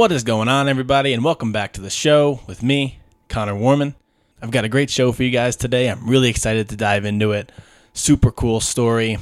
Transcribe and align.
What 0.00 0.12
is 0.12 0.24
going 0.24 0.48
on, 0.48 0.66
everybody, 0.66 1.12
and 1.12 1.22
welcome 1.22 1.52
back 1.52 1.74
to 1.74 1.82
the 1.82 1.90
show 1.90 2.40
with 2.46 2.62
me, 2.62 3.00
Connor 3.28 3.54
Warman. 3.54 3.94
I've 4.40 4.50
got 4.50 4.64
a 4.64 4.68
great 4.70 4.88
show 4.88 5.12
for 5.12 5.22
you 5.24 5.30
guys 5.30 5.56
today. 5.56 5.90
I'm 5.90 6.08
really 6.08 6.30
excited 6.30 6.70
to 6.70 6.76
dive 6.76 7.04
into 7.04 7.32
it. 7.32 7.52
Super 7.92 8.30
cool 8.30 8.60
story, 8.60 9.18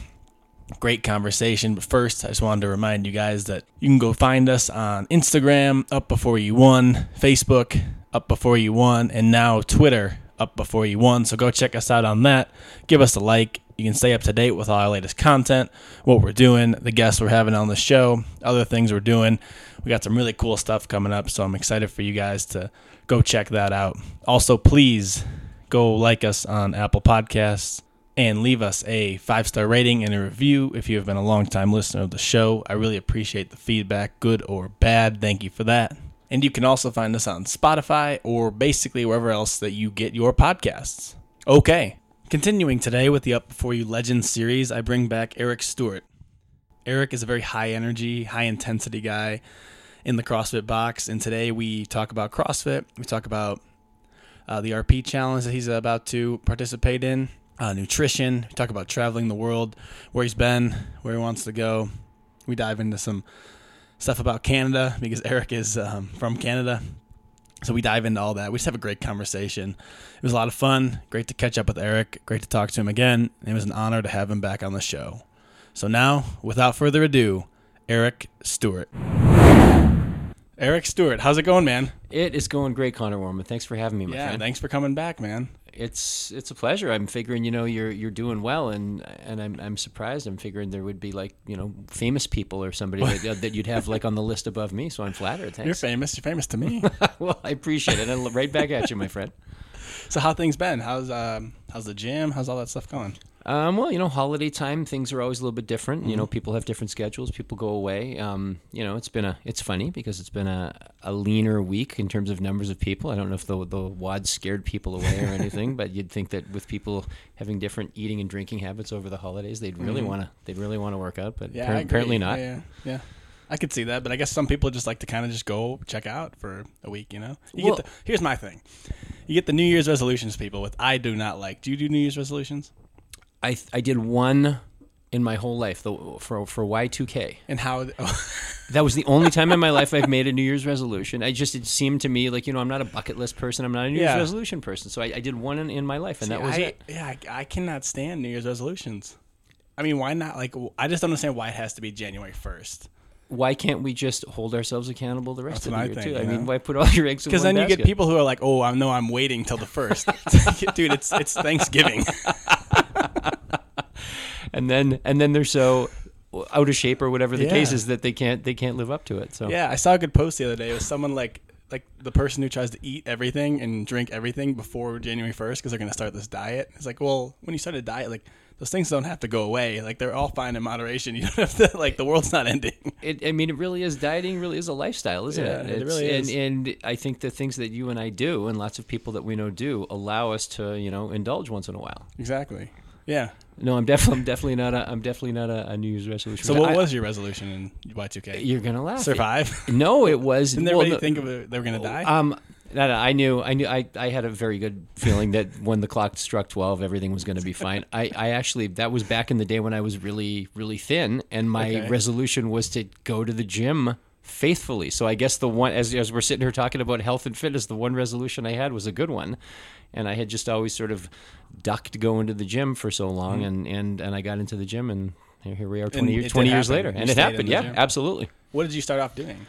great 0.78 1.02
conversation. 1.02 1.74
But 1.74 1.83
first, 1.83 2.24
I 2.24 2.28
just 2.28 2.42
wanted 2.42 2.60
to 2.60 2.69
remind 2.69 3.09
you 3.09 3.12
guys 3.12 3.46
that 3.46 3.64
you 3.80 3.88
can 3.88 3.98
go 3.98 4.12
find 4.12 4.48
us 4.48 4.70
on 4.70 5.09
Instagram, 5.09 5.84
Up 5.91 6.06
Before 6.06 6.38
You 6.38 6.55
Won, 6.55 7.08
Facebook, 7.19 7.83
Up 8.12 8.28
Before 8.28 8.56
You 8.56 8.72
Won, 8.72 9.10
and 9.10 9.33
now 9.33 9.60
Twitter, 9.62 10.19
Up 10.38 10.55
Before 10.55 10.86
You 10.86 11.00
Won. 11.00 11.24
So 11.24 11.36
go 11.36 11.50
check 11.50 11.74
us 11.74 11.91
out 11.91 12.05
on 12.05 12.22
that. 12.22 12.52
Give 12.86 13.00
us 13.00 13.16
a 13.16 13.20
like. 13.20 13.62
You 13.78 13.84
can 13.84 13.95
stay 13.95 14.12
up 14.12 14.23
to 14.23 14.32
date 14.32 14.50
with 14.50 14.68
all 14.68 14.80
our 14.80 14.88
latest 14.88 15.16
content, 15.16 15.70
what 16.02 16.20
we're 16.20 16.32
doing, 16.32 16.73
the 16.73 16.91
guests 16.91 17.20
we're 17.20 17.28
having 17.28 17.55
on 17.55 17.69
the 17.69 17.77
show, 17.77 18.24
other 18.42 18.64
things 18.64 18.92
we're 18.92 18.98
doing. 18.98 19.38
We 19.84 19.88
got 19.88 20.02
some 20.02 20.16
really 20.16 20.32
cool 20.32 20.56
stuff 20.56 20.88
coming 20.88 21.12
up, 21.12 21.30
so 21.30 21.45
I'm 21.45 21.55
excited 21.55 21.88
for 21.88 22.02
you 22.02 22.12
guys 22.12 22.45
to 22.46 22.72
go 23.06 23.22
check 23.22 23.50
that 23.50 23.72
out. 23.72 23.96
Also, 24.27 24.59
please 24.59 25.24
go 25.70 25.95
like 25.95 26.24
us 26.24 26.45
on 26.45 26.74
Apple 26.74 27.00
Podcasts 27.00 27.83
and 28.16 28.42
leave 28.42 28.62
us 28.62 28.83
a 28.88 29.19
five 29.19 29.46
star 29.46 29.69
rating 29.69 30.02
and 30.02 30.12
a 30.12 30.20
review 30.24 30.72
if 30.74 30.88
you 30.88 30.97
have 30.97 31.06
been 31.06 31.16
a 31.16 31.24
long 31.24 31.47
time 31.47 31.72
listener 31.72 32.02
of 32.02 32.10
the 32.10 32.19
show. 32.19 32.64
I 32.66 32.72
really 32.72 32.97
appreciate 32.97 33.50
the 33.50 33.56
feedback, 33.56 34.19
good 34.19 34.42
or 34.48 34.70
bad. 34.70 35.20
Thank 35.20 35.44
you 35.44 35.50
for 35.50 35.62
that. 35.62 35.97
And 36.28 36.42
you 36.42 36.50
can 36.50 36.64
also 36.64 36.91
find 36.91 37.14
us 37.14 37.28
on 37.28 37.44
Spotify 37.44 38.19
or 38.25 38.50
basically 38.50 39.06
wherever 39.06 39.31
else 39.31 39.56
that 39.60 39.70
you 39.70 39.92
get 39.92 40.16
your 40.16 40.33
podcasts. 40.33 41.14
Okay, 41.47 41.97
continuing 42.29 42.79
today 42.79 43.09
with 43.09 43.23
the 43.23 43.33
Up 43.33 43.48
Before 43.48 43.73
You 43.73 43.87
Legends 43.87 44.29
series, 44.29 44.71
I 44.71 44.83
bring 44.83 45.09
back 45.09 45.34
Eric 45.39 45.62
Stewart. 45.62 46.05
Eric 46.84 47.15
is 47.15 47.23
a 47.23 47.27
very 47.27 47.41
high 47.41 47.71
energy, 47.71 48.25
high 48.25 48.43
intensity 48.43 49.01
guy 49.01 49.41
in 50.05 50.17
the 50.17 50.23
CrossFit 50.23 50.67
box, 50.67 51.09
and 51.09 51.23
today 51.23 51.51
we 51.51 51.87
talk 51.87 52.12
about 52.12 52.31
CrossFit. 52.31 52.84
We 52.99 53.05
talk 53.05 53.25
about 53.25 53.62
uh, 54.47 54.61
the 54.61 54.73
RP 54.73 55.06
challenge 55.06 55.45
that 55.45 55.53
he's 55.53 55.69
about 55.69 56.05
to 56.06 56.39
participate 56.45 57.03
in, 57.03 57.31
uh, 57.59 57.73
nutrition. 57.73 58.45
We 58.47 58.55
talk 58.55 58.69
about 58.69 58.89
traveling 58.89 59.29
the 59.29 59.34
world, 59.34 59.75
where 60.12 60.23
he's 60.23 60.34
been, 60.34 60.77
where 61.01 61.15
he 61.15 61.21
wants 61.21 61.45
to 61.45 61.53
go. 61.53 61.89
We 62.47 62.55
dive 62.55 62.79
into 62.79 62.99
some 62.99 63.25
stuff 63.99 64.21
about 64.21 64.43
Canada 64.43 64.97
because 65.01 65.23
Eric 65.23 65.53
is 65.53 65.79
um, 65.79 66.09
from 66.09 66.37
Canada. 66.37 66.83
So 67.62 67.75
we 67.75 67.83
dive 67.83 68.05
into 68.05 68.20
all 68.20 68.34
that. 68.34 68.53
We 68.53 68.56
just 68.59 68.67
have 68.67 68.75
a 68.75 68.78
great 68.78 69.01
conversation. 69.01 69.70
It 70.17 70.23
was 70.23 70.33
a 70.33 70.37
lot 70.37 70.47
of 70.48 70.55
fun. 70.55 71.01
Great 71.11 71.27
to 71.27 71.34
catch 71.34 71.59
up 71.59 71.67
with 71.67 71.78
Eric. 71.78 72.23
Great 72.25 72.42
to 72.42 72.48
talk 72.48 72.70
to 72.73 72.81
him 72.81 72.89
again. 72.89 73.31
It 73.45 73.53
was 73.53 73.65
an 73.65 73.73
honor 73.73 74.00
to 74.00 74.09
have 74.09 74.31
him 74.31 74.41
back 74.41 74.62
on 74.62 74.73
the 74.75 74.81
show. 74.81 75.23
So 75.75 75.89
now, 75.89 76.25
without 76.42 76.77
further 76.77 77.03
ado, 77.03 77.47
Eric 77.89 78.28
Stewart. 78.42 78.89
Eric 80.61 80.87
Stewart, 80.87 81.20
how's 81.20 81.39
it 81.39 81.42
going, 81.42 81.65
man? 81.65 81.92
It 82.11 82.34
is 82.34 82.48
going 82.48 82.75
great, 82.75 82.95
Connor 82.95 83.19
Warman. 83.19 83.45
Thanks 83.45 83.65
for 83.65 83.77
having 83.77 83.98
me, 83.98 84.06
my 84.06 84.17
Yeah, 84.17 84.27
friend. 84.28 84.41
thanks 84.41 84.59
for 84.59 84.67
coming 84.69 84.95
back, 84.95 85.20
man. 85.20 85.48
It's 85.79 86.33
it's 86.33 86.51
a 86.51 86.55
pleasure. 86.55 86.91
I'm 86.91 87.07
figuring, 87.07 87.45
you 87.45 87.51
know, 87.51 87.65
you're 87.65 87.91
you're 87.91 88.11
doing 88.11 88.43
well, 88.43 88.71
and 88.71 89.01
and 89.21 89.41
I'm 89.41 89.61
I'm 89.61 89.77
surprised. 89.77 90.27
I'm 90.27 90.37
figuring 90.37 90.71
there 90.71 90.83
would 90.83 90.98
be 90.98 91.12
like 91.12 91.34
you 91.47 91.57
know 91.57 91.73
famous 91.87 92.27
people 92.27 92.65
or 92.65 92.73
somebody 92.73 93.05
that, 93.05 93.43
that 93.43 93.55
you'd 93.55 93.69
have 93.69 93.87
like 93.87 94.05
on 94.05 94.17
the 94.17 94.23
list 94.23 94.47
above 94.49 94.73
me. 94.73 94.89
So 94.89 95.05
I'm 95.05 95.12
flattered. 95.12 95.55
Thanks. 95.55 95.67
You're 95.67 95.75
famous. 95.75 96.17
You're 96.17 96.23
famous 96.23 96.49
to 96.49 96.56
me. 96.56 96.83
well, 97.21 97.38
I 97.44 97.50
appreciate 97.50 97.99
it. 98.00 98.09
And 98.09 98.34
right 98.34 98.50
back 98.50 98.71
at 98.71 98.91
you, 98.91 98.97
my 98.97 99.09
friend. 99.09 99.31
so 100.09 100.19
how 100.19 100.34
things 100.34 100.56
been? 100.56 100.81
How's 100.81 101.11
um 101.11 101.53
how's 101.72 101.84
the 101.84 101.94
gym? 101.94 102.33
How's 102.33 102.49
all 102.49 102.59
that 102.59 102.69
stuff 102.69 102.88
going? 102.88 103.17
Um, 103.48 103.78
well, 103.78 103.91
you 103.91 103.98
know, 103.98 104.09
holiday 104.10 104.50
time 104.50 104.84
things 104.84 105.10
are 105.12 105.22
always 105.22 105.41
a 105.41 105.42
little 105.42 105.54
bit 105.54 105.66
different. 105.66 106.04
You 106.06 106.16
know, 106.16 106.25
Mm-hmm. 106.25 106.31
people 106.32 106.53
have 106.53 106.66
different 106.66 106.91
schedules. 106.91 107.31
People 107.31 107.56
go 107.56 107.69
away. 107.69 108.19
Um, 108.19 108.60
you 108.72 108.84
know, 108.84 108.97
it's 108.97 109.09
been 109.09 109.25
a 109.25 109.38
it's 109.47 109.62
funny 109.62 109.88
because 109.91 110.20
it's 110.20 110.28
been 110.28 110.47
a, 110.47 110.75
a 111.03 111.12
leaner 111.14 111.62
week 111.62 111.98
in 111.98 112.08
terms 112.08 112.28
of 112.28 112.42
numbers 112.42 112.69
of 112.69 112.78
people. 112.78 113.10
I 113.10 113.14
don't 113.16 113.31
know 113.31 113.34
if 113.37 113.47
the 113.47 113.64
the 113.64 113.81
WOD 113.81 114.26
scared 114.26 114.66
people 114.66 114.94
away 114.97 115.25
or 115.25 115.28
anything, 115.41 115.76
but 115.76 115.92
you'd 115.92 116.10
think 116.10 116.28
that 116.31 116.50
with 116.50 116.69
people 116.69 117.06
having 117.37 117.58
different 117.58 117.92
eating 117.94 118.20
and 118.20 118.28
drinking 118.28 118.58
habits 118.58 118.92
over 118.92 119.08
the 119.08 119.16
holidays, 119.16 119.60
they'd 119.60 119.78
really 119.78 120.03
want 120.03 120.20
to 120.22 120.31
they'd 120.44 120.58
really 120.58 120.76
want 120.76 120.92
to 120.92 120.98
work 120.98 121.19
out. 121.19 121.37
But 121.38 121.48
Mm-hmm. 121.48 121.56
Yeah, 121.58 121.70
agree. 121.72 121.82
apparently 121.84 122.19
not. 122.19 122.38
Yeah, 122.38 122.60
yeah, 122.84 122.92
yeah. 122.92 123.00
I 123.48 123.56
could 123.56 123.72
see 123.72 123.84
that, 123.84 124.03
but 124.03 124.12
I 124.12 124.16
guess 124.16 124.31
some 124.31 124.47
people 124.47 124.69
just 124.69 124.87
like 124.87 124.98
to 124.98 125.06
kind 125.06 125.25
of 125.25 125.32
just 125.32 125.47
go 125.47 125.81
check 125.87 126.06
out 126.06 126.37
for 126.37 126.66
a 126.84 126.91
week. 126.91 127.14
You 127.14 127.20
know, 127.20 127.37
you 127.54 127.64
Well- 127.64 127.76
get 127.76 127.87
the, 127.87 127.91
here's 128.04 128.20
my 128.20 128.37
thing. 128.37 128.60
You 129.26 129.34
get 129.34 129.47
the 129.47 129.54
New 129.54 129.62
Year's 129.64 129.88
resolutions, 129.88 130.37
people. 130.37 130.60
With 130.60 130.76
I 130.78 130.98
do 130.98 131.16
not 131.16 131.41
like. 131.41 131.62
Do 131.62 131.70
you 131.70 131.78
do 131.78 131.88
New 131.88 131.98
Year's 131.98 132.19
resolutions? 132.19 132.72
I 133.43 133.56
I 133.72 133.81
did 133.81 133.99
one 133.99 134.60
in 135.10 135.22
my 135.22 135.37
whole 135.37 135.56
life 135.59 135.82
the, 135.82 135.97
for 136.21 136.47
for 136.47 136.65
Y2K. 136.65 137.37
And 137.49 137.60
how? 137.60 137.87
Oh. 137.99 138.21
That 138.72 138.84
was 138.84 138.94
the 138.94 139.04
only 139.06 139.31
time 139.31 139.50
in 139.50 139.59
my 139.59 139.71
life 139.71 139.94
I've 139.94 140.10
made 140.10 140.26
a 140.26 140.32
New 140.32 140.43
Year's 140.43 140.66
resolution. 140.66 141.22
I 141.22 141.32
just 141.32 141.54
it 141.54 141.66
seemed 141.66 142.03
to 142.03 142.09
me 142.10 142.28
like 142.28 142.47
you 142.47 142.53
know 142.53 142.59
I'm 142.59 142.69
not 142.69 142.82
a 142.82 142.84
bucket 142.84 143.16
list 143.16 143.37
person. 143.37 143.65
I'm 143.65 143.72
not 143.72 143.87
a 143.87 143.91
New 143.91 143.99
Yeah. 143.99 144.16
Year's 144.16 144.28
resolution 144.28 144.60
person. 144.60 144.91
So 144.91 145.00
I, 145.00 145.06
I 145.06 145.21
did 145.21 145.34
one 145.34 145.59
in, 145.59 145.71
in 145.71 145.87
my 145.87 145.97
life, 145.97 146.21
and 146.21 146.31
that 146.31 146.43
was 146.43 146.54
I, 146.54 146.59
it. 146.59 146.82
Yeah, 146.87 147.06
I, 147.06 147.19
I 147.31 147.44
cannot 147.44 147.87
stand 147.87 148.21
New 148.21 148.28
Year's 148.28 148.44
resolutions. 148.44 149.16
I 149.78 149.82
mean, 149.82 149.97
why 149.97 150.12
not? 150.12 150.37
Like, 150.37 150.55
I 150.76 150.88
just 150.88 151.00
don't 151.00 151.10
understand 151.10 151.34
why 151.34 151.49
it 151.49 151.55
has 151.55 151.75
to 151.75 151.81
be 151.81 151.93
January 151.93 152.32
first. 152.32 152.91
Why 153.28 153.55
can't 153.55 153.82
we 153.82 153.94
just 153.94 154.25
hold 154.26 154.55
ourselves 154.55 154.88
accountable 154.88 155.34
the 155.34 155.44
rest 155.44 155.65
That's 155.65 155.66
of 155.66 155.72
the 155.72 155.87
year 155.87 155.94
think, 155.94 156.05
too? 156.05 156.10
you 156.12 156.19
I 156.19 156.25
mean, 156.25 156.44
why 156.47 156.59
put 156.59 156.76
all 156.76 156.88
your 156.88 157.06
eggs 157.06 157.25
in 157.26 157.31
Because 157.31 157.43
then 157.43 157.56
you 157.56 157.66
get 157.66 157.84
people 157.84 158.06
who 158.06 158.16
are 158.16 158.22
like, 158.22 158.41
"Oh, 158.43 158.60
I 158.60 158.75
know 158.75 158.91
I'm 158.91 159.09
waiting 159.09 159.44
till 159.44 159.56
the 159.56 159.66
first. 159.66 160.06
dude. 160.75 160.93
It's 160.93 161.12
it's 161.12 161.34
Thanksgiving. 161.34 162.05
and 164.53 164.69
then 164.70 165.00
and 165.04 165.20
then 165.20 165.32
they're 165.32 165.44
so 165.44 165.91
out 166.53 166.69
of 166.69 166.76
shape 166.76 167.00
or 167.00 167.10
whatever 167.10 167.36
the 167.36 167.44
Yeah. 167.44 167.50
case 167.50 167.72
is 167.72 167.86
that 167.86 168.03
they 168.03 168.12
can't 168.12 168.44
they 168.44 168.54
can't 168.54 168.76
live 168.76 168.91
up 168.91 169.04
to 169.06 169.19
it. 169.19 169.34
So 169.34 169.48
Yeah, 169.48 169.70
I 169.70 169.76
saw 169.76 169.94
a 169.94 169.98
good 169.98 170.12
post 170.14 170.38
the 170.38 170.44
other 170.44 170.56
day. 170.56 170.70
It 170.70 170.75
was 170.75 170.86
someone 170.86 171.14
like 171.14 171.41
like 171.70 171.86
the 172.03 172.12
person 172.12 172.42
who 172.42 172.48
tries 172.48 172.70
to 172.70 172.78
eat 172.82 173.03
everything 173.06 173.60
and 173.60 173.87
drink 173.87 174.10
everything 174.10 174.54
before 174.54 174.98
January 174.98 175.32
first 175.32 175.60
because 175.60 175.70
they're 175.72 175.78
going 175.78 175.91
to 175.91 175.94
start 175.94 176.14
this 176.14 176.26
diet. 176.26 176.70
It's 176.76 176.87
like, 176.87 176.98
well, 176.98 177.37
when 177.42 177.53
you 177.53 177.58
start 177.58 177.76
a 177.76 177.82
diet, 177.82 178.08
like 178.10 178.25
those 178.58 178.70
things 178.70 178.88
don't 178.88 179.04
have 179.04 179.20
to 179.20 179.28
go 179.28 179.42
away. 179.42 179.82
Like 179.82 179.98
they're 179.98 180.14
all 180.14 180.28
fine 180.28 180.56
in 180.56 180.62
moderation. 180.62 181.14
You 181.14 181.22
don't 181.22 181.34
have 181.37 181.56
to 181.56 181.76
like 181.76 181.97
the 181.98 182.04
world's 182.06 182.32
not 182.32 182.47
ending. 182.47 182.72
It, 183.03 183.25
I 183.25 183.32
mean, 183.32 183.50
it 183.50 183.56
really 183.58 183.82
is 183.82 183.97
dieting. 183.97 184.41
Really 184.41 184.56
is 184.58 184.69
a 184.69 184.72
lifestyle, 184.72 185.26
isn't 185.28 185.44
Yeah, 185.44 185.60
it? 185.60 185.82
it 185.82 185.84
really 185.87 186.08
is. 186.10 186.28
And, 186.34 186.66
and 186.69 186.76
I 186.84 186.94
think 186.97 187.20
the 187.20 187.31
things 187.31 187.56
that 187.56 187.70
you 187.70 187.91
and 187.91 187.98
I 188.00 188.08
do, 188.08 188.48
and 188.48 188.58
lots 188.58 188.78
of 188.78 188.87
people 188.88 189.12
that 189.14 189.22
we 189.25 189.37
know 189.37 189.50
do, 189.50 189.87
allow 189.91 190.32
us 190.32 190.47
to 190.56 190.75
you 190.75 190.91
know 190.91 191.10
indulge 191.10 191.50
once 191.50 191.69
in 191.69 191.75
a 191.75 191.78
while. 191.81 192.06
Exactly. 192.19 192.70
Yeah. 193.08 193.30
No, 193.60 193.76
I'm 193.76 193.84
definitely 193.86 194.19
I'm 194.20 194.24
definitely 194.24 194.56
not 194.56 194.74
a 194.74 194.88
I'm 194.88 195.00
definitely 195.00 195.32
not 195.32 195.50
a, 195.50 195.70
a 195.70 195.76
New 195.76 195.88
Year's 195.88 196.08
resolution. 196.08 196.44
So 196.44 196.54
what 196.54 196.70
I- 196.70 196.76
was 196.76 196.92
your 196.92 197.02
resolution 197.02 197.72
in 197.86 197.92
Y2K? 197.94 198.44
you're 198.44 198.60
gonna 198.60 198.82
laugh? 198.84 199.00
Survive. 199.00 199.64
No, 199.69 200.06
it 200.06 200.20
was. 200.20 200.52
Didn't 200.52 200.66
well, 200.66 200.80
everybody 200.82 200.91
no- 200.92 200.98
think 201.00 201.19
of 201.19 201.26
it, 201.26 201.50
they 201.50 201.58
were 201.58 201.64
going 201.64 201.80
to 201.80 201.86
die? 201.86 202.04
Um, 202.04 202.38
no, 202.74 202.86
no, 202.86 202.94
I 202.94 203.12
knew, 203.14 203.42
I 203.42 203.54
knew, 203.54 203.66
I, 203.66 203.86
I 203.96 204.10
had 204.10 204.26
a 204.26 204.28
very 204.28 204.58
good 204.58 204.86
feeling 204.94 205.30
that 205.30 205.58
when 205.62 205.80
the 205.80 205.86
clock 205.88 206.19
struck 206.19 206.50
twelve, 206.50 206.82
everything 206.82 207.12
was 207.12 207.24
going 207.24 207.38
to 207.38 207.42
be 207.42 207.54
fine. 207.54 207.86
I, 207.94 208.10
I 208.14 208.30
actually, 208.32 208.66
that 208.66 208.92
was 208.92 209.02
back 209.02 209.30
in 209.30 209.38
the 209.38 209.46
day 209.46 209.58
when 209.58 209.72
I 209.72 209.80
was 209.80 209.96
really, 210.02 210.48
really 210.54 210.76
thin, 210.76 211.22
and 211.30 211.50
my 211.50 211.69
Okay. 211.75 211.88
resolution 211.88 212.50
was 212.50 212.69
to 212.70 212.84
go 213.04 213.25
to 213.25 213.32
the 213.32 213.42
gym 213.44 213.96
faithfully. 214.20 214.90
So 214.90 215.06
I 215.06 215.14
guess 215.14 215.38
the 215.38 215.48
one, 215.48 215.72
as 215.72 215.94
as 215.94 216.12
we're 216.12 216.20
sitting 216.20 216.42
here 216.42 216.52
talking 216.52 216.82
about 216.82 217.00
health 217.00 217.25
and 217.25 217.34
fitness, 217.36 217.64
the 217.66 217.75
one 217.75 217.94
resolution 217.94 218.44
I 218.46 218.52
had 218.52 218.72
was 218.75 218.86
a 218.86 218.92
good 218.92 219.08
one, 219.10 219.38
and 219.94 220.06
I 220.06 220.12
had 220.14 220.28
just 220.28 220.46
always 220.48 220.75
sort 220.75 220.92
of 220.92 221.08
ducked 221.62 221.98
going 222.00 222.26
to 222.28 222.34
the 222.34 222.44
gym 222.44 222.74
for 222.74 222.91
so 222.91 223.08
long, 223.08 223.44
and 223.44 223.66
and 223.66 224.00
and 224.00 224.14
I 224.14 224.20
got 224.20 224.38
into 224.38 224.56
the 224.56 224.64
gym, 224.66 224.91
and 224.91 225.12
here, 225.43 225.55
here 225.55 225.69
we 225.69 225.82
are, 225.82 225.88
twenty, 225.88 226.14
it 226.16 226.20
years, 226.20 226.32
20 226.32 226.50
years 226.50 226.69
happen. 226.69 226.76
later, 226.76 226.90
You 226.96 227.00
and 227.02 227.10
it 227.10 227.16
happened. 227.16 227.49
Yeah, 227.49 227.62
gym. 227.62 227.75
absolutely. 227.76 228.28
what 228.52 228.64
did 228.64 228.75
you 228.75 228.82
start 228.82 229.00
off 229.00 229.14
doing? 229.14 229.46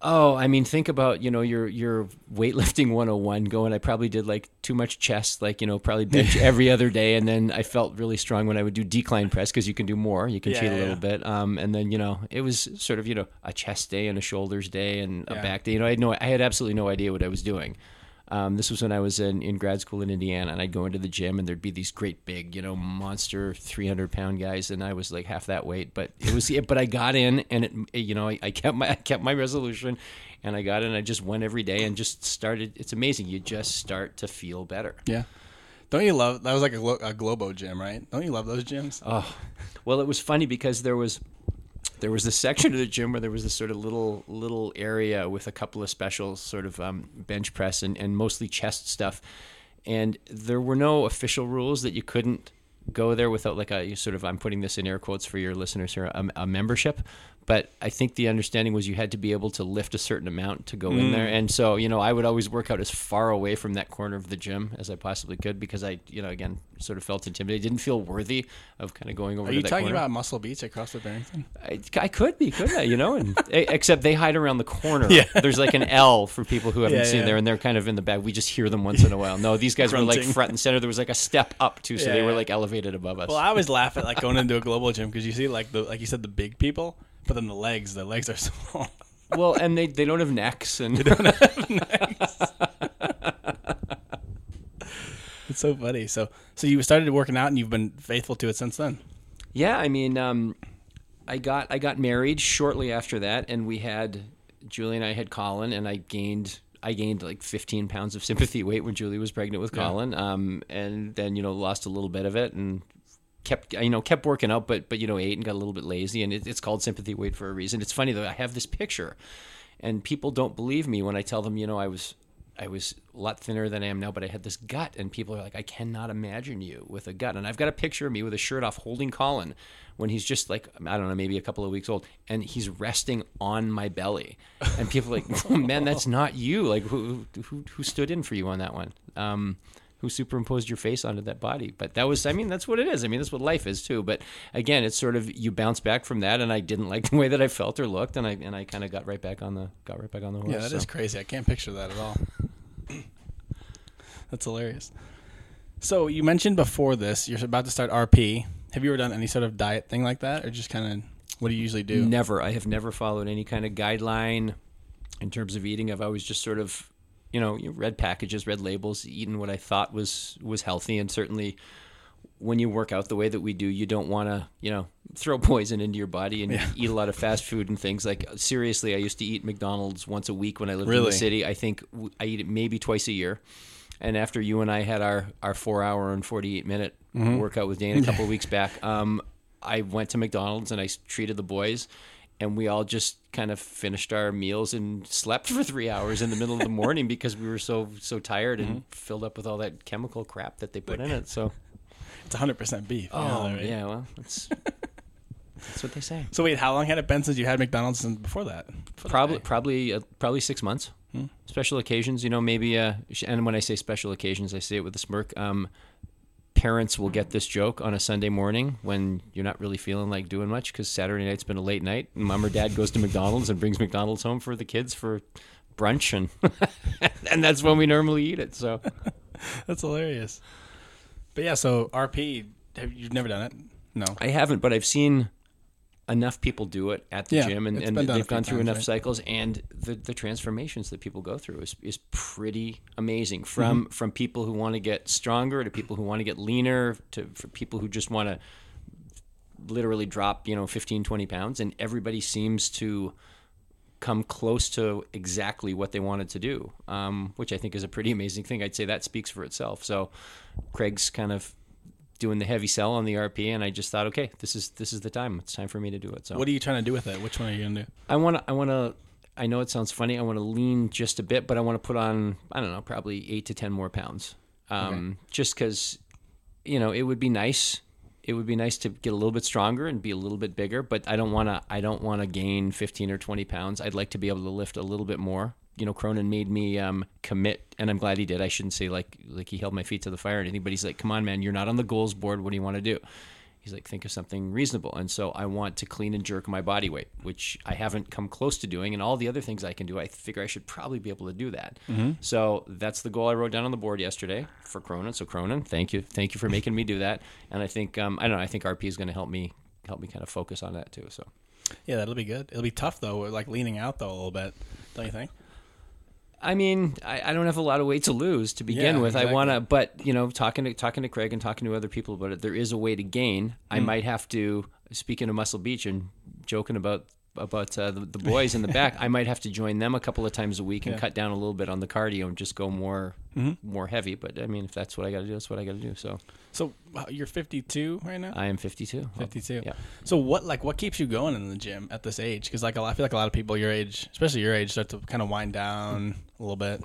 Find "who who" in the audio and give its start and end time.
136.82-137.64, 137.44-137.84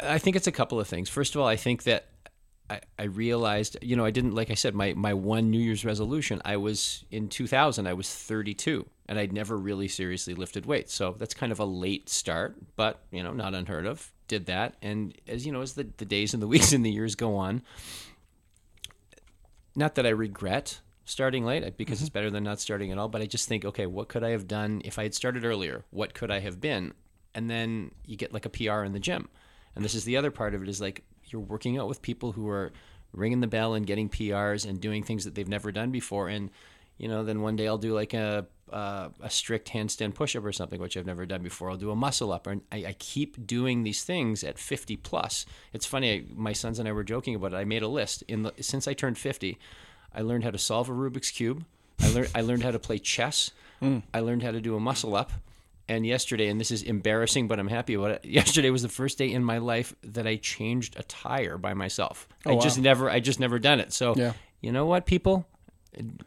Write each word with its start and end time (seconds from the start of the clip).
I 0.00 0.18
think 0.18 0.34
it's 0.34 0.48
a 0.48 0.52
couple 0.52 0.80
of 0.80 0.88
things. 0.88 1.08
First 1.08 1.36
of 1.36 1.40
all, 1.40 1.46
I 1.46 1.54
think 1.56 1.84
that 1.84 2.06
I, 2.68 2.80
I 2.98 3.04
realized, 3.04 3.76
you 3.82 3.94
know, 3.94 4.04
I 4.04 4.10
didn't, 4.10 4.34
like 4.34 4.50
I 4.50 4.54
said, 4.54 4.74
my, 4.74 4.94
my 4.94 5.14
one 5.14 5.50
New 5.52 5.58
Year's 5.60 5.84
resolution, 5.84 6.40
I 6.44 6.56
was 6.56 7.04
in 7.12 7.28
2000, 7.28 7.86
I 7.86 7.92
was 7.92 8.12
32. 8.12 8.86
And 9.06 9.18
I'd 9.18 9.32
never 9.32 9.56
really 9.56 9.88
seriously 9.88 10.34
lifted 10.34 10.66
weights. 10.66 10.92
So 10.94 11.14
that's 11.18 11.34
kind 11.34 11.52
of 11.52 11.58
a 11.58 11.64
late 11.64 12.08
start, 12.08 12.56
but 12.76 13.00
you 13.10 13.22
know, 13.22 13.32
not 13.32 13.54
unheard 13.54 13.86
of. 13.86 14.12
Did 14.28 14.46
that, 14.46 14.76
and 14.80 15.14
as 15.28 15.44
you 15.44 15.52
know, 15.52 15.60
as 15.60 15.74
the, 15.74 15.86
the 15.98 16.04
days 16.06 16.32
and 16.32 16.42
the 16.42 16.46
weeks 16.54 16.72
and 16.72 16.86
the 16.86 16.90
years 16.90 17.14
go 17.14 17.36
on, 17.36 17.62
not 19.74 19.94
that 19.96 20.06
I 20.06 20.10
regret 20.10 20.80
starting 21.04 21.44
late 21.44 21.76
because 21.76 22.00
it's 22.00 22.08
mm-hmm. 22.08 22.14
better 22.14 22.30
than 22.30 22.44
not 22.44 22.60
starting 22.60 22.90
at 22.92 22.98
all, 22.98 23.08
but 23.08 23.22
I 23.22 23.26
just 23.26 23.48
think, 23.48 23.64
okay, 23.64 23.86
what 23.86 24.08
could 24.08 24.24
I 24.24 24.30
have 24.30 24.48
done 24.48 24.82
if 24.84 24.98
I 24.98 25.02
had 25.04 25.14
started 25.14 25.44
earlier? 25.44 25.84
What 25.90 26.14
could 26.14 26.30
I 26.30 26.40
have 26.40 26.60
been? 26.60 26.94
And 27.34 27.50
then 27.50 27.90
you 28.06 28.16
get 28.16 28.32
like 28.32 28.46
a 28.46 28.50
PR 28.50 28.82
in 28.82 28.92
the 28.92 29.00
gym. 29.00 29.28
And 29.74 29.84
this 29.84 29.94
is 29.94 30.04
the 30.04 30.16
other 30.16 30.30
part 30.30 30.54
of 30.54 30.62
it 30.62 30.68
is 30.68 30.80
like 30.80 31.02
you're 31.26 31.40
working 31.40 31.78
out 31.78 31.88
with 31.88 32.02
people 32.02 32.32
who 32.32 32.48
are 32.48 32.72
ringing 33.12 33.40
the 33.40 33.46
bell 33.46 33.74
and 33.74 33.86
getting 33.86 34.08
PRs 34.08 34.68
and 34.68 34.80
doing 34.80 35.02
things 35.02 35.24
that 35.24 35.34
they've 35.34 35.48
never 35.48 35.72
done 35.72 35.90
before. 35.90 36.28
And, 36.28 36.50
you 36.98 37.08
know, 37.08 37.24
then 37.24 37.42
one 37.42 37.56
day 37.56 37.66
I'll 37.66 37.78
do 37.78 37.94
like 37.94 38.14
a, 38.14 38.46
uh, 38.72 39.08
a 39.20 39.28
strict 39.30 39.68
handstand 39.70 40.14
push 40.14 40.34
up 40.36 40.44
or 40.44 40.52
something, 40.52 40.80
which 40.80 40.96
I've 40.96 41.06
never 41.06 41.26
done 41.26 41.42
before. 41.42 41.70
I'll 41.70 41.76
do 41.76 41.90
a 41.90 41.96
muscle 41.96 42.32
up. 42.32 42.46
And 42.46 42.62
I, 42.70 42.86
I 42.86 42.96
keep 42.98 43.46
doing 43.46 43.82
these 43.82 44.02
things 44.04 44.42
at 44.44 44.58
50 44.58 44.96
plus. 44.98 45.44
It's 45.72 45.86
funny, 45.86 46.12
I, 46.12 46.24
my 46.34 46.52
sons 46.52 46.78
and 46.78 46.88
I 46.88 46.92
were 46.92 47.04
joking 47.04 47.34
about 47.34 47.52
it. 47.52 47.56
I 47.56 47.64
made 47.64 47.82
a 47.82 47.88
list. 47.88 48.22
in 48.28 48.44
the, 48.44 48.52
Since 48.60 48.86
I 48.88 48.94
turned 48.94 49.18
50, 49.18 49.58
I 50.14 50.22
learned 50.22 50.44
how 50.44 50.50
to 50.50 50.58
solve 50.58 50.88
a 50.88 50.92
Rubik's 50.92 51.30
Cube. 51.30 51.64
I 52.00 52.08
learned, 52.12 52.30
I 52.34 52.40
learned 52.40 52.62
how 52.62 52.70
to 52.70 52.78
play 52.78 52.98
chess. 52.98 53.50
I 54.14 54.20
learned 54.20 54.44
how 54.44 54.52
to 54.52 54.60
do 54.60 54.76
a 54.76 54.80
muscle 54.80 55.16
up. 55.16 55.32
And 55.88 56.06
yesterday, 56.06 56.46
and 56.48 56.60
this 56.60 56.70
is 56.70 56.84
embarrassing, 56.84 57.48
but 57.48 57.58
I'm 57.58 57.66
happy 57.66 57.94
about 57.94 58.12
it. 58.12 58.24
Yesterday 58.24 58.70
was 58.70 58.82
the 58.82 58.88
first 58.88 59.18
day 59.18 59.32
in 59.32 59.42
my 59.42 59.58
life 59.58 59.92
that 60.04 60.26
I 60.26 60.36
changed 60.36 60.96
a 60.98 61.02
tire 61.02 61.58
by 61.58 61.74
myself. 61.74 62.28
I 62.46 62.52
wow. 62.52 62.60
just 62.60 62.78
never, 62.78 63.10
I 63.10 63.18
just 63.18 63.40
never 63.40 63.58
done 63.58 63.80
it. 63.80 63.92
So, 63.92 64.14
Yeah. 64.16 64.34
you 64.60 64.70
know 64.70 64.86
what, 64.86 65.04
people? 65.04 65.46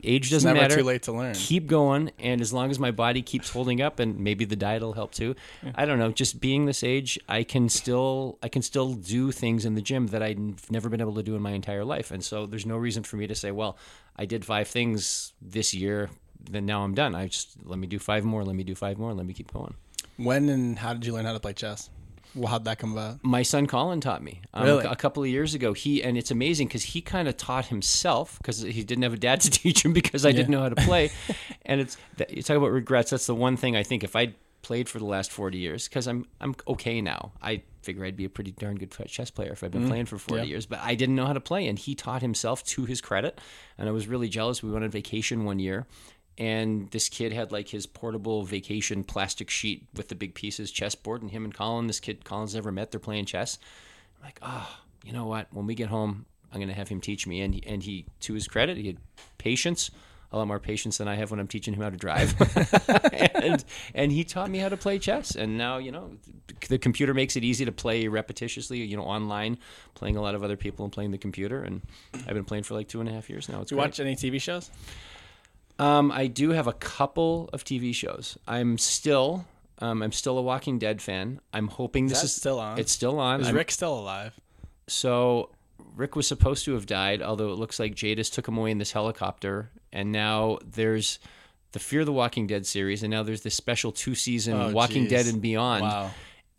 Age 0.04 0.30
doesn't 0.30 0.48
never 0.48 0.62
matter. 0.62 0.76
too 0.78 0.84
late 0.84 1.02
to 1.04 1.12
learn. 1.12 1.34
Keep 1.34 1.66
going, 1.66 2.12
and 2.20 2.40
as 2.40 2.54
long 2.54 2.70
as 2.70 2.78
my 2.78 2.92
body 2.92 3.24
keeps 3.24 3.50
holding 3.50 3.82
up, 3.82 4.00
and 4.00 4.20
maybe 4.20 4.46
the 4.46 4.56
diet 4.56 4.84
will 4.84 4.94
help 4.94 5.12
too. 5.12 5.36
I 5.74 5.86
don't 5.86 5.98
know. 5.98 6.12
Just 6.12 6.40
being 6.40 6.66
this 6.66 6.84
age, 6.84 7.18
I 7.28 7.44
can 7.44 7.70
still, 7.70 8.38
I 8.44 8.48
can 8.48 8.62
still 8.62 8.94
do 8.94 9.32
things 9.32 9.66
in 9.66 9.74
the 9.74 9.82
gym 9.82 10.08
that 10.08 10.22
I've 10.22 10.70
never 10.70 10.88
been 10.88 11.02
able 11.02 11.16
to 11.16 11.24
do 11.24 11.36
in 11.36 11.42
my 11.42 11.52
entire 11.52 11.84
life. 11.84 12.12
And 12.12 12.24
so, 12.24 12.46
there's 12.46 12.66
no 12.66 12.78
reason 12.78 13.04
for 13.04 13.16
me 13.16 13.26
to 13.26 13.34
say, 13.34 13.50
well, 13.50 13.78
I 14.16 14.26
did 14.26 14.46
five 14.46 14.68
things 14.68 15.34
this 15.42 15.74
year, 15.74 16.12
then 16.40 16.68
now 16.68 16.84
I'm 16.84 16.94
done. 16.94 17.16
I 17.16 17.26
just 17.28 17.58
let 17.64 17.80
me 17.80 17.88
do 17.88 17.98
five 17.98 18.24
more. 18.24 18.44
Let 18.44 18.56
me 18.56 18.64
do 18.64 18.76
five 18.76 19.00
more. 19.00 19.14
Let 19.14 19.26
me 19.26 19.34
keep 19.34 19.52
going. 19.52 19.74
When 20.18 20.48
and 20.50 20.78
how 20.78 20.94
did 20.94 21.06
you 21.06 21.14
learn 21.14 21.26
how 21.26 21.34
to 21.34 21.40
play 21.40 21.54
chess? 21.54 21.90
Well, 22.36 22.48
how'd 22.48 22.65
that 22.65 22.80
come 22.80 22.92
about? 22.92 23.24
my 23.24 23.44
son 23.44 23.65
Colin 23.65 24.01
taught 24.01 24.22
me 24.22 24.42
um, 24.54 24.65
Really? 24.65 24.86
a 24.86 24.96
couple 24.96 25.24
of 25.24 25.30
years 25.30 25.54
ago. 25.54 25.74
He 25.74 26.04
and 26.04 26.18
it's 26.18 26.32
amazing 26.32 26.68
because 26.68 26.84
he 26.84 27.01
kind 27.01 27.27
of 27.27 27.38
taught 27.38 27.68
himself 27.68 28.38
because 28.39 28.62
he 28.62 28.84
didn't 28.84 29.04
have 29.04 29.13
a 29.13 29.18
dad 29.18 29.42
to 29.42 29.50
teach 29.63 29.84
him 29.84 29.94
because 29.94 30.25
I 30.25 30.32
didn't 30.32 30.50
know 30.50 30.62
how 30.62 30.70
to 30.70 30.75
play. 30.75 31.12
and 31.65 31.82
it's 31.82 31.98
you 32.30 32.44
talk 32.44 32.58
about 32.58 32.72
regrets. 32.72 33.12
That's 33.12 33.25
the 33.27 33.36
one 33.36 33.58
thing 33.58 33.75
I 33.75 33.84
think 33.84 34.04
if 34.04 34.15
I 34.15 34.34
played 34.62 34.89
for 34.89 35.00
the 35.00 35.06
last 35.06 35.32
forty 35.32 35.60
years 35.60 35.88
because 35.88 36.08
I'm 36.08 36.25
I'm 36.42 36.56
okay 36.68 37.01
now. 37.01 37.32
I 37.42 37.62
figure 37.84 38.04
I'd 38.04 38.18
be 38.18 38.25
a 38.25 38.30
pretty 38.30 38.51
darn 38.51 38.77
good 38.77 38.92
chess 39.08 39.30
player 39.30 39.51
if 39.51 39.63
I'd 39.63 39.72
been 39.72 39.88
playing 39.88 40.06
for 40.08 40.18
forty 40.18 40.44
yeah. 40.44 40.50
years. 40.50 40.65
But 40.65 40.80
I 40.82 40.96
didn't 40.96 41.15
know 41.15 41.25
how 41.25 41.34
to 41.34 41.39
play, 41.39 41.68
and 41.68 41.77
he 41.77 41.96
taught 41.96 42.22
himself 42.22 42.63
to 42.65 42.86
his 42.86 43.00
credit. 43.00 43.39
And 43.77 43.88
I 43.88 43.92
was 43.92 44.08
really 44.08 44.27
jealous. 44.27 44.63
We 44.63 44.72
went 44.72 44.84
on 44.84 44.89
vacation 44.89 45.46
one 45.46 45.60
year. 45.60 45.86
And 46.38 46.89
this 46.92 47.08
kid 47.08 47.32
had 47.32 47.51
like 47.51 47.70
his 47.70 47.86
portable 47.86 48.44
vacation 48.44 49.04
plastic 49.04 49.50
sheet 49.50 49.86
with 49.96 50.10
the 50.10 50.15
big 50.15 50.34
pieces 50.36 50.70
chessboard, 50.72 51.22
and 51.22 51.32
him 51.32 51.46
and 51.46 51.54
Colin, 51.54 51.88
this 51.88 52.00
kid 52.01 52.25
Colin's 52.25 52.56
never 52.56 52.72
met, 52.72 52.92
they're 52.92 53.00
playing 53.00 53.25
chess. 53.25 53.58
I'm 54.20 54.25
like, 54.25 54.39
oh, 54.42 54.77
you 55.06 55.13
know 55.13 55.25
what? 55.25 55.48
When 55.51 55.65
we 55.65 55.75
get 55.75 55.88
home, 55.88 56.25
I'm 56.51 56.60
going 56.60 56.68
to 56.70 56.75
have 56.75 56.89
him 56.89 57.00
teach 57.00 57.25
me. 57.25 57.42
And 57.42 57.54
he, 57.54 57.63
and 57.65 57.84
he, 57.84 58.06
to 58.22 58.34
his 58.34 58.48
credit, 58.48 58.75
he 58.77 58.88
had 58.88 58.98
patience, 59.38 59.92
a 60.32 60.38
lot 60.38 60.48
more 60.48 60.60
patience 60.60 60.98
than 60.98 61.08
I 61.08 61.15
have 61.15 61.32
when 61.32 61.39
I'm 61.39 61.48
teaching 61.48 61.74
him 61.74 61.82
how 61.82 61.89
to 61.89 61.96
drive. 61.98 62.34
and 63.36 63.63
and 63.94 64.12
he 64.12 64.24
taught 64.25 64.50
me 64.50 64.58
how 64.58 64.68
to 64.70 64.75
play 64.75 65.00
chess. 65.00 65.36
And 65.36 65.58
now, 65.58 65.77
you 65.77 65.92
know, 65.92 66.12
the 66.68 66.77
computer 66.77 67.13
makes 67.13 67.36
it 67.38 67.44
easy 67.46 67.63
to 67.63 67.72
play 67.72 68.06
repetitiously, 68.06 68.86
you 68.88 68.98
know, 68.98 69.04
online, 69.04 69.58
playing 69.94 70.18
a 70.18 70.22
lot 70.22 70.36
of 70.36 70.44
other 70.44 70.58
people 70.58 70.84
and 70.84 70.92
playing 70.92 71.12
the 71.12 71.18
computer. 71.18 71.62
And 71.62 71.82
I've 72.13 72.34
been 72.34 72.44
playing 72.44 72.63
for 72.63 72.74
like 72.74 72.89
two 72.89 73.00
and 73.00 73.08
a 73.08 73.13
half 73.13 73.30
years 73.30 73.48
now. 73.48 73.62
It's 73.62 73.70
Do 73.70 73.75
you 73.75 73.80
great. 73.80 73.88
watch 73.88 74.00
any 74.01 74.15
TV 74.15 74.42
shows? 74.42 74.70
Um, 75.79 76.12
I 76.12 76.27
do 76.27 76.51
have 76.51 76.67
a 76.67 76.74
couple 76.74 77.50
of 77.53 77.63
TV 77.63 77.94
shows. 77.94 78.38
I'm 78.48 78.77
still, 78.77 79.46
um, 79.79 80.01
I'm 80.01 80.12
still 80.12 80.38
a 80.38 80.41
Walking 80.41 80.79
Dead 80.79 81.01
fan. 81.01 81.41
I'm 81.51 81.67
hoping 81.67 82.08
this 82.08 82.20
that 82.20 82.25
is 82.25 82.36
still 82.36 82.60
on? 82.60 82.79
It's 82.79 82.91
still 82.91 83.20
on. 83.20 83.41
Is 83.41 83.48
I'm- 83.48 83.55
Rick 83.55 83.72
still 83.72 83.98
alive? 84.00 84.39
so 84.88 85.50
Rick 85.96 86.15
was 86.15 86.27
supposed 86.27 86.65
to 86.65 86.74
have 86.74 86.86
died, 86.86 87.22
although 87.22 87.51
it 87.51 87.58
looks 87.58 87.79
like 87.79 87.96
Jadis 87.96 88.29
took 88.29 88.48
him 88.48 88.58
away 88.58 88.72
in 88.72 88.77
this 88.77 88.91
helicopter, 88.91 89.72
and 89.91 90.12
now 90.12 90.60
there's 90.65 91.20
the 91.72 91.79
Fear 91.79 92.05
the 92.05 92.13
Walking 92.13 92.48
Dead 92.48 92.65
series, 92.65 93.01
and 93.03 93.12
now 93.12 93.24
there's 93.24 93.41
this 93.41 93.55
special 93.55 93.91
two 93.91 94.15
season 94.15 94.53
Oh, 94.55 94.72
Walking 94.72 95.03
geez. 95.03 95.10
Dead 95.12 95.25
and 95.34 95.41
Beyond. 95.41 95.84
Wow. 95.84 96.12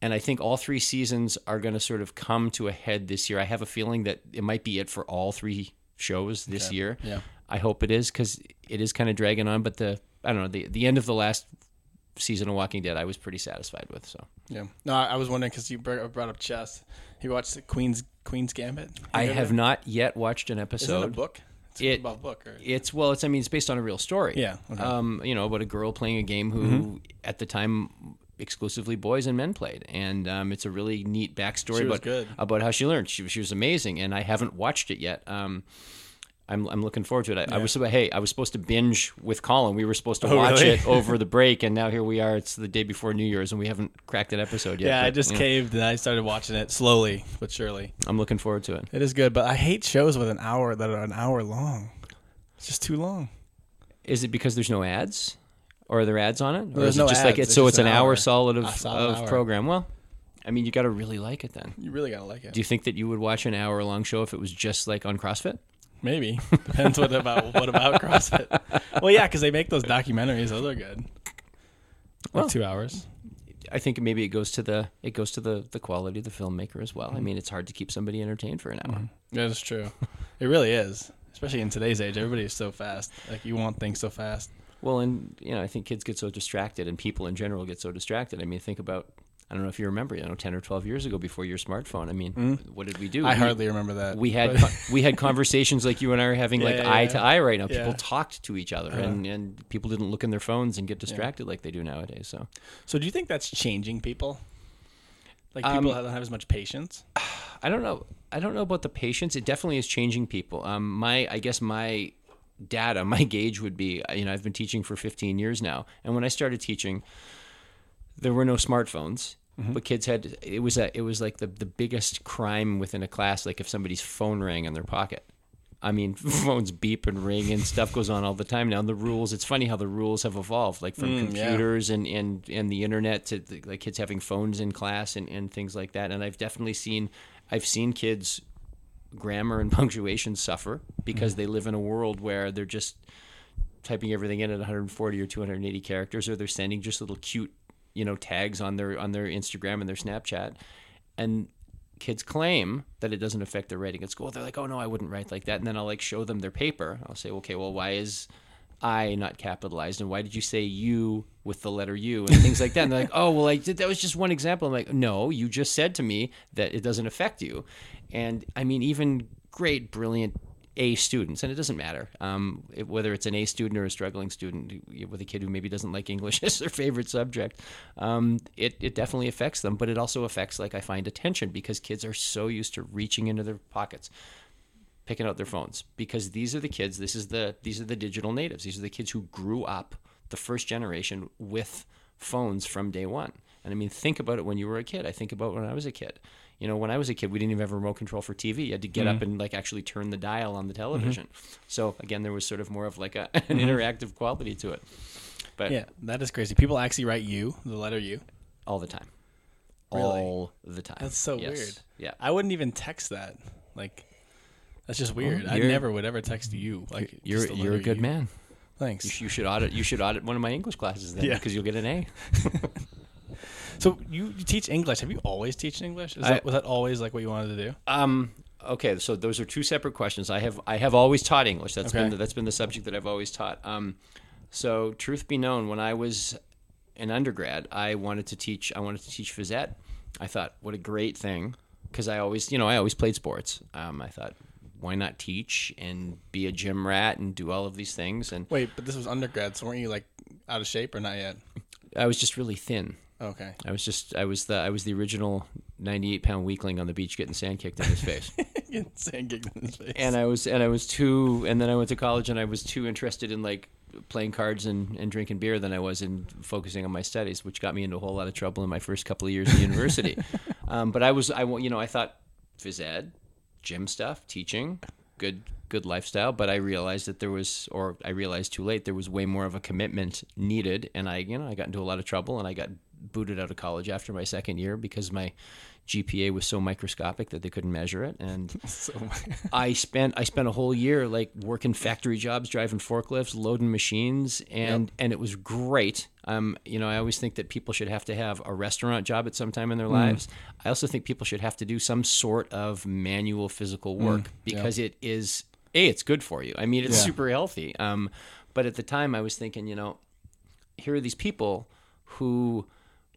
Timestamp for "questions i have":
229.94-230.60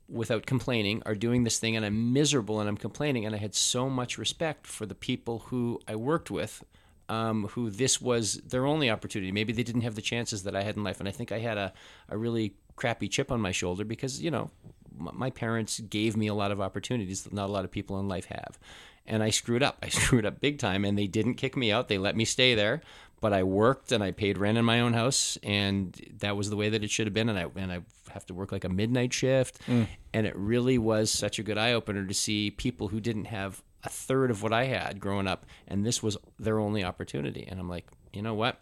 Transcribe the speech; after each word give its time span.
without 0.09 0.45
complaining 0.45 1.03
are 1.05 1.15
doing 1.15 1.43
this 1.43 1.59
thing 1.59 1.75
and 1.75 1.85
I'm 1.85 2.13
miserable 2.13 2.59
and 2.59 2.67
I'm 2.67 2.77
complaining 2.77 3.25
and 3.25 3.35
I 3.35 3.37
had 3.37 3.53
so 3.53 3.89
much 3.89 4.17
respect 4.17 4.65
for 4.65 4.85
the 4.85 4.95
people 4.95 5.39
who 5.47 5.79
I 5.87 5.95
worked 5.95 6.31
with 6.31 6.63
um, 7.07 7.47
who 7.49 7.69
this 7.69 7.99
was 7.99 8.35
their 8.35 8.67
only 8.67 8.89
opportunity. 8.89 9.31
Maybe 9.31 9.51
they 9.51 9.63
didn't 9.63 9.81
have 9.81 9.95
the 9.95 10.01
chances 10.01 10.43
that 10.43 10.55
I 10.55 10.63
had 10.63 10.77
in 10.77 10.83
life 10.83 10.99
and 10.99 11.07
I 11.07 11.11
think 11.11 11.31
I 11.31 11.39
had 11.39 11.57
a, 11.57 11.73
a 12.07 12.17
really 12.17 12.55
crappy 12.75 13.07
chip 13.07 13.31
on 13.31 13.41
my 13.41 13.51
shoulder 13.51 13.83
because 13.83 14.21
you 14.21 14.31
know 14.31 14.51
my 14.97 15.29
parents 15.29 15.79
gave 15.79 16.17
me 16.17 16.27
a 16.27 16.33
lot 16.33 16.51
of 16.51 16.59
opportunities 16.59 17.23
that 17.23 17.33
not 17.33 17.49
a 17.49 17.51
lot 17.51 17.65
of 17.65 17.71
people 17.71 17.99
in 17.99 18.07
life 18.07 18.25
have. 18.25 18.57
And 19.05 19.23
I 19.23 19.29
screwed 19.29 19.63
up. 19.63 19.77
I 19.81 19.89
screwed 19.89 20.25
up 20.25 20.39
big 20.39 20.59
time 20.59 20.85
and 20.85 20.97
they 20.97 21.07
didn't 21.07 21.35
kick 21.35 21.55
me 21.55 21.71
out. 21.71 21.87
They 21.87 21.97
let 21.97 22.15
me 22.15 22.25
stay 22.25 22.55
there 22.55 22.81
but 23.21 23.33
I 23.33 23.43
worked 23.43 23.91
and 23.91 24.03
I 24.03 24.11
paid 24.11 24.37
rent 24.37 24.57
in 24.57 24.65
my 24.65 24.79
own 24.79 24.93
house, 24.93 25.37
and 25.43 25.93
that 26.19 26.37
was 26.37 26.49
the 26.49 26.55
way 26.55 26.69
that 26.69 26.83
it 26.83 26.91
should 26.91 27.07
have 27.07 27.13
been. 27.13 27.29
And 27.29 27.37
I 27.37 27.45
and 27.55 27.71
I 27.71 27.79
have 28.13 28.25
to 28.27 28.33
work 28.33 28.51
like 28.51 28.63
a 28.63 28.69
midnight 28.69 29.13
shift, 29.13 29.59
mm. 29.67 29.87
and 30.13 30.25
it 30.27 30.35
really 30.35 30.77
was 30.77 31.11
such 31.11 31.39
a 31.39 31.43
good 31.43 31.57
eye 31.57 31.73
opener 31.73 32.05
to 32.05 32.13
see 32.13 32.51
people 32.51 32.89
who 32.89 32.99
didn't 32.99 33.25
have 33.25 33.61
a 33.83 33.89
third 33.89 34.31
of 34.31 34.43
what 34.43 34.53
I 34.53 34.65
had 34.65 34.99
growing 34.99 35.27
up, 35.27 35.45
and 35.67 35.85
this 35.85 36.03
was 36.03 36.17
their 36.37 36.59
only 36.59 36.83
opportunity. 36.83 37.47
And 37.49 37.59
I'm 37.59 37.69
like, 37.69 37.87
you 38.13 38.21
know 38.21 38.33
what? 38.33 38.61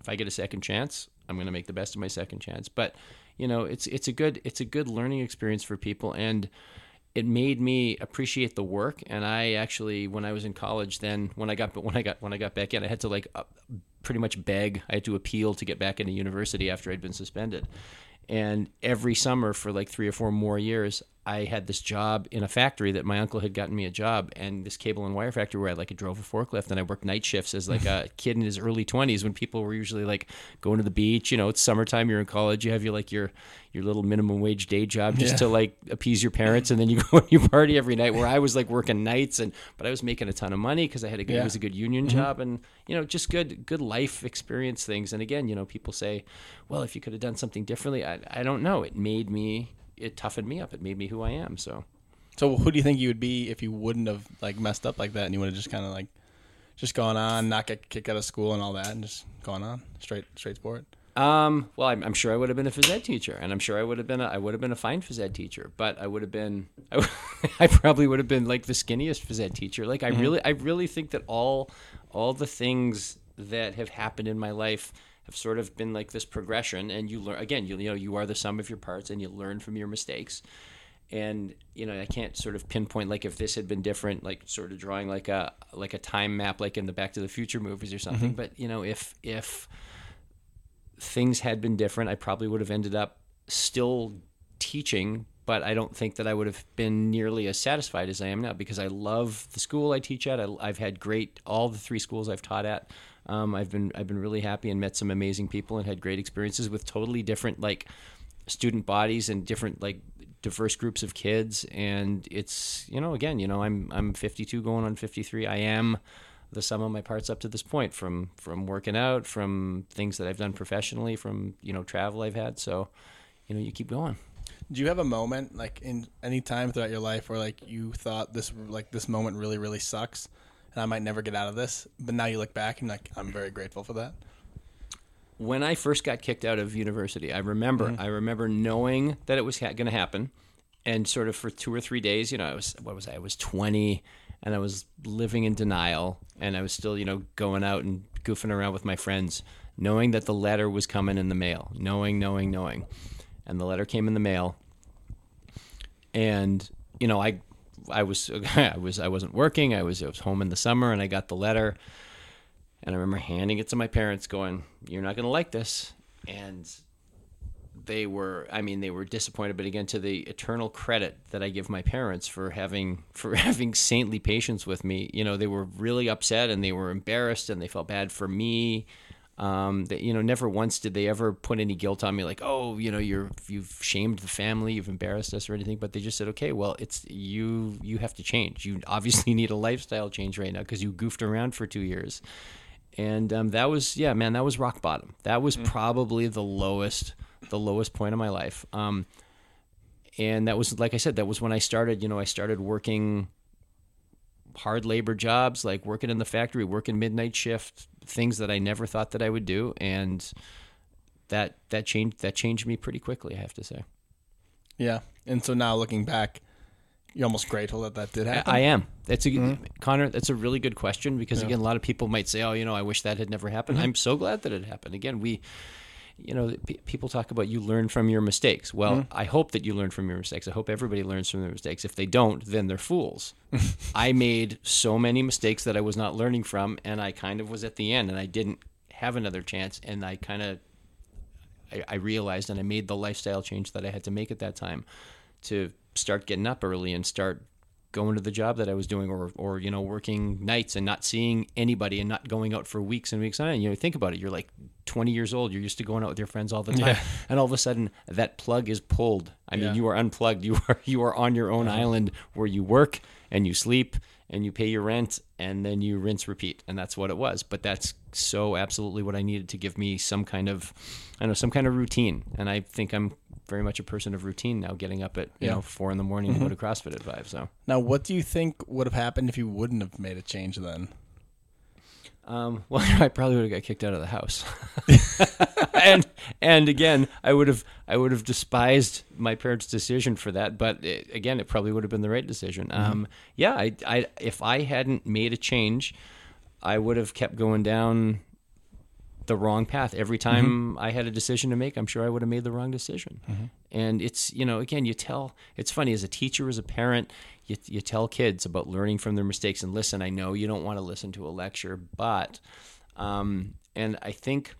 If 0.00 0.08
I 0.08 0.16
get 0.16 0.26
a 0.26 0.30
second 0.30 0.62
chance, 0.62 1.08
I'm 1.28 1.36
going 1.36 1.46
to 1.46 1.52
make 1.52 1.66
the 1.66 1.72
best 1.72 1.94
of 1.94 2.00
my 2.00 2.08
second 2.08 2.40
chance. 2.40 2.68
But 2.68 2.94
you 3.36 3.48
know, 3.48 3.64
it's 3.64 3.86
it's 3.86 4.08
a 4.08 4.12
good 4.12 4.40
it's 4.44 4.60
a 4.60 4.64
good 4.64 4.88
learning 4.88 5.20
experience 5.20 5.62
for 5.62 5.76
people, 5.76 6.12
and 6.12 6.48
it 7.16 7.24
made 7.24 7.60
me 7.60 7.96
appreciate 7.96 8.54
the 8.54 8.62
work. 8.62 9.02
And 9.06 9.24
i 9.24 9.54
actually 9.54 10.06
when 10.06 10.24
i 10.24 10.32
was 10.32 10.44
in 10.44 10.52
college 10.52 10.98
then 11.00 11.30
when 11.34 11.50
i 11.50 11.54
got 11.54 11.74
when 11.82 11.96
i 11.96 12.02
got 12.02 12.20
when 12.20 12.32
i 12.32 12.36
got 12.36 12.54
back 12.54 12.74
in 12.74 12.84
i 12.84 12.86
had 12.86 13.00
to 13.00 13.08
like 13.08 13.26
uh, 13.34 13.44
pretty 14.02 14.20
much 14.20 14.44
beg. 14.44 14.82
I 14.88 14.96
had 14.96 15.04
to 15.06 15.16
appeal 15.16 15.54
to 15.54 15.64
get 15.64 15.80
back 15.80 15.98
into 15.98 16.12
university 16.12 16.70
after 16.70 16.92
i'd 16.92 17.00
been 17.00 17.14
suspended. 17.14 17.66
And 18.28 18.68
every 18.82 19.14
summer 19.14 19.52
for 19.52 19.72
like 19.72 19.88
three 19.88 20.06
or 20.06 20.12
four 20.12 20.30
more 20.30 20.58
years 20.58 21.02
I 21.26 21.42
had 21.42 21.66
this 21.66 21.80
job 21.80 22.28
in 22.30 22.44
a 22.44 22.48
factory 22.48 22.92
that 22.92 23.04
my 23.04 23.18
uncle 23.18 23.40
had 23.40 23.52
gotten 23.52 23.74
me 23.74 23.84
a 23.84 23.90
job, 23.90 24.30
and 24.36 24.64
this 24.64 24.76
cable 24.76 25.06
and 25.06 25.14
wire 25.14 25.32
factory 25.32 25.60
where 25.60 25.70
I 25.70 25.72
like 25.72 25.94
drove 25.96 26.20
a 26.20 26.22
forklift, 26.22 26.70
and 26.70 26.78
I 26.78 26.84
worked 26.84 27.04
night 27.04 27.24
shifts 27.24 27.52
as 27.52 27.68
like 27.68 27.84
a 27.84 28.08
kid 28.16 28.36
in 28.36 28.42
his 28.42 28.58
early 28.58 28.84
twenties 28.84 29.24
when 29.24 29.34
people 29.34 29.64
were 29.64 29.74
usually 29.74 30.04
like 30.04 30.28
going 30.60 30.76
to 30.76 30.84
the 30.84 30.90
beach. 30.90 31.32
You 31.32 31.36
know, 31.36 31.48
it's 31.48 31.60
summertime, 31.60 32.08
you're 32.08 32.20
in 32.20 32.26
college, 32.26 32.64
you 32.64 32.70
have 32.70 32.84
your 32.84 32.92
like 32.92 33.10
your 33.10 33.32
your 33.72 33.82
little 33.82 34.04
minimum 34.04 34.40
wage 34.40 34.68
day 34.68 34.86
job 34.86 35.18
just 35.18 35.32
yeah. 35.32 35.38
to 35.38 35.48
like 35.48 35.76
appease 35.90 36.22
your 36.22 36.30
parents, 36.30 36.70
and 36.70 36.78
then 36.78 36.88
you 36.88 37.02
go 37.10 37.18
and 37.18 37.32
you 37.32 37.40
party 37.40 37.76
every 37.76 37.96
night. 37.96 38.14
Where 38.14 38.26
I 38.26 38.38
was 38.38 38.54
like 38.54 38.70
working 38.70 39.02
nights, 39.02 39.40
and 39.40 39.52
but 39.78 39.88
I 39.88 39.90
was 39.90 40.04
making 40.04 40.28
a 40.28 40.32
ton 40.32 40.52
of 40.52 40.60
money 40.60 40.86
because 40.86 41.02
I 41.02 41.08
had 41.08 41.18
a 41.18 41.24
good, 41.24 41.34
yeah. 41.34 41.40
it 41.40 41.44
was 41.44 41.56
a 41.56 41.60
good 41.60 41.74
union 41.74 42.06
mm-hmm. 42.06 42.16
job, 42.16 42.38
and 42.38 42.60
you 42.86 42.94
know, 42.94 43.02
just 43.02 43.30
good 43.30 43.66
good 43.66 43.80
life 43.80 44.22
experience 44.22 44.86
things. 44.86 45.12
And 45.12 45.20
again, 45.20 45.48
you 45.48 45.56
know, 45.56 45.64
people 45.64 45.92
say, 45.92 46.24
well, 46.68 46.82
if 46.82 46.94
you 46.94 47.00
could 47.00 47.14
have 47.14 47.20
done 47.20 47.34
something 47.34 47.64
differently, 47.64 48.04
I 48.04 48.20
I 48.30 48.44
don't 48.44 48.62
know. 48.62 48.84
It 48.84 48.94
made 48.94 49.28
me 49.28 49.72
it 49.96 50.16
toughened 50.16 50.46
me 50.46 50.60
up. 50.60 50.74
It 50.74 50.82
made 50.82 50.98
me 50.98 51.06
who 51.06 51.22
I 51.22 51.30
am. 51.30 51.56
So, 51.56 51.84
so 52.36 52.56
who 52.56 52.70
do 52.70 52.76
you 52.78 52.82
think 52.82 52.98
you 52.98 53.08
would 53.08 53.20
be 53.20 53.50
if 53.50 53.62
you 53.62 53.72
wouldn't 53.72 54.08
have 54.08 54.26
like 54.40 54.58
messed 54.58 54.86
up 54.86 54.98
like 54.98 55.12
that 55.14 55.24
and 55.24 55.34
you 55.34 55.40
would 55.40 55.46
have 55.46 55.54
just 55.54 55.70
kind 55.70 55.84
of 55.84 55.92
like 55.92 56.06
just 56.76 56.94
gone 56.94 57.16
on, 57.16 57.48
not 57.48 57.66
get 57.66 57.88
kicked 57.88 58.08
out 58.08 58.16
of 58.16 58.24
school 58.24 58.52
and 58.52 58.62
all 58.62 58.74
that, 58.74 58.88
and 58.88 59.02
just 59.02 59.24
gone 59.42 59.62
on 59.62 59.82
straight 60.00 60.24
straight 60.36 60.56
sport? 60.56 60.84
Um, 61.16 61.70
well, 61.76 61.88
I'm, 61.88 62.04
I'm, 62.04 62.12
sure 62.12 62.30
I 62.30 62.36
would 62.36 62.50
have 62.50 62.56
been 62.56 62.66
a 62.66 62.70
phys 62.70 62.90
ed 62.90 63.02
teacher, 63.02 63.38
and 63.40 63.50
I'm 63.50 63.58
sure 63.58 63.78
I 63.78 63.82
would 63.82 63.96
have 63.96 64.06
been 64.06 64.20
a, 64.20 64.26
I 64.26 64.36
would 64.36 64.52
have 64.52 64.60
been 64.60 64.72
a 64.72 64.76
fine 64.76 65.00
phys 65.00 65.18
ed 65.18 65.34
teacher, 65.34 65.70
but 65.78 65.98
I 65.98 66.06
would 66.06 66.20
have 66.20 66.30
been 66.30 66.68
I, 66.92 67.08
I 67.60 67.66
probably 67.66 68.06
would 68.06 68.18
have 68.18 68.28
been 68.28 68.44
like 68.44 68.66
the 68.66 68.74
skinniest 68.74 69.26
phys 69.26 69.40
ed 69.40 69.54
teacher. 69.54 69.86
Like 69.86 70.02
I 70.02 70.10
mm-hmm. 70.10 70.20
really 70.20 70.44
I 70.44 70.50
really 70.50 70.86
think 70.86 71.10
that 71.10 71.22
all 71.26 71.70
all 72.10 72.34
the 72.34 72.46
things 72.46 73.18
that 73.38 73.74
have 73.74 73.88
happened 73.88 74.28
in 74.28 74.38
my 74.38 74.50
life 74.50 74.92
have 75.26 75.36
sort 75.36 75.58
of 75.58 75.76
been 75.76 75.92
like 75.92 76.12
this 76.12 76.24
progression 76.24 76.90
and 76.90 77.10
you 77.10 77.20
learn 77.20 77.38
again 77.38 77.66
you, 77.66 77.76
you 77.78 77.88
know 77.88 77.94
you 77.94 78.16
are 78.16 78.26
the 78.26 78.34
sum 78.34 78.58
of 78.58 78.70
your 78.70 78.78
parts 78.78 79.10
and 79.10 79.20
you 79.20 79.28
learn 79.28 79.58
from 79.60 79.76
your 79.76 79.88
mistakes 79.88 80.42
and 81.12 81.54
you 81.74 81.86
know 81.86 82.00
i 82.00 82.06
can't 82.06 82.36
sort 82.36 82.56
of 82.56 82.68
pinpoint 82.68 83.08
like 83.08 83.24
if 83.24 83.36
this 83.36 83.54
had 83.54 83.68
been 83.68 83.82
different 83.82 84.24
like 84.24 84.42
sort 84.46 84.72
of 84.72 84.78
drawing 84.78 85.08
like 85.08 85.28
a 85.28 85.52
like 85.72 85.94
a 85.94 85.98
time 85.98 86.36
map 86.36 86.60
like 86.60 86.76
in 86.76 86.86
the 86.86 86.92
back 86.92 87.12
to 87.12 87.20
the 87.20 87.28
future 87.28 87.60
movies 87.60 87.92
or 87.92 87.98
something 87.98 88.30
mm-hmm. 88.30 88.36
but 88.36 88.58
you 88.58 88.66
know 88.66 88.82
if 88.82 89.14
if 89.22 89.68
things 90.98 91.40
had 91.40 91.60
been 91.60 91.76
different, 91.76 92.10
I 92.10 92.14
probably 92.14 92.48
would 92.48 92.60
have 92.60 92.70
ended 92.70 92.94
up 92.94 93.18
still 93.48 94.14
teaching, 94.58 95.26
but 95.44 95.62
I 95.62 95.74
don't 95.74 95.94
think 95.94 96.16
that 96.16 96.26
I 96.26 96.34
would 96.34 96.46
have 96.46 96.64
been 96.76 97.10
nearly 97.10 97.46
as 97.46 97.58
satisfied 97.58 98.08
as 98.08 98.20
I 98.20 98.28
am 98.28 98.40
now 98.40 98.52
because 98.52 98.78
I 98.78 98.86
love 98.86 99.46
the 99.52 99.60
school 99.60 99.92
I 99.92 100.00
teach 100.00 100.26
at. 100.26 100.40
I, 100.40 100.46
I've 100.60 100.78
had 100.78 100.98
great 100.98 101.40
all 101.46 101.68
the 101.68 101.78
three 101.78 101.98
schools 101.98 102.28
I've 102.28 102.42
taught 102.42 102.66
at. 102.66 102.90
Um, 103.28 103.54
I've 103.54 103.70
been 103.70 103.92
I've 103.94 104.06
been 104.06 104.18
really 104.18 104.40
happy 104.40 104.70
and 104.70 104.80
met 104.80 104.96
some 104.96 105.10
amazing 105.10 105.48
people 105.48 105.78
and 105.78 105.86
had 105.86 106.00
great 106.00 106.18
experiences 106.18 106.70
with 106.70 106.84
totally 106.84 107.22
different 107.22 107.60
like 107.60 107.86
student 108.46 108.86
bodies 108.86 109.28
and 109.28 109.44
different 109.44 109.82
like 109.82 110.00
diverse 110.42 110.76
groups 110.76 111.02
of 111.02 111.14
kids. 111.14 111.64
And 111.72 112.26
it's 112.30 112.86
you 112.88 113.00
know 113.00 113.14
again 113.14 113.38
you 113.38 113.48
know 113.48 113.62
I'm 113.62 113.90
I'm 113.92 114.12
52 114.14 114.62
going 114.62 114.84
on 114.84 114.96
53 114.96 115.46
I 115.46 115.56
am 115.56 115.98
the 116.52 116.62
sum 116.62 116.80
of 116.80 116.92
my 116.92 117.00
parts 117.00 117.28
up 117.28 117.40
to 117.40 117.48
this 117.48 117.62
point 117.62 117.92
from 117.92 118.30
from 118.36 118.66
working 118.66 118.96
out 118.96 119.26
from 119.26 119.86
things 119.90 120.18
that 120.18 120.28
I've 120.28 120.36
done 120.36 120.52
professionally 120.52 121.16
from 121.16 121.54
you 121.62 121.72
know 121.72 121.82
travel 121.82 122.22
I've 122.22 122.36
had. 122.36 122.58
So 122.58 122.88
you 123.48 123.54
know 123.54 123.60
you 123.60 123.72
keep 123.72 123.88
going. 123.88 124.16
Do 124.70 124.80
you 124.80 124.88
have 124.88 124.98
a 124.98 125.04
moment 125.04 125.56
like 125.56 125.80
in 125.82 126.06
any 126.22 126.40
time 126.40 126.72
throughout 126.72 126.90
your 126.90 127.00
life 127.00 127.28
where 127.28 127.38
like 127.38 127.68
you 127.68 127.92
thought 127.92 128.32
this 128.32 128.52
like 128.68 128.90
this 128.90 129.08
moment 129.08 129.36
really 129.36 129.58
really 129.58 129.78
sucks 129.78 130.28
and 130.76 130.82
I 130.82 130.86
might 130.86 131.02
never 131.02 131.22
get 131.22 131.34
out 131.34 131.48
of 131.48 131.56
this, 131.56 131.88
but 131.98 132.14
now 132.14 132.26
you 132.26 132.38
look 132.38 132.54
back 132.54 132.80
and 132.82 132.88
like 132.88 133.10
I'm 133.16 133.32
very 133.32 133.50
grateful 133.50 133.82
for 133.82 133.94
that. 133.94 134.14
when 135.38 135.62
I 135.62 135.74
first 135.74 136.04
got 136.04 136.22
kicked 136.22 136.44
out 136.44 136.58
of 136.58 136.74
university, 136.74 137.32
I 137.32 137.38
remember 137.38 137.90
mm-hmm. 137.90 138.00
I 138.00 138.06
remember 138.06 138.48
knowing 138.48 139.16
that 139.26 139.38
it 139.38 139.44
was 139.44 139.58
ha- 139.60 139.72
going 139.72 139.86
to 139.86 139.92
happen, 139.92 140.30
and 140.84 141.06
sort 141.06 141.28
of 141.28 141.36
for 141.36 141.50
two 141.50 141.74
or 141.74 141.80
three 141.80 142.00
days, 142.00 142.32
you 142.32 142.38
know, 142.38 142.46
I 142.46 142.54
was 142.54 142.74
what 142.82 142.94
was 142.94 143.08
I? 143.08 143.14
I 143.14 143.18
was 143.18 143.36
twenty, 143.36 144.02
and 144.42 144.54
I 144.54 144.58
was 144.58 144.86
living 145.04 145.44
in 145.44 145.54
denial, 145.54 146.18
and 146.40 146.56
I 146.56 146.62
was 146.62 146.72
still, 146.72 146.96
you 146.96 147.04
know, 147.04 147.22
going 147.36 147.64
out 147.64 147.84
and 147.84 148.04
goofing 148.24 148.50
around 148.50 148.72
with 148.72 148.84
my 148.84 148.96
friends, 148.96 149.42
knowing 149.76 150.12
that 150.12 150.24
the 150.26 150.34
letter 150.34 150.70
was 150.70 150.86
coming 150.86 151.18
in 151.18 151.28
the 151.28 151.34
mail, 151.34 151.70
knowing, 151.74 152.18
knowing, 152.18 152.50
knowing, 152.50 152.86
and 153.46 153.60
the 153.60 153.66
letter 153.66 153.84
came 153.84 154.08
in 154.08 154.14
the 154.14 154.20
mail, 154.20 154.56
and 156.14 156.68
you 157.00 157.08
know, 157.08 157.20
I. 157.20 157.40
I 157.90 158.02
was 158.02 158.30
I 158.56 158.76
was 158.78 158.98
I 158.98 159.08
wasn't 159.08 159.34
working. 159.34 159.74
I 159.74 159.82
was 159.82 160.02
I 160.02 160.06
was 160.06 160.20
home 160.20 160.42
in 160.42 160.48
the 160.48 160.56
summer 160.56 160.92
and 160.92 161.00
I 161.00 161.06
got 161.06 161.28
the 161.28 161.36
letter 161.36 161.76
and 162.82 162.94
I 162.94 162.98
remember 162.98 163.18
handing 163.18 163.58
it 163.58 163.68
to 163.68 163.76
my 163.76 163.88
parents, 163.88 164.26
going, 164.26 164.64
"You're 164.88 165.02
not 165.02 165.16
going 165.16 165.24
to 165.24 165.30
like 165.30 165.50
this." 165.50 165.92
And 166.28 166.68
they 167.86 168.06
were, 168.06 168.46
I 168.50 168.62
mean, 168.62 168.80
they 168.80 168.90
were 168.90 169.04
disappointed. 169.04 169.56
But 169.56 169.66
again, 169.66 169.86
to 169.86 169.98
the 169.98 170.20
eternal 170.20 170.68
credit 170.68 171.18
that 171.30 171.42
I 171.42 171.48
give 171.48 171.68
my 171.68 171.82
parents 171.82 172.26
for 172.26 172.50
having 172.50 173.04
for 173.12 173.34
having 173.34 173.74
saintly 173.74 174.18
patience 174.18 174.66
with 174.66 174.84
me, 174.84 175.10
you 175.12 175.24
know, 175.24 175.36
they 175.36 175.46
were 175.46 175.64
really 175.64 176.08
upset 176.08 176.50
and 176.50 176.62
they 176.62 176.72
were 176.72 176.90
embarrassed 176.90 177.50
and 177.50 177.60
they 177.60 177.68
felt 177.68 177.88
bad 177.88 178.12
for 178.12 178.28
me. 178.28 178.86
Um, 179.38 179.84
that 179.86 180.00
you 180.00 180.14
know, 180.14 180.22
never 180.22 180.48
once 180.48 180.78
did 180.78 180.94
they 180.94 181.08
ever 181.08 181.30
put 181.32 181.60
any 181.60 181.74
guilt 181.74 182.02
on 182.02 182.16
me, 182.16 182.24
like, 182.24 182.40
"Oh, 182.42 182.78
you 182.78 182.90
know, 182.90 182.98
you're 182.98 183.30
you've 183.48 183.76
shamed 183.82 184.20
the 184.20 184.28
family, 184.28 184.72
you've 184.72 184.88
embarrassed 184.88 185.34
us, 185.34 185.50
or 185.50 185.54
anything." 185.54 185.76
But 185.76 185.92
they 185.92 186.00
just 186.00 186.16
said, 186.16 186.28
"Okay, 186.28 186.52
well, 186.52 186.74
it's 186.78 187.04
you. 187.10 187.78
You 187.82 187.98
have 187.98 188.14
to 188.14 188.22
change. 188.22 188.64
You 188.64 188.80
obviously 188.86 189.34
need 189.40 189.50
a 189.50 189.56
lifestyle 189.56 190.08
change 190.08 190.38
right 190.38 190.52
now 190.52 190.60
because 190.60 190.82
you 190.82 190.90
goofed 190.90 191.22
around 191.22 191.54
for 191.54 191.66
two 191.66 191.80
years." 191.80 192.22
and 192.98 193.32
um, 193.32 193.48
that 193.48 193.68
was 193.68 193.96
yeah 193.96 194.14
man 194.14 194.32
that 194.32 194.44
was 194.44 194.58
rock 194.58 194.80
bottom 194.82 195.14
that 195.22 195.42
was 195.42 195.56
probably 195.56 196.26
the 196.26 196.42
lowest 196.42 197.14
the 197.50 197.58
lowest 197.58 197.92
point 197.92 198.12
of 198.12 198.18
my 198.18 198.28
life 198.28 198.64
um, 198.72 199.06
and 200.18 200.48
that 200.48 200.56
was 200.56 200.78
like 200.78 200.94
i 200.94 200.96
said 200.96 201.16
that 201.16 201.26
was 201.26 201.40
when 201.40 201.52
i 201.52 201.58
started 201.58 202.02
you 202.02 202.08
know 202.08 202.18
i 202.18 202.24
started 202.24 202.60
working 202.60 203.28
hard 204.56 204.84
labor 204.84 205.14
jobs 205.14 205.64
like 205.64 205.84
working 205.84 206.08
in 206.08 206.18
the 206.18 206.24
factory 206.24 206.64
working 206.64 206.98
midnight 206.98 207.36
shift 207.36 207.88
things 208.06 208.38
that 208.38 208.50
i 208.50 208.58
never 208.58 208.86
thought 208.86 209.10
that 209.10 209.22
i 209.22 209.28
would 209.28 209.44
do 209.44 209.74
and 209.78 210.32
that 211.28 211.56
that 211.70 211.84
changed 211.84 212.20
that 212.20 212.34
changed 212.34 212.66
me 212.66 212.76
pretty 212.76 212.98
quickly 212.98 213.34
i 213.36 213.38
have 213.38 213.54
to 213.54 213.64
say 213.64 213.84
Yeah, 214.78 215.00
and 215.26 215.42
so 215.42 215.54
now 215.54 215.74
looking 215.76 216.04
back, 216.04 216.42
you're 217.14 217.24
almost 217.26 217.48
grateful 217.48 217.82
that 217.82 217.94
that 217.94 218.12
did 218.12 218.26
happen. 218.26 218.52
I 218.52 218.60
am. 218.60 218.86
That's 219.06 219.24
a 219.24 219.30
mm-hmm. 219.30 219.64
Connor. 219.80 220.08
That's 220.10 220.28
a 220.28 220.34
really 220.34 220.58
good 220.58 220.74
question 220.74 221.18
because 221.18 221.42
again, 221.42 221.58
a 221.58 221.62
lot 221.62 221.76
of 221.76 221.82
people 221.82 222.08
might 222.08 222.28
say, 222.28 222.42
"Oh, 222.42 222.52
you 222.52 222.64
know, 222.64 222.74
I 222.74 222.82
wish 222.82 223.02
that 223.02 223.18
had 223.18 223.30
never 223.30 223.48
happened." 223.48 223.78
Mm-hmm. 223.78 223.84
I'm 223.84 223.94
so 223.94 224.16
glad 224.16 224.42
that 224.42 224.52
it 224.52 224.64
happened. 224.64 224.94
Again, 224.94 225.20
we, 225.20 225.40
you 226.18 226.34
know, 226.34 226.54
p- 226.66 226.80
people 226.86 227.08
talk 227.08 227.30
about 227.30 227.48
you 227.48 227.60
learn 227.60 227.88
from 227.88 228.08
your 228.08 228.20
mistakes. 228.20 228.72
Well, 228.72 228.96
mm-hmm. 228.96 229.16
I 229.18 229.24
hope 229.24 229.52
that 229.52 229.64
you 229.64 229.74
learn 229.74 229.90
from 229.90 230.08
your 230.08 230.18
mistakes. 230.18 230.48
I 230.48 230.52
hope 230.52 230.68
everybody 230.68 231.02
learns 231.02 231.28
from 231.28 231.42
their 231.42 231.50
mistakes. 231.50 231.84
If 231.84 231.94
they 231.94 232.06
don't, 232.06 232.44
then 232.44 232.66
they're 232.66 232.78
fools. 232.78 233.34
I 233.94 234.12
made 234.12 234.58
so 234.62 234.98
many 234.98 235.22
mistakes 235.22 235.64
that 235.64 235.76
I 235.76 235.80
was 235.80 235.96
not 235.96 236.14
learning 236.14 236.44
from, 236.44 236.78
and 236.84 237.00
I 237.00 237.12
kind 237.12 237.40
of 237.40 237.50
was 237.50 237.64
at 237.64 237.76
the 237.76 237.92
end, 237.92 238.10
and 238.10 238.18
I 238.18 238.26
didn't 238.26 238.60
have 238.92 239.16
another 239.16 239.42
chance, 239.42 239.80
and 239.84 240.04
I 240.04 240.16
kind 240.16 240.42
of 240.42 240.58
I, 241.72 241.84
I 241.88 241.94
realized 241.96 242.50
and 242.50 242.58
I 242.58 242.62
made 242.62 242.88
the 242.88 242.96
lifestyle 242.96 243.42
change 243.42 243.72
that 243.72 243.84
I 243.84 243.90
had 243.90 244.04
to 244.04 244.10
make 244.10 244.30
at 244.30 244.38
that 244.40 244.56
time 244.56 244.84
to 245.42 245.72
start 245.94 246.26
getting 246.26 246.46
up 246.46 246.64
early 246.64 246.92
and 246.92 247.04
start 247.04 247.42
going 247.96 248.14
to 248.14 248.20
the 248.20 248.30
job 248.30 248.58
that 248.58 248.68
I 248.68 248.74
was 248.74 248.86
doing 248.86 249.10
or 249.10 249.32
or 249.34 249.58
you 249.58 249.70
know 249.70 249.80
working 249.80 250.44
nights 250.44 250.76
and 250.76 250.84
not 250.86 251.02
seeing 251.02 251.48
anybody 251.56 251.98
and 251.98 252.08
not 252.08 252.28
going 252.28 252.54
out 252.54 252.66
for 252.68 252.80
weeks 252.80 253.12
and 253.12 253.20
weeks 253.20 253.40
on 253.40 253.48
end. 253.48 253.62
You 253.62 253.70
know, 253.70 253.74
think 253.74 253.96
about 253.96 254.12
it. 254.12 254.20
You're 254.20 254.30
like 254.30 254.48
20 254.84 255.10
years 255.10 255.34
old. 255.34 255.50
You're 255.50 255.62
used 255.62 255.78
to 255.78 255.84
going 255.84 256.04
out 256.04 256.10
with 256.10 256.18
your 256.18 256.28
friends 256.28 256.52
all 256.52 256.62
the 256.62 256.72
time, 256.72 256.94
Yeah. 256.94 257.00
and 257.28 257.38
all 257.40 257.46
of 257.46 257.52
a 257.52 257.58
sudden 257.58 257.90
that 258.06 258.38
plug 258.38 258.68
is 258.68 258.80
pulled. 258.80 259.32
I 259.48 259.56
mean, 259.56 259.74
you 259.74 259.88
are 259.88 259.96
unplugged. 259.96 260.44
You 260.46 260.60
are 260.68 260.78
you 260.84 261.02
are 261.02 261.16
on 261.16 261.34
your 261.34 261.50
own 261.50 261.66
uh-huh. 261.66 261.80
island 261.80 262.12
where 262.34 262.46
you 262.46 262.62
work 262.62 263.00
and 263.30 263.46
you 263.46 263.54
sleep 263.54 263.96
and 264.30 264.44
you 264.44 264.52
pay 264.52 264.66
your 264.66 264.82
rent 264.82 265.20
and 265.38 265.64
then 265.64 265.80
you 265.80 265.98
rinse 265.98 266.26
repeat. 266.28 266.62
And 266.66 266.78
that's 266.78 266.96
what 266.96 267.10
it 267.10 267.16
was. 267.16 267.42
But 267.42 267.62
that's 267.62 267.94
so 268.12 268.56
absolutely 268.56 269.02
what 269.02 269.14
i 269.14 269.20
needed 269.20 269.46
to 269.46 269.58
give 269.58 269.76
me 269.76 269.98
some 269.98 270.24
kind 270.24 270.48
of 270.48 270.72
i 271.20 271.24
don't 271.24 271.28
know 271.28 271.34
some 271.34 271.50
kind 271.50 271.66
of 271.66 271.76
routine. 271.76 272.24
And 272.38 272.48
i 272.48 272.60
think 272.60 272.92
i'm 272.94 273.14
very 273.48 273.62
much 273.62 273.78
a 273.78 273.82
person 273.82 274.14
of 274.14 274.24
routine 274.24 274.60
now 274.60 274.72
getting 274.72 275.02
up 275.02 275.16
at 275.18 275.28
you 275.38 275.48
Yeah. 275.48 275.54
know 275.54 275.60
four 275.60 275.90
in 275.92 275.98
the 275.98 276.04
morning 276.04 276.32
to 276.32 276.38
go 276.38 276.46
mm-hmm. 276.46 276.54
to 276.54 276.60
crossfit 276.60 276.94
at 276.94 277.02
five 277.02 277.28
so. 277.28 277.48
Now, 277.66 277.78
what 277.78 278.04
do 278.04 278.14
you 278.14 278.22
think 278.22 278.56
would 278.66 278.86
have 278.86 278.94
happened 278.94 279.28
if 279.28 279.38
you 279.38 279.48
wouldn't 279.48 279.82
have 279.82 279.98
made 279.98 280.16
a 280.16 280.22
change 280.22 280.56
then? 280.56 280.88
Um, 282.26 282.64
well, 282.68 282.84
I 283.02 283.08
probably 283.08 283.36
would 283.36 283.42
have 283.42 283.50
got 283.50 283.62
kicked 283.62 283.84
out 283.84 283.94
of 283.94 284.00
the 284.00 284.06
house, 284.06 284.44
and 285.74 286.06
and 286.42 286.68
again, 286.68 287.08
I 287.22 287.32
would 287.32 287.48
have 287.48 287.64
I 287.86 287.96
would 287.96 288.12
have 288.12 288.24
despised 288.24 289.04
my 289.16 289.34
parents' 289.34 289.66
decision 289.66 290.16
for 290.16 290.32
that. 290.32 290.58
But 290.58 290.84
it, 290.84 291.08
again, 291.14 291.38
it 291.40 291.46
probably 291.46 291.72
would 291.72 291.84
have 291.84 291.90
been 291.90 292.02
the 292.02 292.10
right 292.10 292.26
decision. 292.26 292.72
Um, 292.72 293.06
yeah, 293.36 293.54
I, 293.54 293.72
I 293.86 294.06
if 294.20 294.42
I 294.42 294.62
hadn't 294.62 295.06
made 295.06 295.32
a 295.32 295.36
change, 295.36 295.94
I 296.62 296.78
would 296.78 296.96
have 296.96 297.14
kept 297.14 297.36
going 297.36 297.62
down 297.62 298.20
the 299.26 299.36
wrong 299.36 299.66
path 299.66 299.94
every 299.94 300.18
time 300.18 300.78
I 300.78 300.90
had 300.90 301.06
a 301.06 301.10
decision 301.10 301.50
to 301.50 301.56
make. 301.56 301.76
I'm 301.76 301.86
sure 301.86 302.04
I 302.04 302.08
would 302.08 302.22
have 302.22 302.28
made 302.28 302.44
the 302.44 302.52
wrong 302.52 302.70
decision. 302.70 303.20
And 303.72 304.00
it's 304.00 304.32
you 304.32 304.44
know 304.44 304.60
again, 304.60 304.84
you 304.84 304.94
tell. 304.94 305.34
It's 305.56 305.70
funny 305.70 305.92
as 305.92 306.02
a 306.04 306.08
teacher, 306.08 306.48
as 306.48 306.58
a 306.58 306.62
parent, 306.62 307.12
you 307.46 307.56
you 307.66 307.80
tell 307.80 308.08
kids 308.08 308.44
about 308.46 308.68
learning 308.68 308.98
from 308.98 309.14
their 309.14 309.24
mistakes. 309.24 309.62
And 309.62 309.74
listen, 309.74 310.02
I 310.02 310.10
know 310.10 310.32
you 310.32 310.46
don't 310.46 310.64
want 310.64 310.78
to 310.78 310.82
listen 310.82 311.12
to 311.12 311.26
a 311.26 311.30
lecture, 311.30 311.76
but 311.96 312.40
um, 312.96 313.54
and 313.74 313.98
I 314.02 314.12
think 314.12 314.54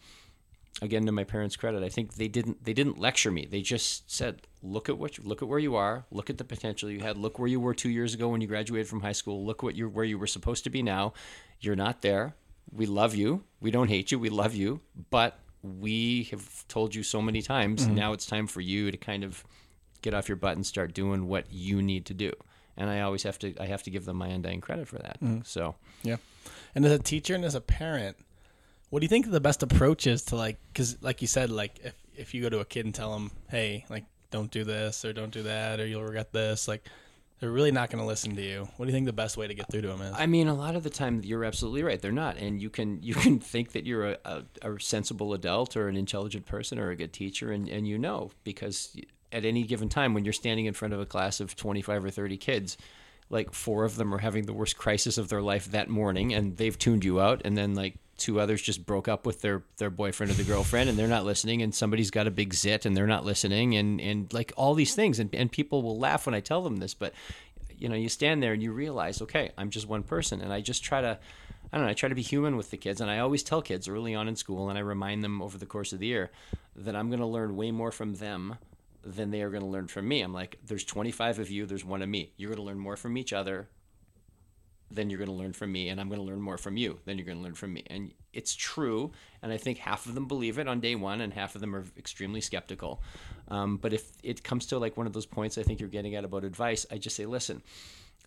again 0.82 1.06
to 1.06 1.12
my 1.12 1.24
parents' 1.24 1.56
credit, 1.56 1.82
I 1.82 1.88
think 1.88 2.14
they 2.14 2.28
didn't 2.28 2.64
they 2.64 2.72
didn't 2.72 2.98
lecture 2.98 3.30
me. 3.30 3.46
They 3.46 3.62
just 3.62 4.10
said, 4.10 4.42
look 4.62 4.88
at 4.88 4.98
what 4.98 5.18
you, 5.18 5.24
look 5.24 5.42
at 5.42 5.48
where 5.48 5.58
you 5.58 5.74
are, 5.76 6.04
look 6.10 6.30
at 6.30 6.38
the 6.38 6.44
potential 6.44 6.90
you 6.90 7.00
had, 7.00 7.16
look 7.16 7.38
where 7.38 7.48
you 7.48 7.60
were 7.60 7.74
two 7.74 7.90
years 7.90 8.14
ago 8.14 8.28
when 8.28 8.40
you 8.40 8.46
graduated 8.46 8.88
from 8.88 9.00
high 9.00 9.12
school, 9.12 9.44
look 9.44 9.62
what 9.62 9.74
you're 9.74 9.88
where 9.88 10.04
you 10.04 10.18
were 10.18 10.26
supposed 10.26 10.64
to 10.64 10.70
be 10.70 10.82
now. 10.82 11.12
You're 11.60 11.76
not 11.76 12.02
there. 12.02 12.34
We 12.72 12.86
love 12.86 13.14
you. 13.14 13.44
We 13.60 13.70
don't 13.70 13.88
hate 13.88 14.10
you. 14.10 14.18
We 14.18 14.28
love 14.28 14.54
you, 14.54 14.80
but 15.10 15.38
we 15.62 16.24
have 16.24 16.66
told 16.68 16.94
you 16.94 17.02
so 17.02 17.20
many 17.22 17.42
times. 17.42 17.84
Mm-hmm. 17.84 17.94
Now 17.94 18.12
it's 18.12 18.26
time 18.26 18.46
for 18.46 18.60
you 18.60 18.90
to 18.90 18.96
kind 18.96 19.24
of 19.24 19.44
get 20.02 20.14
off 20.14 20.28
your 20.28 20.36
butt 20.36 20.56
and 20.56 20.66
start 20.66 20.94
doing 20.94 21.26
what 21.26 21.46
you 21.50 21.82
need 21.82 22.06
to 22.06 22.14
do. 22.14 22.32
And 22.76 22.90
I 22.90 23.00
always 23.00 23.22
have 23.22 23.38
to 23.40 23.54
I 23.58 23.66
have 23.66 23.82
to 23.84 23.90
give 23.90 24.04
them 24.04 24.16
my 24.16 24.28
undying 24.28 24.60
credit 24.60 24.86
for 24.86 24.98
that. 24.98 25.20
Mm-hmm. 25.20 25.40
So 25.44 25.76
Yeah. 26.02 26.16
And 26.74 26.84
as 26.84 26.92
a 26.92 26.98
teacher 26.98 27.34
and 27.34 27.44
as 27.44 27.54
a 27.54 27.60
parent, 27.60 28.16
what 28.90 29.00
do 29.00 29.04
you 29.04 29.08
think 29.08 29.30
the 29.30 29.40
best 29.40 29.62
approach 29.62 30.06
is 30.06 30.22
to 30.24 30.36
like, 30.36 30.58
because 30.68 31.02
like 31.02 31.22
you 31.22 31.28
said, 31.28 31.50
like 31.50 31.80
if, 31.82 31.94
if 32.16 32.34
you 32.34 32.42
go 32.42 32.48
to 32.48 32.60
a 32.60 32.64
kid 32.64 32.84
and 32.84 32.94
tell 32.94 33.12
them, 33.12 33.30
hey, 33.48 33.84
like, 33.90 34.04
don't 34.30 34.50
do 34.50 34.64
this 34.64 35.04
or 35.04 35.12
don't 35.12 35.32
do 35.32 35.44
that 35.44 35.80
or 35.80 35.86
you'll 35.86 36.02
regret 36.02 36.32
this, 36.32 36.68
like, 36.68 36.86
they're 37.40 37.50
really 37.50 37.72
not 37.72 37.90
going 37.90 38.02
to 38.02 38.06
listen 38.06 38.34
to 38.36 38.42
you. 38.42 38.68
What 38.76 38.86
do 38.86 38.90
you 38.90 38.96
think 38.96 39.06
the 39.06 39.12
best 39.12 39.36
way 39.36 39.46
to 39.46 39.54
get 39.54 39.70
through 39.70 39.82
to 39.82 39.88
them 39.88 40.00
is? 40.00 40.14
I 40.16 40.26
mean, 40.26 40.48
a 40.48 40.54
lot 40.54 40.74
of 40.74 40.82
the 40.82 40.90
time 40.90 41.20
you're 41.22 41.44
absolutely 41.44 41.82
right. 41.82 42.00
They're 42.00 42.12
not, 42.12 42.38
and 42.38 42.60
you 42.60 42.70
can 42.70 43.02
you 43.02 43.14
can 43.14 43.38
think 43.40 43.72
that 43.72 43.86
you're 43.86 44.12
a, 44.12 44.18
a, 44.24 44.70
a 44.72 44.80
sensible 44.80 45.34
adult 45.34 45.76
or 45.76 45.88
an 45.88 45.96
intelligent 45.96 46.46
person 46.46 46.78
or 46.78 46.90
a 46.90 46.96
good 46.96 47.12
teacher, 47.12 47.52
and, 47.52 47.68
and 47.68 47.86
you 47.86 47.98
know 47.98 48.30
because 48.44 48.96
at 49.32 49.44
any 49.44 49.64
given 49.64 49.88
time 49.88 50.14
when 50.14 50.24
you're 50.24 50.32
standing 50.32 50.66
in 50.66 50.72
front 50.72 50.94
of 50.94 51.00
a 51.00 51.06
class 51.06 51.40
of 51.40 51.56
25 51.56 52.04
or 52.04 52.10
30 52.10 52.36
kids, 52.36 52.78
like 53.28 53.52
four 53.52 53.84
of 53.84 53.96
them 53.96 54.14
are 54.14 54.18
having 54.18 54.46
the 54.46 54.52
worst 54.52 54.78
crisis 54.78 55.18
of 55.18 55.28
their 55.28 55.42
life 55.42 55.66
that 55.72 55.90
morning, 55.90 56.32
and 56.32 56.56
they've 56.56 56.78
tuned 56.78 57.04
you 57.04 57.20
out, 57.20 57.42
and 57.44 57.56
then 57.56 57.74
like 57.74 57.96
two 58.16 58.40
others 58.40 58.62
just 58.62 58.86
broke 58.86 59.08
up 59.08 59.26
with 59.26 59.42
their 59.42 59.62
their 59.76 59.90
boyfriend 59.90 60.30
or 60.30 60.34
the 60.34 60.44
girlfriend 60.44 60.88
and 60.88 60.98
they're 60.98 61.06
not 61.06 61.24
listening 61.24 61.62
and 61.62 61.74
somebody's 61.74 62.10
got 62.10 62.26
a 62.26 62.30
big 62.30 62.54
zit 62.54 62.86
and 62.86 62.96
they're 62.96 63.06
not 63.06 63.24
listening 63.24 63.76
and 63.76 64.00
and 64.00 64.32
like 64.32 64.52
all 64.56 64.74
these 64.74 64.94
things 64.94 65.18
and, 65.18 65.34
and 65.34 65.52
people 65.52 65.82
will 65.82 65.98
laugh 65.98 66.26
when 66.26 66.34
I 66.34 66.40
tell 66.40 66.62
them 66.62 66.76
this 66.76 66.94
but 66.94 67.12
you 67.78 67.88
know 67.88 67.94
you 67.94 68.08
stand 68.08 68.42
there 68.42 68.52
and 68.52 68.62
you 68.62 68.72
realize 68.72 69.20
okay 69.20 69.50
I'm 69.58 69.70
just 69.70 69.86
one 69.86 70.02
person 70.02 70.40
and 70.40 70.52
I 70.52 70.60
just 70.60 70.82
try 70.82 71.00
to 71.00 71.18
I 71.72 71.76
I 71.76 71.78
don't 71.78 71.86
know. 71.86 71.90
I 71.90 71.94
try 71.94 72.08
to 72.08 72.14
be 72.14 72.22
human 72.22 72.56
with 72.56 72.70
the 72.70 72.76
kids, 72.76 73.00
and 73.00 73.10
I 73.10 73.18
always 73.18 73.42
tell 73.42 73.60
kids 73.60 73.88
early 73.88 74.14
on 74.14 74.28
in 74.28 74.36
school, 74.36 74.68
and 74.68 74.78
I 74.78 74.82
remind 74.82 75.24
them 75.24 75.42
over 75.42 75.58
the 75.58 75.66
course 75.66 75.92
of 75.92 75.98
the 75.98 76.06
year 76.06 76.30
that 76.76 76.94
I'm 76.94 77.08
going 77.08 77.20
to 77.20 77.26
learn 77.26 77.56
way 77.56 77.70
more 77.70 77.90
from 77.90 78.14
them 78.14 78.56
than 79.04 79.30
they 79.30 79.42
are 79.42 79.50
going 79.50 79.62
to 79.62 79.68
learn 79.68 79.88
from 79.88 80.06
me. 80.08 80.20
I'm 80.20 80.32
like, 80.32 80.58
there's 80.64 80.84
25 80.84 81.38
of 81.38 81.50
you, 81.50 81.66
there's 81.66 81.84
one 81.84 82.02
of 82.02 82.08
me. 82.08 82.32
You're 82.36 82.50
going 82.50 82.58
to 82.58 82.62
learn 82.62 82.78
more 82.78 82.96
from 82.96 83.16
each 83.16 83.32
other 83.32 83.68
than 84.90 85.10
you're 85.10 85.18
going 85.18 85.30
to 85.30 85.34
learn 85.34 85.52
from 85.52 85.72
me, 85.72 85.88
and 85.88 86.00
I'm 86.00 86.08
going 86.08 86.20
to 86.20 86.26
learn 86.26 86.40
more 86.40 86.58
from 86.58 86.76
you 86.76 86.98
then 87.04 87.18
you're 87.18 87.26
going 87.26 87.38
to 87.38 87.42
learn 87.44 87.54
from 87.54 87.72
me. 87.72 87.84
And 87.88 88.12
it's 88.32 88.54
true, 88.54 89.12
and 89.42 89.52
I 89.52 89.56
think 89.56 89.78
half 89.78 90.06
of 90.06 90.14
them 90.14 90.26
believe 90.26 90.58
it 90.58 90.68
on 90.68 90.80
day 90.80 90.94
one, 90.94 91.20
and 91.20 91.32
half 91.32 91.54
of 91.54 91.60
them 91.60 91.74
are 91.74 91.84
extremely 91.96 92.40
skeptical. 92.40 93.02
Um, 93.48 93.76
but 93.78 93.92
if 93.92 94.10
it 94.22 94.42
comes 94.42 94.66
to 94.66 94.78
like 94.78 94.96
one 94.96 95.06
of 95.06 95.12
those 95.12 95.26
points 95.26 95.58
I 95.58 95.62
think 95.62 95.80
you're 95.80 95.88
getting 95.88 96.14
at 96.14 96.24
about 96.24 96.44
advice, 96.44 96.86
I 96.90 96.98
just 96.98 97.16
say, 97.16 97.26
listen, 97.26 97.62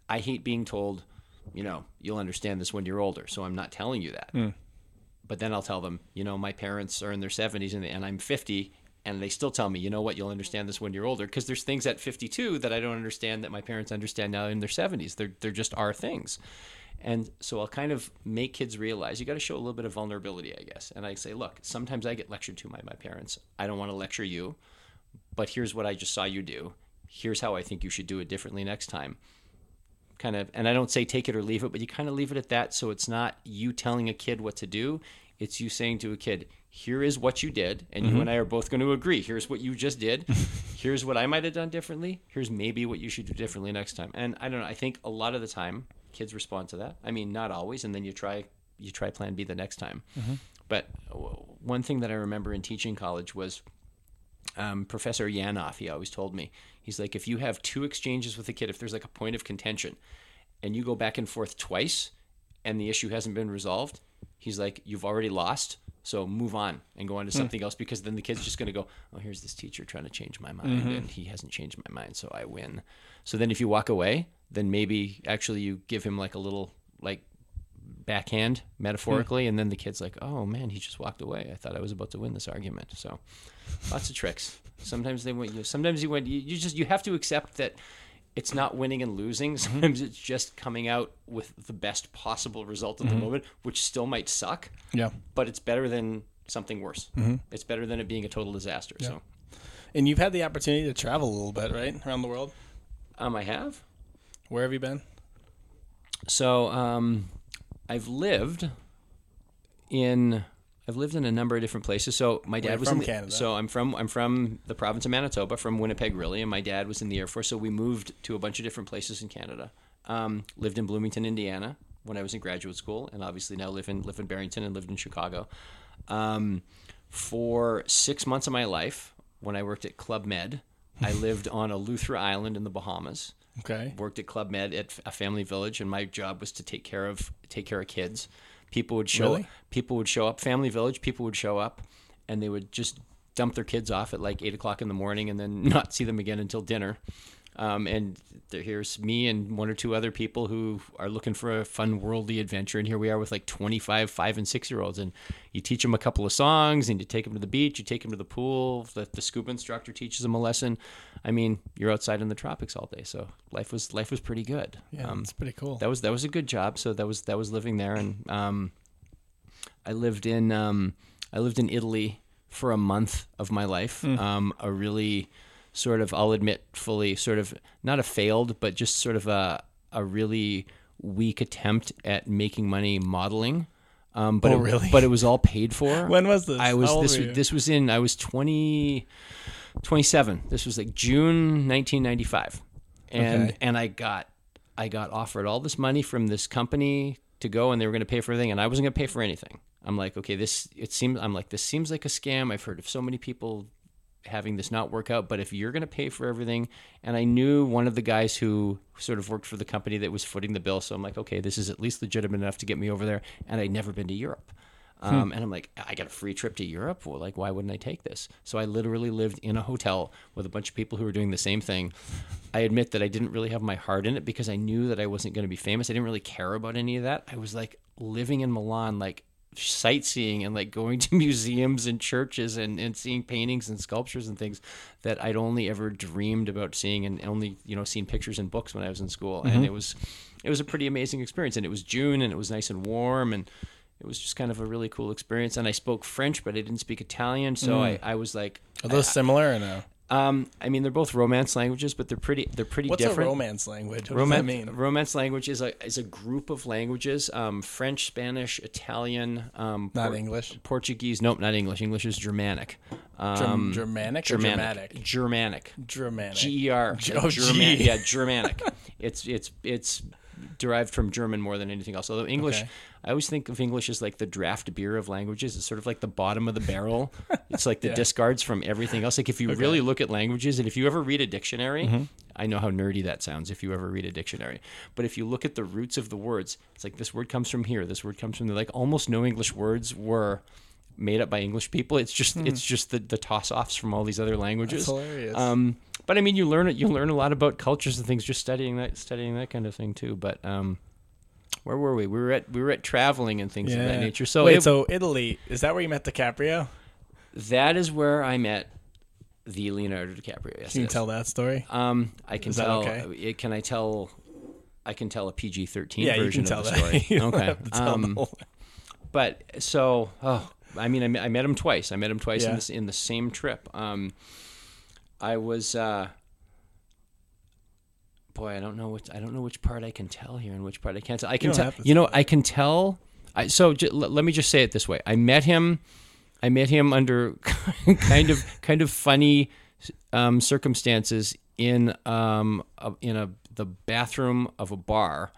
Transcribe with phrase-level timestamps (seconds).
[0.07, 1.03] I hate being told,
[1.53, 4.33] you know, you'll understand this when you're older, so I'm not telling you that.
[4.33, 4.53] Mm.
[5.27, 8.03] But then I'll tell them, you know, my parents are in their 70s and, and
[8.03, 8.73] I'm 50,
[9.05, 11.25] and they still tell me, you know what, you'll understand this when you're older.
[11.25, 14.59] Because there's things at 52 that I don't understand that my parents understand now in
[14.59, 15.15] their 70s.
[15.15, 16.39] They're, they're just our things.
[17.01, 19.85] And so I'll kind of make kids realize you got to show a little bit
[19.85, 20.91] of vulnerability, I guess.
[20.95, 23.39] And I say, look, sometimes I get lectured to by my parents.
[23.57, 24.55] I don't want to lecture you,
[25.35, 26.73] but here's what I just saw you do.
[27.07, 29.17] Here's how I think you should do it differently next time.
[30.17, 32.15] Kind of, and I don't say take it or leave it, but you kind of
[32.15, 32.73] leave it at that.
[32.73, 34.99] So it's not you telling a kid what to do.
[35.39, 38.35] It's you saying to a kid, here is what you did, and you and I
[38.35, 39.21] are both going to agree.
[39.21, 40.25] Here's what you just did.
[40.75, 42.21] Here's what I might have done differently.
[42.27, 44.11] Here's maybe what you should do differently next time.
[44.13, 44.65] And I don't know.
[44.65, 46.97] I think a lot of the time kids respond to that.
[47.03, 48.45] I mean, not always, and then you try
[48.77, 50.03] you try Plan B the next time.
[50.69, 50.87] But
[51.63, 53.61] one thing that I remember in teaching college was
[54.55, 55.77] um, Professor Yanoff.
[55.77, 56.51] He always told me
[56.81, 59.35] he's like, if you have two exchanges with a kid, if there's like a point
[59.35, 59.95] of contention,
[60.61, 62.11] and you go back and forth twice,
[62.63, 63.99] and the issue hasn't been resolved,
[64.37, 65.77] he's like, you've already lost.
[66.03, 67.37] So move on and go on to hmm.
[67.37, 70.05] something else because then the kid's just going to go, oh, here's this teacher trying
[70.05, 70.89] to change my mind, mm-hmm.
[70.89, 72.81] and he hasn't changed my mind, so I win.
[73.25, 76.73] So then if you walk away, then maybe actually you give him like a little
[77.01, 77.21] like
[78.05, 79.49] backhand metaphorically, hmm.
[79.49, 81.49] and then the kid's like, oh man, he just walked away.
[81.51, 82.87] I thought I was about to win this argument.
[82.95, 83.19] So
[83.91, 84.57] lots of tricks.
[84.79, 85.53] Sometimes they win.
[85.53, 86.25] You sometimes you win.
[86.25, 87.75] You, you just you have to accept that
[88.35, 89.57] it's not winning and losing.
[89.57, 94.05] Sometimes it's just coming out with the best possible result at the moment, which still
[94.05, 95.09] might suck, Yeah.
[95.35, 97.09] but it's better than something worse.
[97.51, 98.95] It's better than it being a total disaster.
[99.01, 99.21] So,
[99.93, 102.53] And you've had the opportunity to travel a little bit, right, around the world.
[103.17, 103.81] um, I have.
[104.47, 105.01] Where have you been?
[106.27, 107.29] So, um,
[107.87, 108.69] I've lived
[109.89, 110.45] in
[110.89, 112.15] I've lived in a number of different places.
[112.15, 113.31] So my dad was from in the, Canada?
[113.31, 116.87] So I'm from I'm from the province of Manitoba, from Winnipeg, really, and my dad
[116.87, 117.47] was in the Air Force.
[117.47, 119.71] So we moved to a bunch of different places in Canada.
[120.05, 123.87] Um, lived in Bloomington, Indiana, when I was in graduate school, and obviously now live
[123.87, 125.47] in live in Barrington and lived in Chicago.
[126.07, 126.63] Um,
[127.09, 130.61] for six months of my life, when I worked at Club Med,
[131.01, 133.93] I lived on Eleuthera Island in the Bahamas Okay.
[133.97, 137.05] worked at Club Med at a family village, and my job was to take care
[137.05, 138.27] of take care of kids.
[138.71, 139.47] People would show Really?
[139.69, 140.39] people would show up.
[140.39, 141.81] Family village people would show up,
[142.27, 142.99] and they would just
[143.35, 146.03] dump their kids off at like eight o'clock in the morning, and then not see
[146.03, 146.97] them again until dinner.
[147.59, 148.17] Um, and
[148.51, 151.99] there, here's me and one or two other people who are looking for a fun
[151.99, 152.79] worldly adventure.
[152.79, 154.97] And here we are with like 25 five and six year olds.
[154.97, 155.11] And
[155.51, 157.83] you teach them a couple of songs and you take them to the beach, you
[157.83, 158.83] take them to the pool.
[158.93, 160.77] The, the scuba instructor teaches them a lesson.
[161.25, 163.03] I mean, you're outside in the tropics all day.
[163.03, 164.77] So life was, life was pretty good.
[164.91, 165.75] Yeah, Um, it's pretty cool.
[165.79, 166.79] that was that was a good job.
[166.79, 168.71] So that was that was living there, and um,
[169.85, 170.93] I lived in um,
[171.33, 174.03] I lived in Italy for a month of my life.
[174.05, 175.27] Um, a really
[175.79, 179.63] sort of I'll admit fully sort of not a failed, but just sort of a
[179.91, 180.67] a really
[181.01, 183.67] weak attempt at making money modeling.
[184.15, 184.89] Um, but Oh, it, really?
[184.91, 186.07] But it was all paid for.
[186.09, 186.59] when was this?
[186.59, 189.07] I was this this was in I was 20
[189.83, 190.43] 27.
[190.49, 192.61] This was like June 1995.
[193.11, 193.57] And Okay.
[193.61, 194.27] and I got
[194.77, 198.01] I got offered all this money from this company to go and they were going
[198.01, 199.59] to pay for everything and I wasn't going to pay for anything.
[199.83, 202.51] I'm like, okay, this it seems I'm like this seems like a scam.
[202.53, 203.67] I've heard of so many people
[204.25, 206.67] having this not work out, but if you're going to pay for everything
[207.03, 210.11] and I knew one of the guys who sort of worked for the company that
[210.11, 212.65] was footing the bill, so I'm like, okay, this is at least legitimate enough to
[212.65, 214.51] get me over there and I'd never been to Europe.
[215.01, 217.05] Um, And I'm like, I got a free trip to Europe.
[217.05, 218.27] Well, like, why wouldn't I take this?
[218.43, 221.31] So I literally lived in a hotel with a bunch of people who were doing
[221.31, 221.93] the same thing.
[222.53, 224.99] I admit that I didn't really have my heart in it because I knew that
[224.99, 225.89] I wasn't going to be famous.
[225.89, 227.23] I didn't really care about any of that.
[227.31, 229.23] I was like living in Milan, like
[229.67, 234.37] sightseeing and like going to museums and churches and, and seeing paintings and sculptures and
[234.37, 234.61] things
[235.01, 238.73] that I'd only ever dreamed about seeing and only, you know, seen pictures in books
[238.73, 239.43] when I was in school.
[239.43, 239.65] And mm-hmm.
[239.65, 239.95] it was,
[240.43, 241.57] it was a pretty amazing experience.
[241.57, 243.49] And it was June and it was nice and warm and
[243.99, 245.57] it was just kind of a really cool experience.
[245.57, 247.55] And I spoke French, but I didn't speak Italian.
[247.55, 247.99] So mm.
[248.01, 249.83] I, I was like, Are those similar or no?
[250.11, 253.27] Um, I mean, they're both Romance languages, but they're pretty, they're pretty What's different.
[253.27, 254.09] a Romance language?
[254.09, 254.75] What Romance, does that mean?
[254.75, 260.07] Romance language is a is a group of languages: um, French, Spanish, Italian, um, Not
[260.09, 260.59] Por- English.
[260.63, 261.21] Portuguese.
[261.21, 261.81] Nope, not English.
[261.81, 262.79] English is Germanic.
[262.89, 264.93] Germ- Um, Germanic Germanic.
[265.03, 265.03] Germanic?
[265.03, 265.73] Germanic.
[265.85, 266.35] Germanic.
[266.37, 266.97] G E R.
[267.15, 268.61] Oh, German- Yeah, Germanic.
[268.99, 270.01] it's it's it's
[270.57, 272.09] derived from German more than anything else.
[272.09, 272.69] Although English, Okay.
[273.03, 275.55] I always think of English as like the draft beer of languages.
[275.55, 277.13] It's sort of like the bottom of the barrel.
[277.49, 277.95] it's like the Yeah.
[277.95, 279.17] discards from everything else.
[279.17, 282.03] Like if you really look at languages, and if you ever read a dictionary, Mm-hmm.
[282.35, 283.51] I know how nerdy that sounds.
[283.51, 284.61] If you ever read a dictionary,
[284.95, 287.49] but if you look at the roots of the words, it's like this word comes
[287.49, 287.85] from here.
[287.85, 288.55] This word comes from there.
[288.55, 290.41] Like almost no English words were
[290.99, 291.97] made up by English people.
[291.97, 294.85] It's just it's just the, the toss offs from all these other languages.
[294.85, 294.95] Hmm.
[294.95, 295.37] That's hilarious.
[295.37, 296.75] Um, but I mean, you learn it.
[296.75, 299.75] You learn a lot about cultures and things just studying that, studying that kind of
[299.75, 300.15] thing too.
[300.15, 300.77] But um,
[301.63, 302.07] where were we?
[302.07, 304.25] We were at we were at traveling and things of that nature.
[304.25, 306.67] So wait, it- so Italy is that where you met DiCaprio?
[307.35, 308.71] that is where I met
[309.45, 310.59] the Leonardo DiCaprio.
[310.61, 310.93] Yes, Can you yes.
[310.93, 311.65] tell that story?
[311.69, 312.79] Um, I can tell.
[312.83, 313.33] okay?
[313.33, 314.09] Can I tell?
[314.85, 317.01] I can tell a PG thirteen Yeah, you version can tell of the that.
[317.03, 317.21] story.
[317.21, 317.45] Okay.
[317.45, 318.37] have to tell the Um, whole-
[319.11, 321.91] but so oh i mean I met, I met him twice.
[321.91, 323.69] I met him twice in this in the same trip.
[323.73, 324.11] Um
[325.21, 326.07] i was uh
[328.33, 330.63] boy i don't know which i don't know which part i can tell here and
[330.63, 331.29] which part i can't tell.
[331.29, 332.97] I can tell you know i can tell
[333.35, 334.99] I, so j- l- let me just say it this way.
[335.05, 335.79] I met him
[336.41, 337.33] i met him under
[338.09, 339.49] kind of kind of funny
[340.13, 345.31] um, circumstances in um a, in a the bathroom of a bar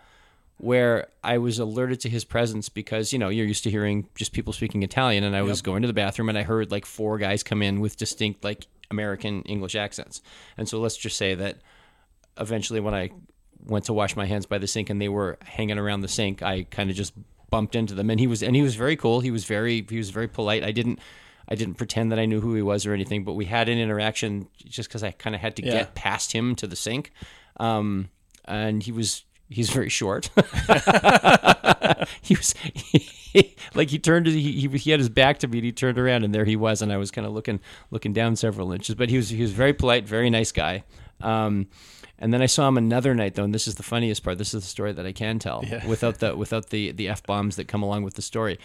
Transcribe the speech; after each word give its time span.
where 0.61 1.07
I 1.23 1.39
was 1.39 1.57
alerted 1.57 1.99
to 2.01 2.09
his 2.09 2.23
presence 2.23 2.69
because 2.69 3.11
you 3.11 3.19
know 3.19 3.29
you're 3.29 3.47
used 3.47 3.63
to 3.63 3.71
hearing 3.71 4.07
just 4.15 4.31
people 4.31 4.53
speaking 4.53 4.83
Italian, 4.83 5.23
and 5.23 5.35
I 5.35 5.41
was 5.41 5.61
going 5.61 5.81
to 5.81 5.87
the 5.87 5.93
bathroom 5.93 6.29
and 6.29 6.37
I 6.37 6.43
heard 6.43 6.71
like 6.71 6.85
four 6.85 7.17
guys 7.17 7.41
come 7.43 7.61
in 7.63 7.79
with 7.79 7.97
distinct 7.97 8.43
like 8.43 8.67
American 8.91 9.41
English 9.43 9.75
accents, 9.75 10.21
and 10.57 10.69
so 10.69 10.79
let's 10.79 10.97
just 10.97 11.17
say 11.17 11.33
that 11.35 11.57
eventually 12.39 12.79
when 12.79 12.93
I 12.93 13.09
went 13.65 13.85
to 13.85 13.93
wash 13.93 14.15
my 14.15 14.25
hands 14.25 14.45
by 14.45 14.57
the 14.57 14.67
sink 14.67 14.89
and 14.89 15.01
they 15.01 15.09
were 15.09 15.37
hanging 15.43 15.77
around 15.77 16.01
the 16.01 16.07
sink, 16.07 16.41
I 16.41 16.63
kind 16.63 16.89
of 16.89 16.95
just 16.95 17.13
bumped 17.49 17.75
into 17.75 17.93
them, 17.93 18.09
and 18.09 18.19
he 18.19 18.27
was 18.27 18.43
and 18.43 18.55
he 18.55 18.61
was 18.61 18.75
very 18.75 18.95
cool. 18.95 19.19
He 19.19 19.31
was 19.31 19.45
very 19.45 19.85
he 19.89 19.97
was 19.97 20.09
very 20.11 20.27
polite. 20.27 20.63
I 20.63 20.71
didn't. 20.71 20.99
I 21.49 21.55
didn't 21.55 21.73
pretend 21.73 22.13
that 22.13 22.19
I 22.19 22.25
knew 22.27 22.39
who 22.39 22.53
he 22.55 22.61
was 22.61 22.85
or 22.85 22.93
anything, 22.93 23.25
but 23.25 23.33
we 23.33 23.43
had 23.45 23.67
an 23.67 23.77
interaction 23.77 24.47
just 24.63 24.87
because 24.87 25.03
I 25.03 25.11
kind 25.11 25.35
of 25.35 25.41
had 25.41 25.57
to 25.57 25.65
Yeah. 25.65 25.71
get 25.73 25.95
past 25.95 26.31
him 26.31 26.55
to 26.55 26.67
the 26.67 26.77
sink. 26.77 27.11
Um, 27.57 28.09
and 28.45 28.81
he 28.81 28.93
was 28.93 29.25
he's 29.51 29.69
very 29.69 29.89
short. 29.89 30.29
he 32.21 32.35
was 32.35 32.55
like 33.73 33.89
he 33.89 33.99
turned 33.99 34.27
he, 34.27 34.51
he 34.51 34.67
he 34.77 34.91
had 34.91 34.99
his 34.99 35.09
back 35.09 35.39
to 35.39 35.47
me 35.47 35.59
and 35.59 35.65
he 35.65 35.71
turned 35.71 35.97
around 35.99 36.23
and 36.23 36.33
there 36.33 36.45
he 36.45 36.55
was 36.55 36.81
and 36.81 36.91
I 36.91 36.97
was 36.97 37.11
kind 37.11 37.25
of 37.27 37.33
looking 37.33 37.59
looking 37.91 38.13
down 38.13 38.35
several 38.35 38.71
inches 38.71 38.95
but 38.95 39.09
he 39.09 39.17
was 39.17 39.29
he 39.29 39.41
was 39.41 39.51
very 39.51 39.73
polite 39.73 40.05
very 40.07 40.29
nice 40.29 40.51
guy 40.51 40.83
um, 41.21 41.67
and 42.19 42.33
then 42.33 42.41
I 42.41 42.45
saw 42.47 42.67
him 42.67 42.77
another 42.77 43.13
night 43.15 43.35
though 43.35 43.43
and 43.43 43.53
this 43.53 43.67
is 43.67 43.75
the 43.75 43.83
funniest 43.83 44.23
part 44.23 44.37
this 44.37 44.53
is 44.53 44.63
the 44.63 44.67
story 44.69 44.91
that 44.93 45.05
I 45.05 45.11
can 45.13 45.39
tell 45.39 45.63
Yeah. 45.65 45.85
without 45.93 46.19
the 46.19 46.35
without 46.35 46.69
the 46.69 46.91
the 46.91 47.07
f 47.09 47.23
bombs 47.23 47.55
that 47.55 47.67
come 47.67 47.83
along 47.83 48.03
with 48.03 48.15
the 48.15 48.21
story 48.21 48.59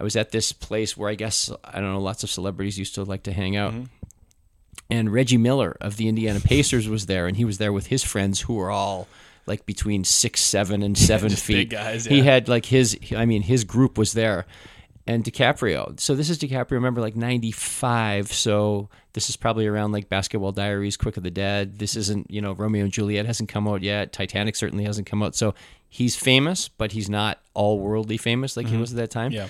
I 0.00 0.04
was 0.04 0.16
at 0.16 0.30
this 0.30 0.52
place 0.52 0.96
where 0.96 1.10
I 1.10 1.14
guess 1.14 1.50
I 1.64 1.80
don't 1.80 1.92
know 1.92 2.00
lots 2.00 2.22
of 2.22 2.30
celebrities 2.30 2.78
used 2.78 2.94
to 2.94 3.02
like 3.04 3.24
to 3.24 3.32
hang 3.32 3.56
out 3.56 3.74
and 4.88 5.12
Reggie 5.12 5.36
Miller 5.38 5.76
of 5.80 5.96
the 5.96 6.06
Indiana 6.06 6.38
Pacers 6.38 6.88
was 6.88 7.06
there, 7.06 7.26
and 7.26 7.36
he 7.36 7.44
was 7.44 7.58
there 7.58 7.72
with 7.72 7.88
his 7.88 8.04
friends 8.04 8.42
who 8.42 8.54
were 8.54 8.70
all 8.70 9.08
like 9.46 9.66
between 9.66 10.04
six, 10.04 10.40
seven, 10.40 10.82
and 10.82 10.96
seven 11.12 11.30
feet. 11.30 11.70
guys, 11.70 12.04
He 12.04 12.22
had 12.22 12.48
like 12.48 12.66
his, 12.66 12.98
I 13.16 13.26
mean, 13.26 13.42
his 13.42 13.64
group 13.64 13.96
was 13.96 14.12
there, 14.12 14.46
and 15.06 15.24
DiCaprio. 15.24 15.98
So 16.00 16.14
this 16.14 16.28
is 16.30 16.38
DiCaprio. 16.38 16.72
Remember, 16.72 17.00
like 17.00 17.16
'95. 17.16 18.32
So 18.32 18.88
this 19.12 19.30
is 19.30 19.36
probably 19.36 19.66
around 19.66 19.92
like 19.92 20.08
Basketball 20.08 20.52
Diaries, 20.52 20.96
Quick 20.96 21.16
and 21.16 21.24
the 21.24 21.30
Dead. 21.30 21.78
This 21.78 21.96
isn't, 21.96 22.30
you 22.30 22.40
know, 22.40 22.52
Romeo 22.52 22.84
and 22.84 22.92
Juliet 22.92 23.24
hasn't 23.26 23.48
come 23.48 23.66
out 23.68 23.82
yet. 23.82 24.12
Titanic 24.12 24.56
certainly 24.56 24.84
hasn't 24.84 25.06
come 25.06 25.22
out. 25.22 25.34
So 25.36 25.54
he's 25.88 26.16
famous, 26.16 26.68
but 26.68 26.92
he's 26.92 27.08
not 27.08 27.40
all 27.54 27.78
worldly 27.78 28.16
famous 28.18 28.56
like 28.56 28.66
he 28.66 28.76
was 28.76 28.92
at 28.92 28.96
that 28.98 29.10
time. 29.10 29.30
Mm-hmm. 29.30 29.38
yeah. 29.38 29.48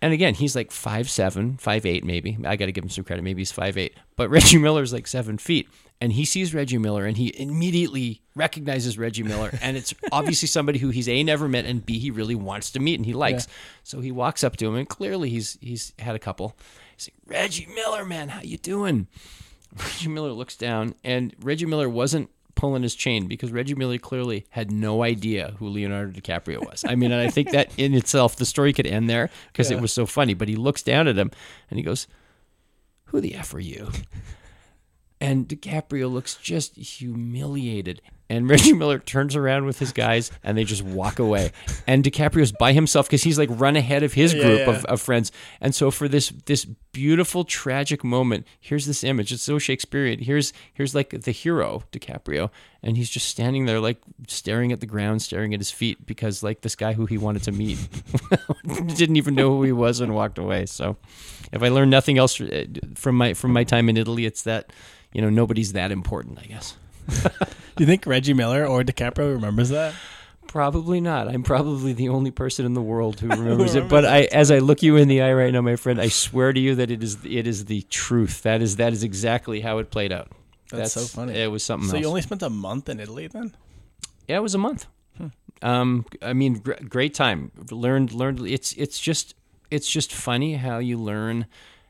And 0.00 0.12
again, 0.12 0.34
he's 0.34 0.54
like 0.54 0.70
five 0.70 1.10
seven, 1.10 1.56
five 1.56 1.84
eight, 1.84 2.04
maybe. 2.04 2.38
I 2.44 2.56
got 2.56 2.66
to 2.66 2.72
give 2.72 2.84
him 2.84 2.90
some 2.90 3.04
credit. 3.04 3.22
Maybe 3.22 3.40
he's 3.40 3.52
five 3.52 3.76
eight. 3.76 3.94
But 4.16 4.30
Reggie 4.30 4.58
Miller's 4.58 4.92
like 4.92 5.06
seven 5.08 5.38
feet, 5.38 5.68
and 6.00 6.12
he 6.12 6.24
sees 6.24 6.54
Reggie 6.54 6.78
Miller, 6.78 7.04
and 7.04 7.16
he 7.16 7.38
immediately 7.40 8.22
recognizes 8.38 8.96
Reggie 8.96 9.22
Miller, 9.24 9.50
and 9.60 9.76
it's 9.76 9.92
obviously 10.12 10.48
somebody 10.48 10.78
who 10.78 10.88
he's 10.88 11.08
a 11.08 11.22
never 11.22 11.48
met, 11.48 11.66
and 11.66 11.84
b 11.84 11.98
he 11.98 12.10
really 12.10 12.34
wants 12.34 12.70
to 12.70 12.80
meet 12.80 12.94
and 12.98 13.04
he 13.04 13.12
likes. 13.12 13.46
So 13.82 14.00
he 14.00 14.10
walks 14.12 14.42
up 14.42 14.56
to 14.56 14.66
him, 14.66 14.76
and 14.76 14.88
clearly 14.88 15.28
he's 15.30 15.58
he's 15.60 15.92
had 15.98 16.14
a 16.16 16.18
couple. 16.18 16.56
He's 16.96 17.10
like, 17.10 17.38
Reggie 17.40 17.68
Miller, 17.74 18.04
man, 18.04 18.30
how 18.30 18.40
you 18.40 18.56
doing? 18.56 19.08
Reggie 19.78 20.08
Miller 20.08 20.32
looks 20.32 20.56
down, 20.56 20.94
and 21.04 21.34
Reggie 21.40 21.66
Miller 21.66 21.88
wasn't 21.88 22.30
pulling 22.54 22.82
his 22.82 22.96
chain 22.96 23.28
because 23.28 23.52
Reggie 23.52 23.74
Miller 23.76 23.98
clearly 23.98 24.44
had 24.50 24.72
no 24.72 25.04
idea 25.04 25.54
who 25.58 25.68
Leonardo 25.68 26.10
DiCaprio 26.18 26.58
was. 26.58 26.84
I 26.84 26.96
mean, 26.96 27.12
and 27.12 27.20
I 27.20 27.30
think 27.30 27.52
that 27.52 27.70
in 27.78 27.94
itself, 27.94 28.34
the 28.34 28.44
story 28.46 28.72
could 28.72 28.86
end 28.86 29.08
there 29.08 29.30
because 29.52 29.70
Yeah. 29.70 29.76
it 29.76 29.80
was 29.80 29.92
so 29.92 30.06
funny. 30.06 30.34
But 30.34 30.48
he 30.48 30.56
looks 30.56 30.82
down 30.82 31.06
at 31.06 31.16
him 31.16 31.30
and 31.70 31.78
he 31.78 31.84
goes, 31.84 32.08
Who 33.06 33.20
the 33.20 33.36
F 33.36 33.54
are 33.54 33.60
you? 33.60 33.90
And 35.20 35.46
DiCaprio 35.48 36.10
looks 36.12 36.34
just 36.36 36.74
humiliated. 36.76 38.02
And 38.30 38.48
Reggie 38.50 38.72
Miller 38.72 38.98
turns 38.98 39.34
around 39.36 39.64
with 39.64 39.78
his 39.78 39.92
guys 39.92 40.30
and 40.42 40.56
they 40.56 40.64
just 40.64 40.82
walk 40.82 41.18
away. 41.18 41.52
And 41.86 42.04
DiCaprio's 42.04 42.52
by 42.52 42.72
himself 42.72 43.06
because 43.06 43.22
he's 43.22 43.38
like 43.38 43.48
run 43.52 43.76
ahead 43.76 44.02
of 44.02 44.12
his 44.12 44.34
group 44.34 44.60
yeah. 44.60 44.70
Of, 44.70 44.84
of 44.84 45.00
friends. 45.00 45.32
And 45.60 45.74
so 45.74 45.90
for 45.90 46.08
this 46.08 46.30
this 46.46 46.64
beautiful 46.92 47.44
tragic 47.44 48.04
moment, 48.04 48.46
here's 48.60 48.86
this 48.86 49.04
image. 49.04 49.32
It's 49.32 49.42
so 49.42 49.58
Shakespearean. 49.58 50.20
Here's 50.20 50.52
here's 50.72 50.94
like 50.94 51.22
the 51.22 51.30
hero, 51.30 51.84
DiCaprio, 51.92 52.50
and 52.82 52.96
he's 52.96 53.10
just 53.10 53.28
standing 53.28 53.66
there 53.66 53.80
like 53.80 53.98
staring 54.26 54.72
at 54.72 54.80
the 54.80 54.86
ground, 54.86 55.22
staring 55.22 55.54
at 55.54 55.60
his 55.60 55.70
feet 55.70 56.06
because 56.06 56.42
like 56.42 56.60
this 56.60 56.76
guy 56.76 56.92
who 56.92 57.06
he 57.06 57.18
wanted 57.18 57.42
to 57.44 57.52
meet 57.52 57.78
didn't 58.96 59.16
even 59.16 59.34
know 59.34 59.56
who 59.56 59.62
he 59.62 59.72
was 59.72 60.00
and 60.00 60.14
walked 60.14 60.38
away. 60.38 60.66
So 60.66 60.96
if 61.52 61.62
I 61.62 61.68
learned 61.68 61.90
nothing 61.90 62.18
else 62.18 62.40
uh, 62.40 62.66
from 62.94 63.16
my 63.16 63.34
from 63.34 63.52
my 63.52 63.64
time 63.64 63.88
in 63.88 63.96
Italy, 63.96 64.26
it's 64.26 64.42
that 64.42 64.72
you 65.12 65.22
know 65.22 65.30
nobody's 65.30 65.72
that 65.72 65.90
important, 65.90 66.38
I 66.38 66.46
guess. 66.46 66.76
Do 67.76 67.84
you 67.84 67.86
think 67.86 68.06
Reggie 68.06 68.34
Miller 68.34 68.66
or 68.66 68.82
DiCaprio 68.82 69.32
remembers 69.34 69.68
that? 69.70 69.94
Probably 70.46 71.00
not. 71.00 71.28
I'm 71.28 71.42
probably 71.42 71.92
the 71.92 72.08
only 72.08 72.30
person 72.30 72.64
in 72.64 72.72
the 72.74 72.80
world 72.82 73.20
who 73.20 73.28
remembers 73.28 73.74
it. 73.74 73.88
But 73.88 74.04
I, 74.04 74.22
as 74.32 74.50
I 74.50 74.58
look 74.60 74.82
you 74.82 74.96
in 74.96 75.06
the 75.08 75.22
eye 75.22 75.32
right 75.32 75.52
now, 75.52 75.60
my 75.60 75.76
friend, 75.76 76.00
I 76.00 76.08
swear 76.08 76.52
to 76.52 76.58
you 76.60 76.74
that 76.76 76.90
it 76.90 77.02
is 77.02 77.18
it 77.24 77.46
is 77.46 77.66
the 77.66 77.82
truth. 77.82 78.42
That 78.42 78.62
is 78.62 78.76
that 78.76 78.92
is 78.92 79.02
exactly 79.04 79.60
how 79.60 79.78
it 79.78 79.90
played 79.90 80.10
out. 80.12 80.28
That's 80.70 80.92
so 80.92 81.02
funny. 81.02 81.34
It 81.34 81.50
was 81.50 81.62
something 81.62 81.88
So 81.88 81.96
else. 81.96 82.02
you 82.02 82.08
only 82.08 82.22
spent 82.22 82.42
a 82.42 82.50
month 82.50 82.88
in 82.88 82.98
Italy 83.00 83.26
then? 83.26 83.54
yeah, 84.26 84.36
it 84.36 84.42
was 84.42 84.54
a 84.54 84.58
month. 84.58 84.86
Um, 85.60 86.04
I 86.22 86.34
mean, 86.34 86.54
gr- 86.60 86.74
great 86.88 87.14
time. 87.14 87.50
Learned 87.70 88.12
learned. 88.12 88.40
It's 88.46 88.72
it's 88.74 88.98
just 89.00 89.34
it's 89.70 89.88
just 89.90 90.12
funny 90.12 90.54
how 90.54 90.78
you 90.78 90.96
learn 90.98 91.46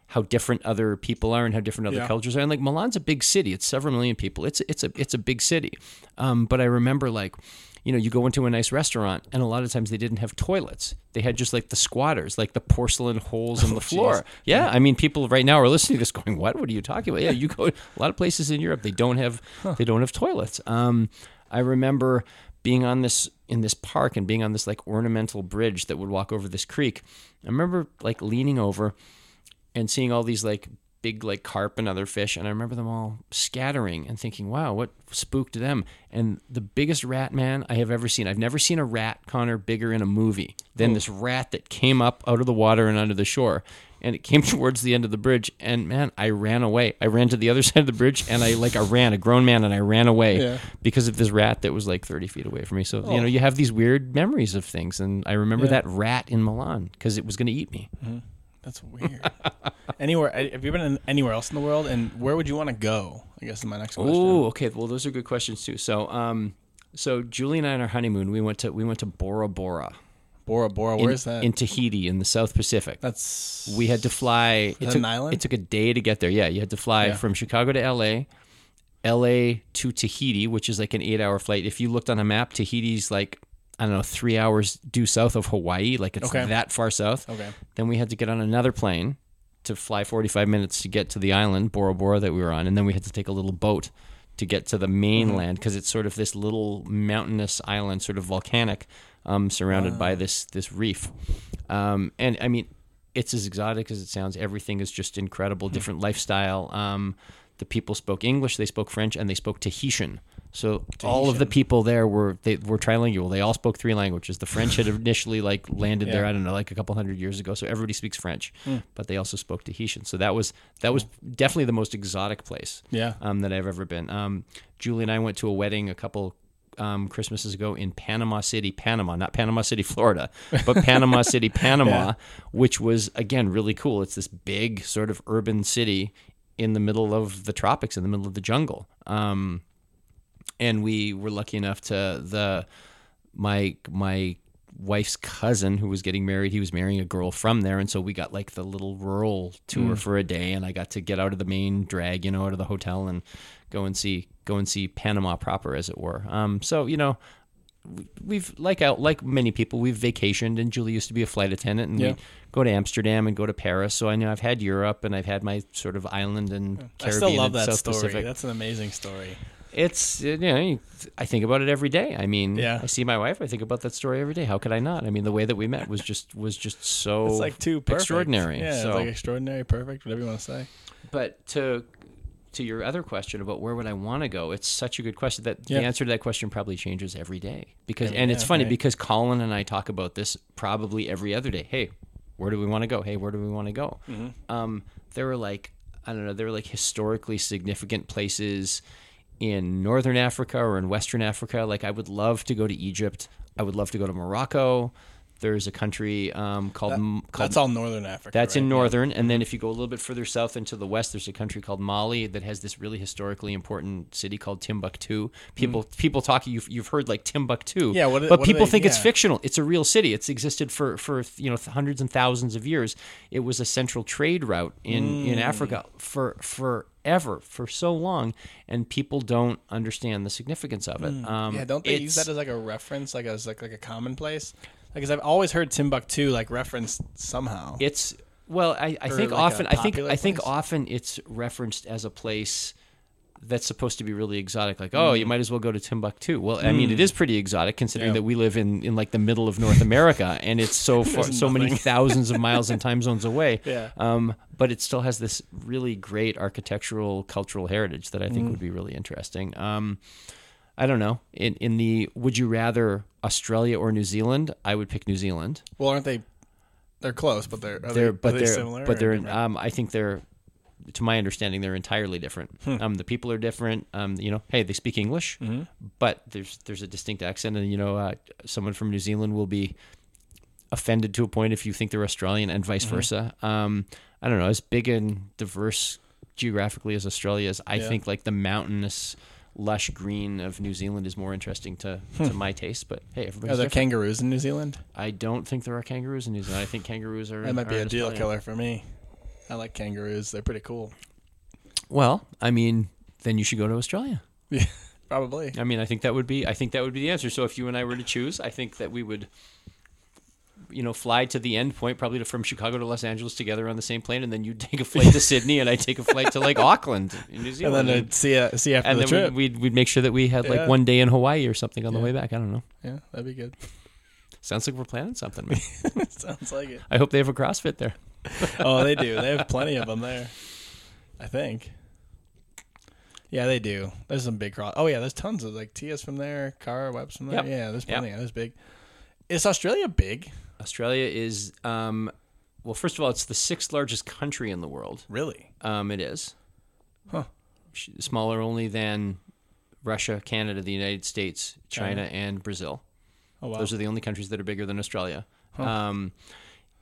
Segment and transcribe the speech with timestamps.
[0.09, 2.06] how different other people are and how different other Yeah.
[2.06, 2.40] cultures are.
[2.40, 4.44] And like Milan's a big city; it's several million people.
[4.44, 5.72] It's it's a it's a big city.
[6.18, 7.36] Um, but I remember like.
[7.84, 10.18] You know, you go into a nice restaurant, and a lot of times they didn't
[10.18, 10.94] have toilets.
[11.14, 14.26] They had just like the squatters, like the porcelain holes in the floor.
[14.44, 16.59] Yeah, I mean, people right now are listening to this, going, "What?
[16.59, 18.90] What are you talking about?" Yeah, you go a lot of places in Europe, they
[18.90, 19.40] don't have
[19.78, 20.61] they don't have toilets.
[20.66, 21.09] Um,
[21.50, 22.24] I remember
[22.62, 26.11] being on this in this park and being on this like ornamental bridge that would
[26.11, 27.02] walk over this creek.
[27.42, 28.94] I remember like leaning over
[29.79, 30.68] and seeing all these like
[31.01, 34.74] big like carp and other fish and I remember them all scattering and thinking, "Wow,
[34.74, 38.26] what spooked them?" And the biggest rat man I have ever seen.
[38.26, 42.03] I've never seen a rat Connor bigger in a movie than this rat that came
[42.03, 43.62] up out of the water and onto the shore.
[44.01, 46.95] and it came towards the end of the bridge, and man, I ran away.
[47.01, 49.18] I ran to the other side of the bridge, and I like I ran a
[49.18, 50.59] grown man, and I ran away Yeah.
[50.83, 52.85] because of this rat that was like thirty feet away from me.
[52.85, 53.14] So Oh.
[53.14, 55.70] you know, you have these weird memories of things, and I remember Yeah.
[55.79, 57.89] that rat in Milan because it was going to eat me.
[58.05, 58.18] Mm-hmm.
[58.68, 59.20] That's weird.
[59.98, 60.30] anywhere?
[60.52, 61.86] Have you been in anywhere else in the world?
[61.86, 63.24] And where would you want to go?
[63.40, 64.14] I guess is my next question.
[64.14, 64.68] Oh, okay.
[64.68, 65.78] Well, those are good questions too.
[65.78, 66.54] So, um,
[66.94, 69.94] so Julie and I on our honeymoon, we went to we went to Bora Bora.
[70.44, 70.98] Bora Bora.
[70.98, 71.44] in, Where's that?
[71.44, 73.00] in Tahiti in the South Pacific.
[73.00, 74.74] That's we had to fly.
[74.80, 75.32] It took, an island?
[75.34, 76.30] It took a day to get there.
[76.30, 77.14] Yeah, you had to fly Yeah.
[77.14, 78.26] from Chicago to L.A.,
[79.04, 79.62] L.A.
[79.74, 81.64] to Tahiti, which is like an eight-hour flight.
[81.64, 83.38] If you looked on a map, Tahiti's like
[83.79, 85.97] I don't know, three hours due south of Hawaii.
[85.99, 86.47] Like it's Okay.
[86.47, 87.29] that far south.
[87.29, 87.51] okay.
[87.76, 89.16] Then we had to get on another plane
[89.64, 92.66] to fly 45 minutes to get to the island, Bora Bora, that we were on.
[92.66, 93.91] And then we had to take a little boat
[94.39, 98.24] to get to the mainland because it's sort of this little mountainous island, sort of
[98.24, 98.87] volcanic,
[99.26, 101.11] um, surrounded by this, this reef.
[101.68, 102.68] Um, and I mean,
[103.14, 104.37] it's as exotic as it sounds.
[104.37, 106.68] Everything is just incredible, different lifestyle.
[106.72, 107.16] Um,
[107.59, 110.20] the people spoke English, they spoke French, and they spoke Tahitian.
[110.50, 113.30] So all of the people there were they were trilingual.
[113.30, 114.38] They all spoke three languages.
[114.38, 116.24] The French had initially like landed there.
[116.24, 117.52] I don't know, like a couple hundred years ago.
[117.54, 118.52] So everybody speaks French,
[118.94, 120.06] but they also spoke Tahitian.
[120.06, 121.04] So that was that was
[121.36, 123.14] definitely the most exotic place Yeah.
[123.20, 124.09] um, that I've ever been.
[124.09, 124.44] Um,
[124.78, 126.34] Julie and I went to a wedding a couple
[126.78, 130.30] um, Christmases ago in Panama City, Panama, not Panama City, Florida,
[130.64, 132.12] but Panama City, Panama, Yeah.
[132.52, 134.00] which was again really cool.
[134.00, 136.14] It's this big sort of urban city
[136.59, 138.88] in the middle of the tropics, in the middle of the jungle.
[139.06, 139.62] Um,
[140.61, 142.66] and we were lucky enough to the
[143.34, 144.36] my my
[144.76, 147.78] wife's cousin who was getting married he was marrying a girl from there.
[147.78, 150.52] And so we got like the little rural tour for a day.
[150.52, 152.64] And i got to get out of the main drag you know out of the
[152.64, 153.22] hotel and
[153.70, 156.24] go and see go and see panama proper as it were.
[156.28, 157.18] Um so you know
[158.24, 161.53] we've like out like many people we've vacationed and julie used to be a flight
[161.53, 162.12] attendant and Yeah.
[162.12, 162.16] we
[162.53, 165.24] go to amsterdam and go to paris so i know i've had europe and i've
[165.26, 167.95] had my sort of island and Caribbean I still love that south story.
[167.95, 169.37] pacific That's an amazing story.
[169.72, 170.79] it's you know
[171.16, 172.16] I think about it every day.
[172.18, 172.81] I mean, Yeah.
[172.83, 173.41] I see my wife.
[173.41, 174.45] I think about that story every day.
[174.45, 175.07] How could I not?
[175.07, 177.81] I mean, the way that we met was just was just so It's like too
[177.81, 178.01] perfect.
[178.03, 178.59] extraordinary.
[178.59, 180.66] Yeah, so, it's like extraordinary, perfect, whatever you want to say.
[181.12, 181.85] but to
[182.59, 185.16] to your other question about where would I want to go, it's such a good
[185.16, 185.80] question that Yeah.
[185.80, 187.74] the answer to that question probably changes every day.
[187.86, 188.70] Because Every- and it's yeah, funny right.
[188.70, 191.66] because Colin and I talk about this probably every other day.
[191.68, 191.90] Hey,
[192.36, 193.02] where do we want to go?
[193.02, 193.98] Hey, where do we want to go?
[194.09, 194.52] Mm-hmm.
[194.54, 194.82] Um,
[195.14, 195.72] there were like
[196.06, 198.80] I don't know, there were like historically significant places
[199.40, 201.64] in northern Africa or in western Africa.
[201.64, 203.28] Like I would love to go to Egypt.
[203.59, 204.92] I would love to go to Morocco.
[205.41, 208.30] There's a country um, called, M- called That's all northern Africa.
[208.32, 208.61] that's right?
[208.62, 208.76] in Yeah.
[208.76, 211.28] northern, and then if you go a little bit further south into the west, there's
[211.28, 215.30] a country called Mali that has this really historically important city called Timbuktu.
[215.55, 217.95] People people talk you've you've heard like Timbuktu, Mm.
[217.95, 219.39] Yeah, what- but what people they- think it's fictional.
[219.43, 220.12] It's a real city.
[220.12, 222.97] It's existed for for you know hundreds and thousands of years.
[223.30, 225.43] It was a central trade route in in Mm.
[225.43, 228.34] Africa for forever for so long,
[228.66, 231.09] and people don't understand the significance of it.
[231.09, 231.55] Um, Mm.
[231.55, 234.53] Yeah, don't they use that as like a reference, like as like like a commonplace?
[234.95, 237.76] Because I've always heard Timbuktu like referenced somehow.
[237.80, 238.14] It's
[238.49, 240.47] well, I, I think like often I think I think place?
[240.49, 242.74] often it's referenced as a place
[243.41, 244.80] that's supposed to be really exotic.
[244.80, 246.41] Like, oh, you might as well go to Timbuktu.
[246.41, 248.14] Well, I mean, it is pretty exotic considering Mm.
[248.14, 248.20] Yeah.
[248.20, 251.22] that we live in, in like the middle of North America, and it's so far,
[251.22, 253.61] so many thousands of miles and time zones away.
[253.64, 253.91] Yeah.
[253.97, 258.51] Um, but it still has this really great architectural cultural heritage that I think Mm.
[258.51, 259.57] would be really interesting.
[259.57, 259.99] Um,
[260.79, 261.20] I don't know.
[261.33, 264.55] In in the would you rather Australia or New Zealand?
[264.64, 265.62] I would pick New Zealand.
[265.76, 266.22] well, aren't they?
[267.01, 268.87] They're close, but they're are they're they, but are they they're similar.
[268.87, 269.37] but they're different?
[269.37, 270.22] um I think they're
[270.95, 272.51] to my understanding they're entirely different.
[272.66, 273.87] Um the people are different.
[273.93, 275.39] Um you know, hey, they speak English,
[275.99, 278.14] but there's there's a distinct accent and you know uh,
[278.47, 279.74] someone from New Zealand will be
[280.70, 283.35] offended to a point if you think they're Australian and vice versa.
[283.43, 283.87] Um
[284.22, 285.99] I don't know, as big and diverse
[286.35, 287.89] geographically as Australia is, I Yeah.
[287.89, 289.16] think like the mountainous
[289.59, 292.36] lush green of New Zealand is more interesting to, to hmm.
[292.36, 293.72] my taste, but hey, Are everybody's there different.
[293.72, 294.78] kangaroos in New Zealand?
[294.94, 296.62] I don't think there are kangaroos in New Zealand.
[296.62, 298.84] I think kangaroos are That might be a deal killer for me.
[299.50, 300.30] I like kangaroos.
[300.30, 300.92] They're pretty cool.
[301.88, 302.88] Well, I mean,
[303.22, 304.22] then you should go to Australia.
[304.50, 304.66] Yeah,
[305.09, 305.52] probably.
[305.59, 307.30] I mean, I think that would be I think that would be the answer.
[307.30, 309.26] So if you and I were to choose, I think that we would
[310.70, 313.68] you know, fly to the end point, probably to, from Chicago to Los Angeles together
[313.68, 315.98] on the same plane, and then you'd take a flight to Sydney, and I'd take
[315.98, 317.76] a flight to like Auckland in New Zealand.
[317.78, 319.32] And then I'd see ya, see after and the then trip.
[319.34, 320.50] we'd, we'd we'd make sure that we had Yeah.
[320.52, 322.32] like one day in Hawaii or something on the way back.
[322.32, 322.62] I don't know.
[322.84, 323.54] yeah, that'd be good.
[324.40, 325.54] Sounds like we're planning something.
[326.08, 326.80] Sounds like it.
[326.90, 327.94] I hope they have a CrossFit there.
[328.60, 329.20] Oh, they do.
[329.20, 330.28] They have plenty of them there.
[331.20, 331.70] I think.
[333.30, 333.92] Yeah, they do.
[334.06, 334.72] There's some big cross.
[334.76, 337.36] Oh yeah, there's tons of like Tia's from there, Kara Webb's from there.
[337.36, 337.46] Yep.
[337.46, 337.98] Yeah, there's Yep.
[337.98, 338.10] plenty.
[338.10, 338.52] Yeah, there's big.
[339.28, 340.30] Is Australia big?
[340.61, 342.11] Australia is um,
[342.64, 345.04] well, first of all, it's the sixth largest country in the world.
[345.09, 345.52] Really?
[345.62, 346.34] Um, it is.
[347.11, 347.24] Huh.
[347.72, 349.18] Smaller only than
[349.84, 352.16] Russia, Canada, the United States, China, China.
[352.16, 352.82] and Brazil.
[353.40, 353.59] Oh wow.
[353.59, 355.24] Those are the only countries that are bigger than Australia.
[355.59, 356.12] Um,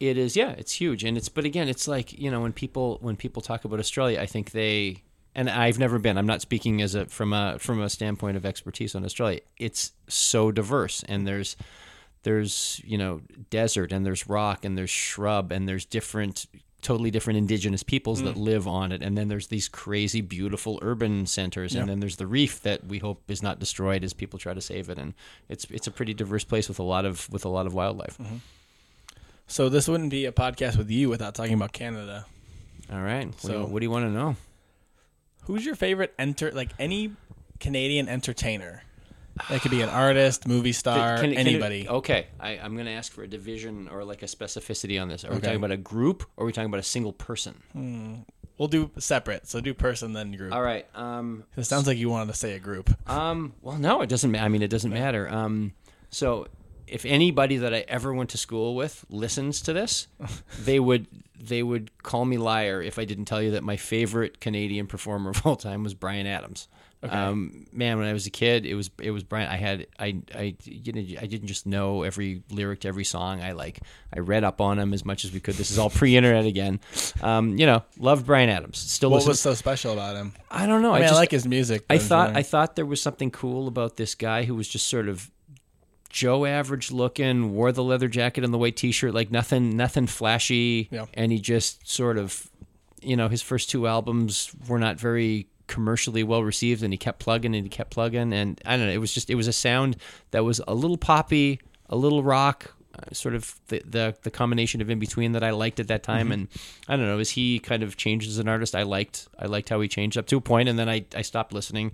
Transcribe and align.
it 0.01 0.19
is, 0.19 0.37
yeah, 0.37 0.51
it's 0.51 0.73
huge, 0.73 1.05
and 1.05 1.17
it's. 1.17 1.29
But 1.29 1.45
again, 1.45 1.69
it's 1.69 1.89
like 1.89 2.19
you 2.19 2.31
know 2.31 2.41
when 2.41 2.53
people 2.53 2.99
when 3.01 3.17
people 3.17 3.41
talk 3.41 3.65
about 3.65 3.79
Australia, 3.79 4.21
I 4.21 4.27
think 4.27 4.51
they 4.51 5.03
and 5.35 5.51
I've 5.51 5.79
never 5.79 5.99
been. 5.99 6.19
I'm 6.19 6.27
not 6.27 6.41
speaking 6.41 6.81
as 6.81 6.95
a 6.95 7.07
from 7.07 7.33
a 7.33 7.59
from 7.59 7.81
a 7.81 7.89
standpoint 7.89 8.37
of 8.37 8.45
expertise 8.45 8.95
on 8.95 9.05
Australia. 9.05 9.41
It's 9.59 9.93
so 10.09 10.51
diverse, 10.51 11.05
and 11.09 11.27
there's 11.27 11.57
there's 12.27 12.81
you 12.85 12.99
know 12.99 13.21
desert, 13.51 13.93
and 13.93 14.05
there's 14.05 14.29
rock, 14.29 14.65
and 14.65 14.77
there's 14.77 14.91
shrub, 14.91 15.53
and 15.53 15.69
there's 15.69 15.85
different 15.85 16.47
totally 16.83 17.11
different 17.11 17.37
indigenous 17.39 17.83
peoples 17.83 18.23
that 18.23 18.35
mm. 18.35 18.45
live 18.45 18.67
on 18.69 18.93
it. 18.93 19.03
And 19.03 19.17
then 19.17 19.29
there's 19.29 19.47
these 19.47 19.69
crazy 19.69 20.21
beautiful 20.21 20.79
urban 20.83 21.27
centers. 21.27 21.75
And 21.75 21.89
then 21.89 21.99
there's 21.99 22.17
the 22.17 22.27
reef 22.27 22.63
that 22.63 22.85
we 22.85 22.99
hope 22.99 23.29
is 23.29 23.43
not 23.43 23.59
destroyed 23.59 24.05
as 24.05 24.13
people 24.13 24.39
try 24.39 24.55
to 24.55 24.61
save 24.61 24.89
it. 24.89 24.99
And 24.99 25.15
it's 25.49 25.65
it's 25.71 25.87
a 25.87 25.91
pretty 25.91 26.15
diverse 26.15 26.45
place 26.45 26.69
with 26.69 26.79
a 26.79 26.85
lot 26.85 27.05
of 27.05 27.29
with 27.31 27.45
a 27.45 27.49
lot 27.49 27.67
of 27.67 27.75
wildlife. 27.75 28.19
Mm-hmm. 28.19 28.37
So 29.47 29.69
this 29.69 29.89
wouldn't 29.89 30.11
be 30.11 30.27
a 30.27 30.33
podcast 30.33 30.77
with 30.77 30.91
you 30.91 31.09
without 31.09 31.35
talking 31.35 31.55
about 31.55 31.73
Canada. 31.73 32.27
all 32.93 33.01
right. 33.01 33.27
What, 33.27 33.41
do 33.41 33.49
So- 33.49 33.61
you, 33.61 33.67
what 33.67 33.79
do 33.81 33.85
you 33.85 33.91
want 33.91 34.05
to 34.07 34.11
know? 34.11 34.37
Who's 35.45 35.65
your 35.65 35.77
favorite 35.77 36.13
enter 36.19 36.51
like 36.51 36.71
any 36.77 37.13
Canadian 37.61 38.09
entertainer? 38.09 38.83
That 39.51 39.61
could 39.61 39.71
be 39.71 39.83
an 39.83 39.89
artist, 39.89 40.47
movie 40.49 40.73
star, 40.73 41.19
Can- 41.19 41.31
can 41.33 41.39
anybody. 41.39 41.89
okay 41.89 42.27
I, 42.41 42.53
i'm 42.59 42.75
going 42.75 42.87
to 42.87 42.93
ask 42.93 43.13
for 43.13 43.23
a 43.23 43.29
division 43.29 43.89
or 43.89 44.05
like 44.05 44.23
a 44.23 44.27
specificity 44.27 45.01
on 45.01 45.09
this 45.09 45.25
are 45.25 45.29
we 45.31 45.37
Okay. 45.37 45.47
talking 45.47 45.59
about 45.59 45.71
a 45.73 45.77
group 45.77 46.25
or 46.37 46.45
are 46.45 46.47
we 46.47 46.53
talking 46.53 46.71
about 46.71 46.81
a 46.81 46.85
single 46.85 47.13
person 47.13 48.25
We'll 48.59 48.69
do 48.69 48.91
separate. 48.99 49.47
So 49.47 49.61
do 49.61 49.75
person 49.75 50.15
then 50.15 50.33
group. 50.33 50.53
all 50.55 50.63
right 50.63 50.87
um 50.95 51.45
It 51.57 51.65
sounds 51.65 51.87
like 51.87 51.99
you 51.99 52.09
wanted 52.09 52.33
to 52.33 52.39
say 52.39 52.55
a 52.55 52.59
group. 52.59 52.89
Um, 53.09 53.53
well, 53.61 53.77
no, 53.77 54.01
it 54.01 54.09
doesn't. 54.09 54.31
ma- 54.33 54.39
I 54.39 54.49
mean, 54.49 54.63
it 54.63 54.71
doesn't 54.71 54.91
matter. 54.91 55.29
Um, 55.29 55.75
so 56.09 56.47
if 56.87 57.05
anybody 57.05 57.59
that 57.59 57.75
I 57.75 57.81
ever 57.87 58.15
went 58.15 58.31
to 58.31 58.39
school 58.39 58.75
with 58.75 59.05
listens 59.11 59.61
to 59.63 59.75
this, 59.75 60.07
they 60.65 60.81
would 60.81 61.07
they 61.39 61.63
would 61.63 61.91
call 62.03 62.25
me 62.25 62.39
liar 62.39 62.81
if 62.81 62.99
I 62.99 63.05
didn't 63.05 63.27
tell 63.27 63.43
you 63.43 63.51
that 63.51 63.63
my 63.63 63.77
favorite 63.77 64.41
Canadian 64.41 64.87
performer 64.87 65.29
of 65.31 65.45
all 65.45 65.57
time 65.57 65.83
was 65.83 65.93
Bryan 65.93 66.27
Adams. 66.27 66.67
Um, 67.03 67.67
man, 67.73 67.99
when 67.99 68.07
I 68.09 68.13
was 68.13 68.27
a 68.27 68.31
kid, 68.31 68.67
it 68.67 68.75
was 68.75 68.91
it 69.01 69.11
was 69.11 69.23
Bryan. 69.23 69.49
I 69.49 69.57
had 69.57 69.87
I 69.99 70.17
I 70.35 70.57
you 70.65 70.93
know 70.93 71.01
I 71.21 71.27
didn't 71.27 71.47
just 71.47 71.67
know 71.67 72.03
every 72.03 72.43
lyric 72.51 72.81
to 72.81 72.89
every 72.89 73.05
song. 73.05 73.43
I 73.43 73.53
like 73.53 73.81
I 74.15 74.21
read 74.21 74.43
up 74.45 74.61
on 74.61 74.79
him 74.79 74.93
as 74.93 75.05
much 75.05 75.25
as 75.25 75.33
we 75.33 75.39
could. 75.39 75.55
This 75.55 75.71
is 75.71 75.79
all 75.79 75.91
pre-internet 76.01 76.47
again. 76.47 76.81
Um, 77.23 77.59
you 77.59 77.67
know, 77.67 77.83
loved 77.99 78.27
Bryan 78.27 78.49
Adams. 78.49 78.79
Still 78.79 79.11
What 79.11 79.17
listen. 79.19 79.29
was 79.31 79.41
so 79.41 79.55
special 79.55 79.93
about 79.93 80.17
him? 80.17 80.33
I 80.51 80.67
don't 80.67 80.83
know. 80.83 80.93
I 80.93 80.97
mean, 80.97 81.05
I, 81.05 81.09
just, 81.09 81.21
like 81.21 81.31
his 81.31 81.47
music. 81.47 81.85
I 81.89 81.99
thought 81.99 82.37
I 82.37 82.43
thought 82.43 82.77
there 82.77 82.87
was 82.87 83.01
something 83.01 83.31
cool 83.31 83.69
about 83.69 83.97
this 83.97 84.15
guy 84.15 84.45
who 84.45 84.55
was 84.55 84.67
just 84.67 84.89
sort 84.89 85.09
of 85.09 85.31
Joe 86.09 86.47
average 86.47 86.91
looking, 86.91 87.53
wore 87.53 87.73
the 87.73 87.85
leather 87.85 88.09
jacket 88.09 88.43
and 88.43 88.53
the 88.55 88.59
white 88.59 88.77
t-shirt, 88.77 89.13
like 89.15 89.31
nothing 89.31 89.77
nothing 89.77 90.07
flashy, 90.07 90.89
Yeah. 90.91 91.07
and 91.15 91.31
he 91.31 91.39
just 91.39 91.87
sort 91.89 92.17
of 92.19 92.51
you 93.03 93.15
know, 93.17 93.29
his 93.29 93.43
first 93.43 93.71
two 93.71 93.87
albums 93.87 94.51
were 94.67 94.79
not 94.79 94.99
very 94.99 95.47
commercially 95.67 96.23
well 96.23 96.43
received 96.43 96.83
and 96.83 96.93
he 96.93 96.97
kept 96.99 97.19
plugging 97.19 97.55
and 97.55 97.65
he 97.65 97.69
kept 97.71 97.91
plugging 97.91 98.33
and 98.33 98.61
I 98.65 98.77
don't 98.77 98.87
know, 98.87 98.93
it 98.93 98.99
was 98.99 99.13
just 99.13 99.31
it 99.31 99.35
was 99.35 99.49
a 99.49 99.53
sound 99.53 99.97
that 100.31 100.45
was 100.45 100.61
a 100.67 100.75
little 100.75 100.97
poppy, 100.97 101.61
a 101.89 101.97
little 101.97 102.23
rock, 102.23 102.73
uh, 102.99 103.13
sort 103.13 103.35
of 103.35 103.55
the, 103.69 103.83
the 103.85 104.17
the 104.23 104.31
combination 104.31 104.81
of 104.81 104.89
in 104.89 104.99
between 104.99 105.33
that 105.33 105.43
I 105.45 105.51
liked 105.51 105.81
at 105.81 105.89
that 105.89 106.03
time 106.03 106.33
and 106.33 106.49
I 106.89 106.97
don't 106.97 107.07
know 107.07 107.19
as 107.19 107.31
he 107.31 107.59
kind 107.59 107.83
of 107.83 107.97
changed 107.97 108.29
as 108.31 108.39
an 108.39 108.49
artist 108.49 108.75
I 108.75 108.85
liked 108.85 109.29
I 109.39 109.47
liked 109.47 109.69
how 109.69 109.81
he 109.81 109.89
changed 109.89 110.17
up 110.17 110.27
to 110.29 110.37
a 110.37 110.41
point 110.41 110.69
and 110.69 110.79
then 110.79 110.89
I, 110.89 111.05
I 111.15 111.23
stopped 111.23 111.53
listening 111.53 111.93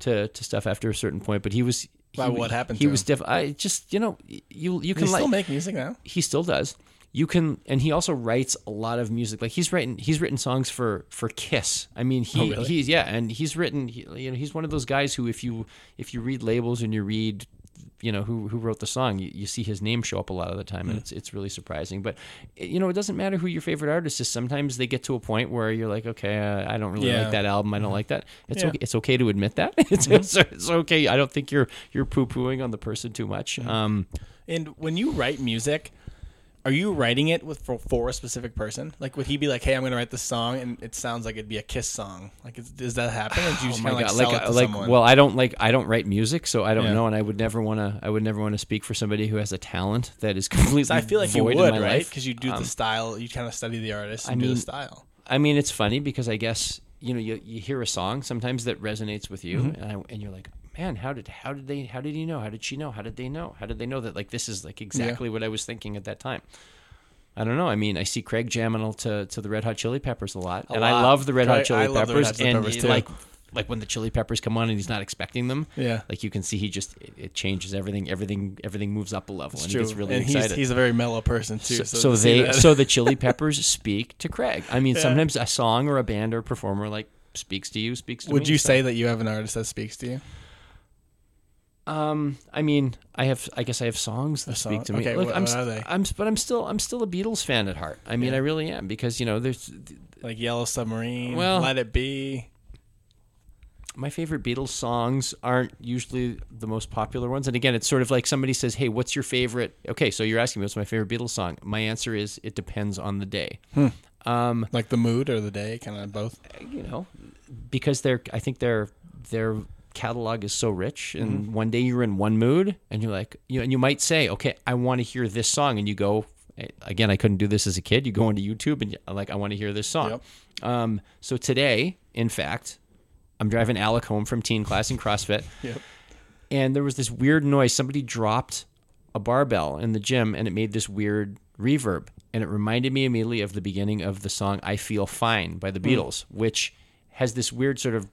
to, 0.00 0.26
to 0.28 0.44
stuff 0.44 0.66
after 0.66 0.90
a 0.90 0.94
certain 0.94 1.20
point 1.20 1.42
but 1.44 1.52
he 1.52 1.62
was 1.62 1.86
Why, 2.16 2.24
he, 2.30 2.30
what 2.32 2.50
happened 2.50 2.78
he 2.80 2.86
to 2.86 2.90
was 2.90 3.02
him? 3.02 3.06
diff 3.18 3.22
I 3.28 3.52
just 3.52 3.92
you 3.92 4.00
know 4.00 4.18
you 4.26 4.82
you 4.82 4.94
can 4.94 5.06
he 5.06 5.12
like 5.12 5.20
still 5.20 5.28
make 5.28 5.48
music 5.48 5.74
now? 5.74 5.94
he 6.02 6.20
still 6.20 6.42
does 6.42 6.76
you 7.12 7.26
can 7.26 7.60
and 7.66 7.80
he 7.82 7.90
also 7.90 8.12
writes 8.12 8.56
a 8.66 8.70
lot 8.70 8.98
of 8.98 9.10
music. 9.10 9.42
Like 9.42 9.52
he's 9.52 9.72
written 9.72 9.98
he's 9.98 10.20
written 10.20 10.38
songs 10.38 10.70
for 10.70 11.06
for 11.08 11.28
kiss. 11.28 11.88
I 11.96 12.04
mean 12.04 12.22
he 12.22 12.40
Oh, 12.40 12.50
really? 12.50 12.64
he's 12.64 12.88
yeah 12.88 13.02
and 13.02 13.30
he's 13.32 13.56
written 13.56 13.88
he, 13.88 14.06
you 14.16 14.30
know 14.30 14.36
he's 14.36 14.54
one 14.54 14.64
of 14.64 14.70
those 14.70 14.84
guys 14.84 15.14
who 15.14 15.26
if 15.26 15.42
you 15.42 15.66
if 15.98 16.14
you 16.14 16.20
read 16.20 16.42
labels 16.42 16.82
and 16.82 16.94
you 16.94 17.02
read 17.02 17.46
you 18.02 18.12
know 18.12 18.22
who 18.22 18.48
who 18.48 18.58
wrote 18.58 18.80
the 18.80 18.86
song 18.86 19.18
you, 19.18 19.30
you 19.34 19.46
see 19.46 19.62
his 19.62 19.82
name 19.82 20.02
show 20.02 20.18
up 20.18 20.30
a 20.30 20.32
lot 20.32 20.50
of 20.50 20.56
the 20.56 20.64
time 20.64 20.88
and 20.88 20.92
hmm. 20.92 20.98
it's 20.98 21.12
it's 21.12 21.34
really 21.34 21.48
surprising. 21.48 22.00
But 22.00 22.16
eh, 22.56 22.64
you 22.64 22.78
know 22.78 22.88
it 22.88 22.94
doesn't 22.94 23.16
matter 23.16 23.36
who 23.38 23.48
your 23.48 23.60
favorite 23.60 23.90
artist 23.90 24.20
is. 24.20 24.28
Sometimes 24.28 24.76
they 24.76 24.86
get 24.86 25.02
to 25.04 25.16
a 25.16 25.20
point 25.20 25.50
where 25.50 25.72
you're 25.72 25.88
like 25.88 26.06
okay 26.06 26.38
uh, 26.38 26.72
i 26.72 26.78
don't 26.78 26.92
really 26.92 27.08
Yeah. 27.08 27.22
like 27.22 27.32
that 27.32 27.44
album. 27.44 27.74
I 27.74 27.78
don't 27.78 27.86
mm-hmm. 27.86 27.92
like 27.94 28.08
that. 28.08 28.24
It's 28.48 28.62
Yeah. 28.62 28.68
okay 28.68 28.78
it's 28.80 28.94
okay 28.94 29.16
to 29.16 29.28
admit 29.28 29.56
that. 29.56 29.74
It's, 29.90 30.06
mm-hmm. 30.06 30.12
it's 30.12 30.36
it's 30.36 30.70
okay. 30.70 31.08
I 31.08 31.16
don't 31.16 31.32
think 31.32 31.50
you're 31.50 31.68
you're 31.92 32.06
poo-pooing 32.06 32.62
on 32.62 32.70
the 32.70 32.78
person 32.78 33.12
too 33.12 33.26
much. 33.26 33.56
Mm-hmm. 33.56 33.68
Um 33.68 34.06
And 34.48 34.68
when 34.78 34.96
you 34.96 35.10
write 35.12 35.38
music, 35.40 35.92
are 36.64 36.70
you 36.70 36.92
writing 36.92 37.28
it 37.28 37.42
with 37.42 37.60
for, 37.62 37.78
for 37.78 38.08
a 38.08 38.12
specific 38.12 38.54
person? 38.54 38.94
Like, 38.98 39.16
would 39.16 39.26
he 39.26 39.36
be 39.36 39.48
like, 39.48 39.62
"Hey, 39.62 39.74
I'm 39.74 39.80
going 39.82 39.92
to 39.92 39.96
write 39.96 40.10
this 40.10 40.22
song," 40.22 40.58
and 40.60 40.82
it 40.82 40.94
sounds 40.94 41.24
like 41.24 41.36
it'd 41.36 41.48
be 41.48 41.56
a 41.58 41.62
Kiss 41.62 41.88
song? 41.88 42.30
Like, 42.44 42.58
is, 42.58 42.70
does 42.70 42.94
that 42.94 43.10
happen, 43.12 43.38
or 43.44 43.46
do 43.46 43.64
you 43.64 43.70
just 43.72 43.80
Oh 43.80 43.84
kind 43.84 44.04
of 44.04 44.16
like 44.16 44.26
Like, 44.32 44.44
to 44.44 44.50
like, 44.52 44.64
someone? 44.66 44.90
well, 44.90 45.02
I 45.02 45.14
don't 45.14 45.36
like. 45.36 45.54
I 45.58 45.70
don't 45.70 45.86
write 45.86 46.06
music, 46.06 46.46
so 46.46 46.64
I 46.64 46.74
don't 46.74 46.84
Yeah. 46.84 46.92
know, 46.92 47.06
and 47.06 47.16
I 47.16 47.22
would 47.22 47.38
never 47.38 47.62
want 47.62 47.80
to. 47.80 47.98
I 48.02 48.10
would 48.10 48.22
never 48.22 48.40
want 48.40 48.52
to 48.54 48.58
speak 48.58 48.84
for 48.84 48.94
somebody 48.94 49.26
who 49.26 49.36
has 49.36 49.52
a 49.52 49.58
talent 49.58 50.12
that 50.20 50.36
is 50.36 50.48
completely. 50.54 50.94
I 50.94 51.00
feel 51.00 51.18
like 51.20 51.34
you 51.34 51.44
would, 51.44 51.56
right? 51.80 52.04
Because 52.04 52.26
you 52.26 52.34
do 52.34 52.50
Um, 52.52 52.62
the 52.62 52.68
style, 52.68 53.18
you 53.18 53.28
kind 53.28 53.46
of 53.46 53.54
study 53.54 53.78
the 53.78 53.92
artist 53.92 54.28
and 54.28 54.40
I 54.40 54.44
do 54.44 54.52
the 54.54 54.60
style. 54.60 55.06
I 55.26 55.38
mean, 55.38 55.56
it's 55.56 55.70
funny 55.70 56.00
because 56.00 56.28
I 56.28 56.36
guess 56.36 56.80
you 57.00 57.14
know 57.14 57.20
you, 57.20 57.40
you 57.44 57.60
hear 57.60 57.80
a 57.80 57.86
song 57.86 58.22
sometimes 58.22 58.64
that 58.64 58.80
resonates 58.82 59.30
with 59.30 59.44
you, 59.44 59.60
Mm-hmm. 59.60 59.82
and, 59.82 59.92
I, 59.92 60.02
and 60.12 60.20
you're 60.20 60.32
like, 60.32 60.50
man, 60.78 60.96
how 60.96 61.12
did 61.12 61.28
how 61.28 61.52
did 61.52 61.66
they 61.66 61.84
how 61.84 62.00
did 62.00 62.14
he 62.14 62.24
know? 62.26 62.40
How 62.40 62.48
did 62.50 62.62
she 62.64 62.76
know? 62.76 62.90
How 62.90 63.02
did 63.02 63.16
they 63.16 63.28
know? 63.28 63.54
How 63.58 63.66
did 63.66 63.78
they 63.78 63.86
know 63.86 64.00
that 64.00 64.14
like 64.16 64.30
this 64.30 64.48
is 64.48 64.64
like 64.64 64.80
exactly 64.80 65.28
what 65.28 65.42
I 65.42 65.48
was 65.48 65.64
thinking 65.64 65.96
at 65.96 66.04
that 66.04 66.20
time? 66.20 66.42
I 67.36 67.44
don't 67.44 67.56
know. 67.56 67.68
I 67.68 67.76
mean, 67.76 67.96
I 67.96 68.02
see 68.02 68.22
Craig 68.22 68.50
jamming 68.50 68.92
to 68.94 69.26
to 69.26 69.40
the 69.40 69.48
Red 69.48 69.64
Hot 69.64 69.76
Chili 69.76 69.98
Peppers 70.00 70.34
a 70.34 70.38
lot, 70.40 70.66
A 70.68 70.74
and 70.74 70.84
I 70.84 71.02
love 71.02 71.26
the 71.26 71.32
Red 71.32 71.48
Hot 71.48 71.64
Chili 71.64 71.80
I 71.80 71.86
Red 71.86 71.94
Peppers, 71.94 72.26
Hot 72.26 72.34
Chili 72.36 72.50
and 72.50 72.64
Peppers, 72.64 72.84
like 72.84 73.08
like 73.52 73.68
when 73.68 73.80
the 73.80 73.86
Chili 73.86 74.10
Peppers 74.10 74.40
come 74.40 74.56
on 74.56 74.68
and 74.68 74.78
he's 74.78 74.88
not 74.88 75.02
expecting 75.02 75.48
them. 75.48 75.66
Yeah. 75.76 76.02
Like 76.08 76.22
you 76.22 76.30
can 76.30 76.42
see, 76.44 76.56
he 76.56 76.68
just 76.68 76.96
it, 77.00 77.12
it 77.16 77.34
changes 77.34 77.74
everything. 77.74 78.10
Everything 78.10 78.58
everything 78.64 78.92
moves 78.92 79.12
up 79.12 79.28
a 79.28 79.32
level, 79.32 79.54
It's 79.58 79.64
and 79.64 79.72
true. 79.72 79.80
he 79.80 79.86
gets 79.86 79.96
really 79.96 80.14
and 80.14 80.22
excited. 80.24 80.50
he's 80.50 80.56
he's 80.56 80.70
a 80.70 80.74
very 80.74 80.92
mellow 80.92 81.20
person 81.20 81.58
too. 81.58 81.76
so, 81.76 81.84
So, 81.84 82.14
so 82.14 82.16
they 82.16 82.52
so 82.52 82.74
the 82.74 82.84
Chili 82.94 83.16
Peppers 83.16 83.64
speak 83.64 84.16
to 84.18 84.28
Craig. 84.28 84.64
I 84.70 84.80
mean, 84.80 84.94
Yeah. 84.96 85.02
sometimes 85.02 85.36
a 85.36 85.46
song 85.46 85.88
or 85.88 85.98
a 85.98 86.04
band 86.04 86.34
or 86.34 86.38
a 86.38 86.42
performer 86.42 86.88
like 86.88 87.08
speaks 87.34 87.70
to 87.70 87.78
you, 87.80 87.94
speaks 87.96 88.24
to 88.24 88.32
would 88.32 88.42
me. 88.44 88.50
you 88.50 88.58
so- 88.58 88.66
say 88.66 88.82
that 88.82 88.94
you 88.94 89.06
have 89.06 89.20
an 89.20 89.28
artist 89.28 89.54
that 89.54 89.64
speaks 89.66 89.96
to 89.98 90.06
you? 90.06 90.20
Um, 91.86 92.36
I 92.52 92.62
mean, 92.62 92.94
I 93.14 93.24
have. 93.24 93.48
I 93.56 93.62
guess 93.64 93.82
I 93.82 93.86
have 93.86 93.96
songs 93.98 94.44
that 94.44 94.52
A 94.52 94.56
speak 94.56 94.84
to 94.84 94.92
me. 94.92 95.00
Okay, 95.00 95.16
Look, 95.16 95.26
what- 95.26 95.36
I'm, 95.36 95.42
what 95.44 95.56
are 95.56 95.64
they? 95.64 95.82
I'm, 95.86 96.04
but 96.16 96.26
I'm 96.26 96.36
still, 96.36 96.66
I'm 96.66 96.78
still 96.78 97.02
a 97.02 97.06
Beatles 97.06 97.44
fan 97.44 97.66
at 97.68 97.76
heart. 97.76 97.98
I 98.06 98.16
mean, 98.16 98.30
Yeah. 98.30 98.36
I 98.36 98.38
really 98.40 98.68
am 98.70 98.86
because 98.86 99.18
you 99.18 99.26
know, 99.26 99.38
there's 99.40 99.70
Like 100.22 100.38
Yellow 100.38 100.66
Submarine, 100.66 101.34
Well- 101.36 101.60
Let 101.60 101.78
It 101.78 101.92
Be. 101.92 102.48
my 103.96 104.08
favorite 104.10 104.42
Beatles 104.44 104.68
songs 104.68 105.34
aren't 105.42 105.72
usually 105.80 106.38
the 106.50 106.66
most 106.66 106.90
popular 106.90 107.28
ones. 107.28 107.46
And 107.48 107.56
again, 107.56 107.74
it's 107.74 107.88
sort 107.88 108.02
of 108.02 108.10
like 108.10 108.26
somebody 108.26 108.52
says, 108.52 108.74
"Hey, 108.76 108.88
what's 108.88 109.16
your 109.16 109.24
favorite?" 109.24 109.76
Okay, 109.88 110.10
so 110.12 110.22
you're 110.22 110.38
asking 110.38 110.60
me 110.60 110.64
what's 110.64 110.76
my 110.76 110.84
favorite 110.84 111.08
Beatles 111.08 111.30
song. 111.30 111.58
My 111.62 111.80
answer 111.80 112.14
is 112.14 112.38
it 112.44 112.54
depends 112.54 112.98
on 112.98 113.18
the 113.18 113.26
day. 113.26 113.58
Um, 114.26 114.66
Like 114.70 114.90
the 114.90 114.96
mood 114.98 115.28
or 115.30 115.40
the 115.40 115.50
day, 115.50 115.78
kind 115.78 115.96
of 115.96 116.12
both. 116.12 116.38
you 116.70 116.82
know, 116.84 117.06
because 117.70 118.02
they're 118.02 118.20
I 118.32 118.38
think 118.38 118.58
their 118.58 118.88
their 119.30 119.56
catalog 119.94 120.44
is 120.44 120.52
so 120.52 120.70
rich 120.70 121.14
and 121.14 121.40
mm-hmm. 121.40 121.52
one 121.52 121.70
day 121.70 121.80
you're 121.80 122.02
in 122.02 122.16
one 122.16 122.38
mood 122.38 122.76
and 122.90 123.02
you're 123.02 123.12
like 123.12 123.36
you 123.48 123.62
and 123.62 123.72
you 123.72 123.78
might 123.78 124.00
say, 124.00 124.28
"Okay, 124.28 124.56
I 124.66 124.74
want 124.74 124.98
to 124.98 125.02
hear 125.02 125.28
this 125.28 125.48
song." 125.48 125.78
And 125.78 125.88
you 125.88 125.94
go 125.94 126.26
eh, 126.58 126.68
again, 126.82 127.10
I 127.10 127.16
couldn't 127.16 127.38
do 127.38 127.46
this 127.46 127.66
as 127.66 127.76
a 127.76 127.82
kid. 127.82 128.06
You 128.06 128.12
go 128.12 128.30
into 128.30 128.42
YouTube 128.42 128.82
and 128.82 128.92
you 128.92 128.98
like 129.08 129.30
I 129.30 129.36
want 129.36 129.52
to 129.52 129.56
hear 129.56 129.72
this 129.72 129.86
song. 129.86 130.10
Yep. 130.10 130.22
Um 130.62 131.00
so 131.20 131.36
today, 131.36 131.98
in 132.14 132.28
fact, 132.28 132.78
I'm 133.38 133.48
driving 133.48 133.76
Alec 133.76 134.04
home 134.04 134.24
from 134.24 134.42
teen 134.42 134.64
class 134.64 134.90
in 134.90 134.98
CrossFit 134.98 135.44
Yep. 135.62 135.80
and 136.50 136.76
there 136.76 136.82
was 136.82 136.96
this 136.96 137.10
weird 137.10 137.44
noise. 137.44 137.72
Somebody 137.72 138.02
dropped 138.02 138.66
a 139.14 139.18
barbell 139.18 139.78
in 139.78 139.92
the 139.92 140.00
gym 140.00 140.34
and 140.34 140.46
it 140.46 140.52
made 140.52 140.72
this 140.72 140.88
weird 140.88 141.38
reverb. 141.58 142.08
And 142.32 142.42
it 142.42 142.48
reminded 142.48 142.92
me 142.92 143.04
immediately 143.04 143.40
of 143.40 143.52
the 143.52 143.60
beginning 143.60 144.02
of 144.02 144.22
the 144.22 144.28
song 144.28 144.60
I 144.62 144.76
Feel 144.76 145.06
Fine 145.06 145.58
by 145.58 145.70
the 145.70 145.80
hmm. 145.80 145.86
Beatles, 145.86 146.24
which 146.30 146.74
has 147.10 147.34
this 147.34 147.52
weird 147.52 147.78
sort 147.78 147.94
of 147.94 148.06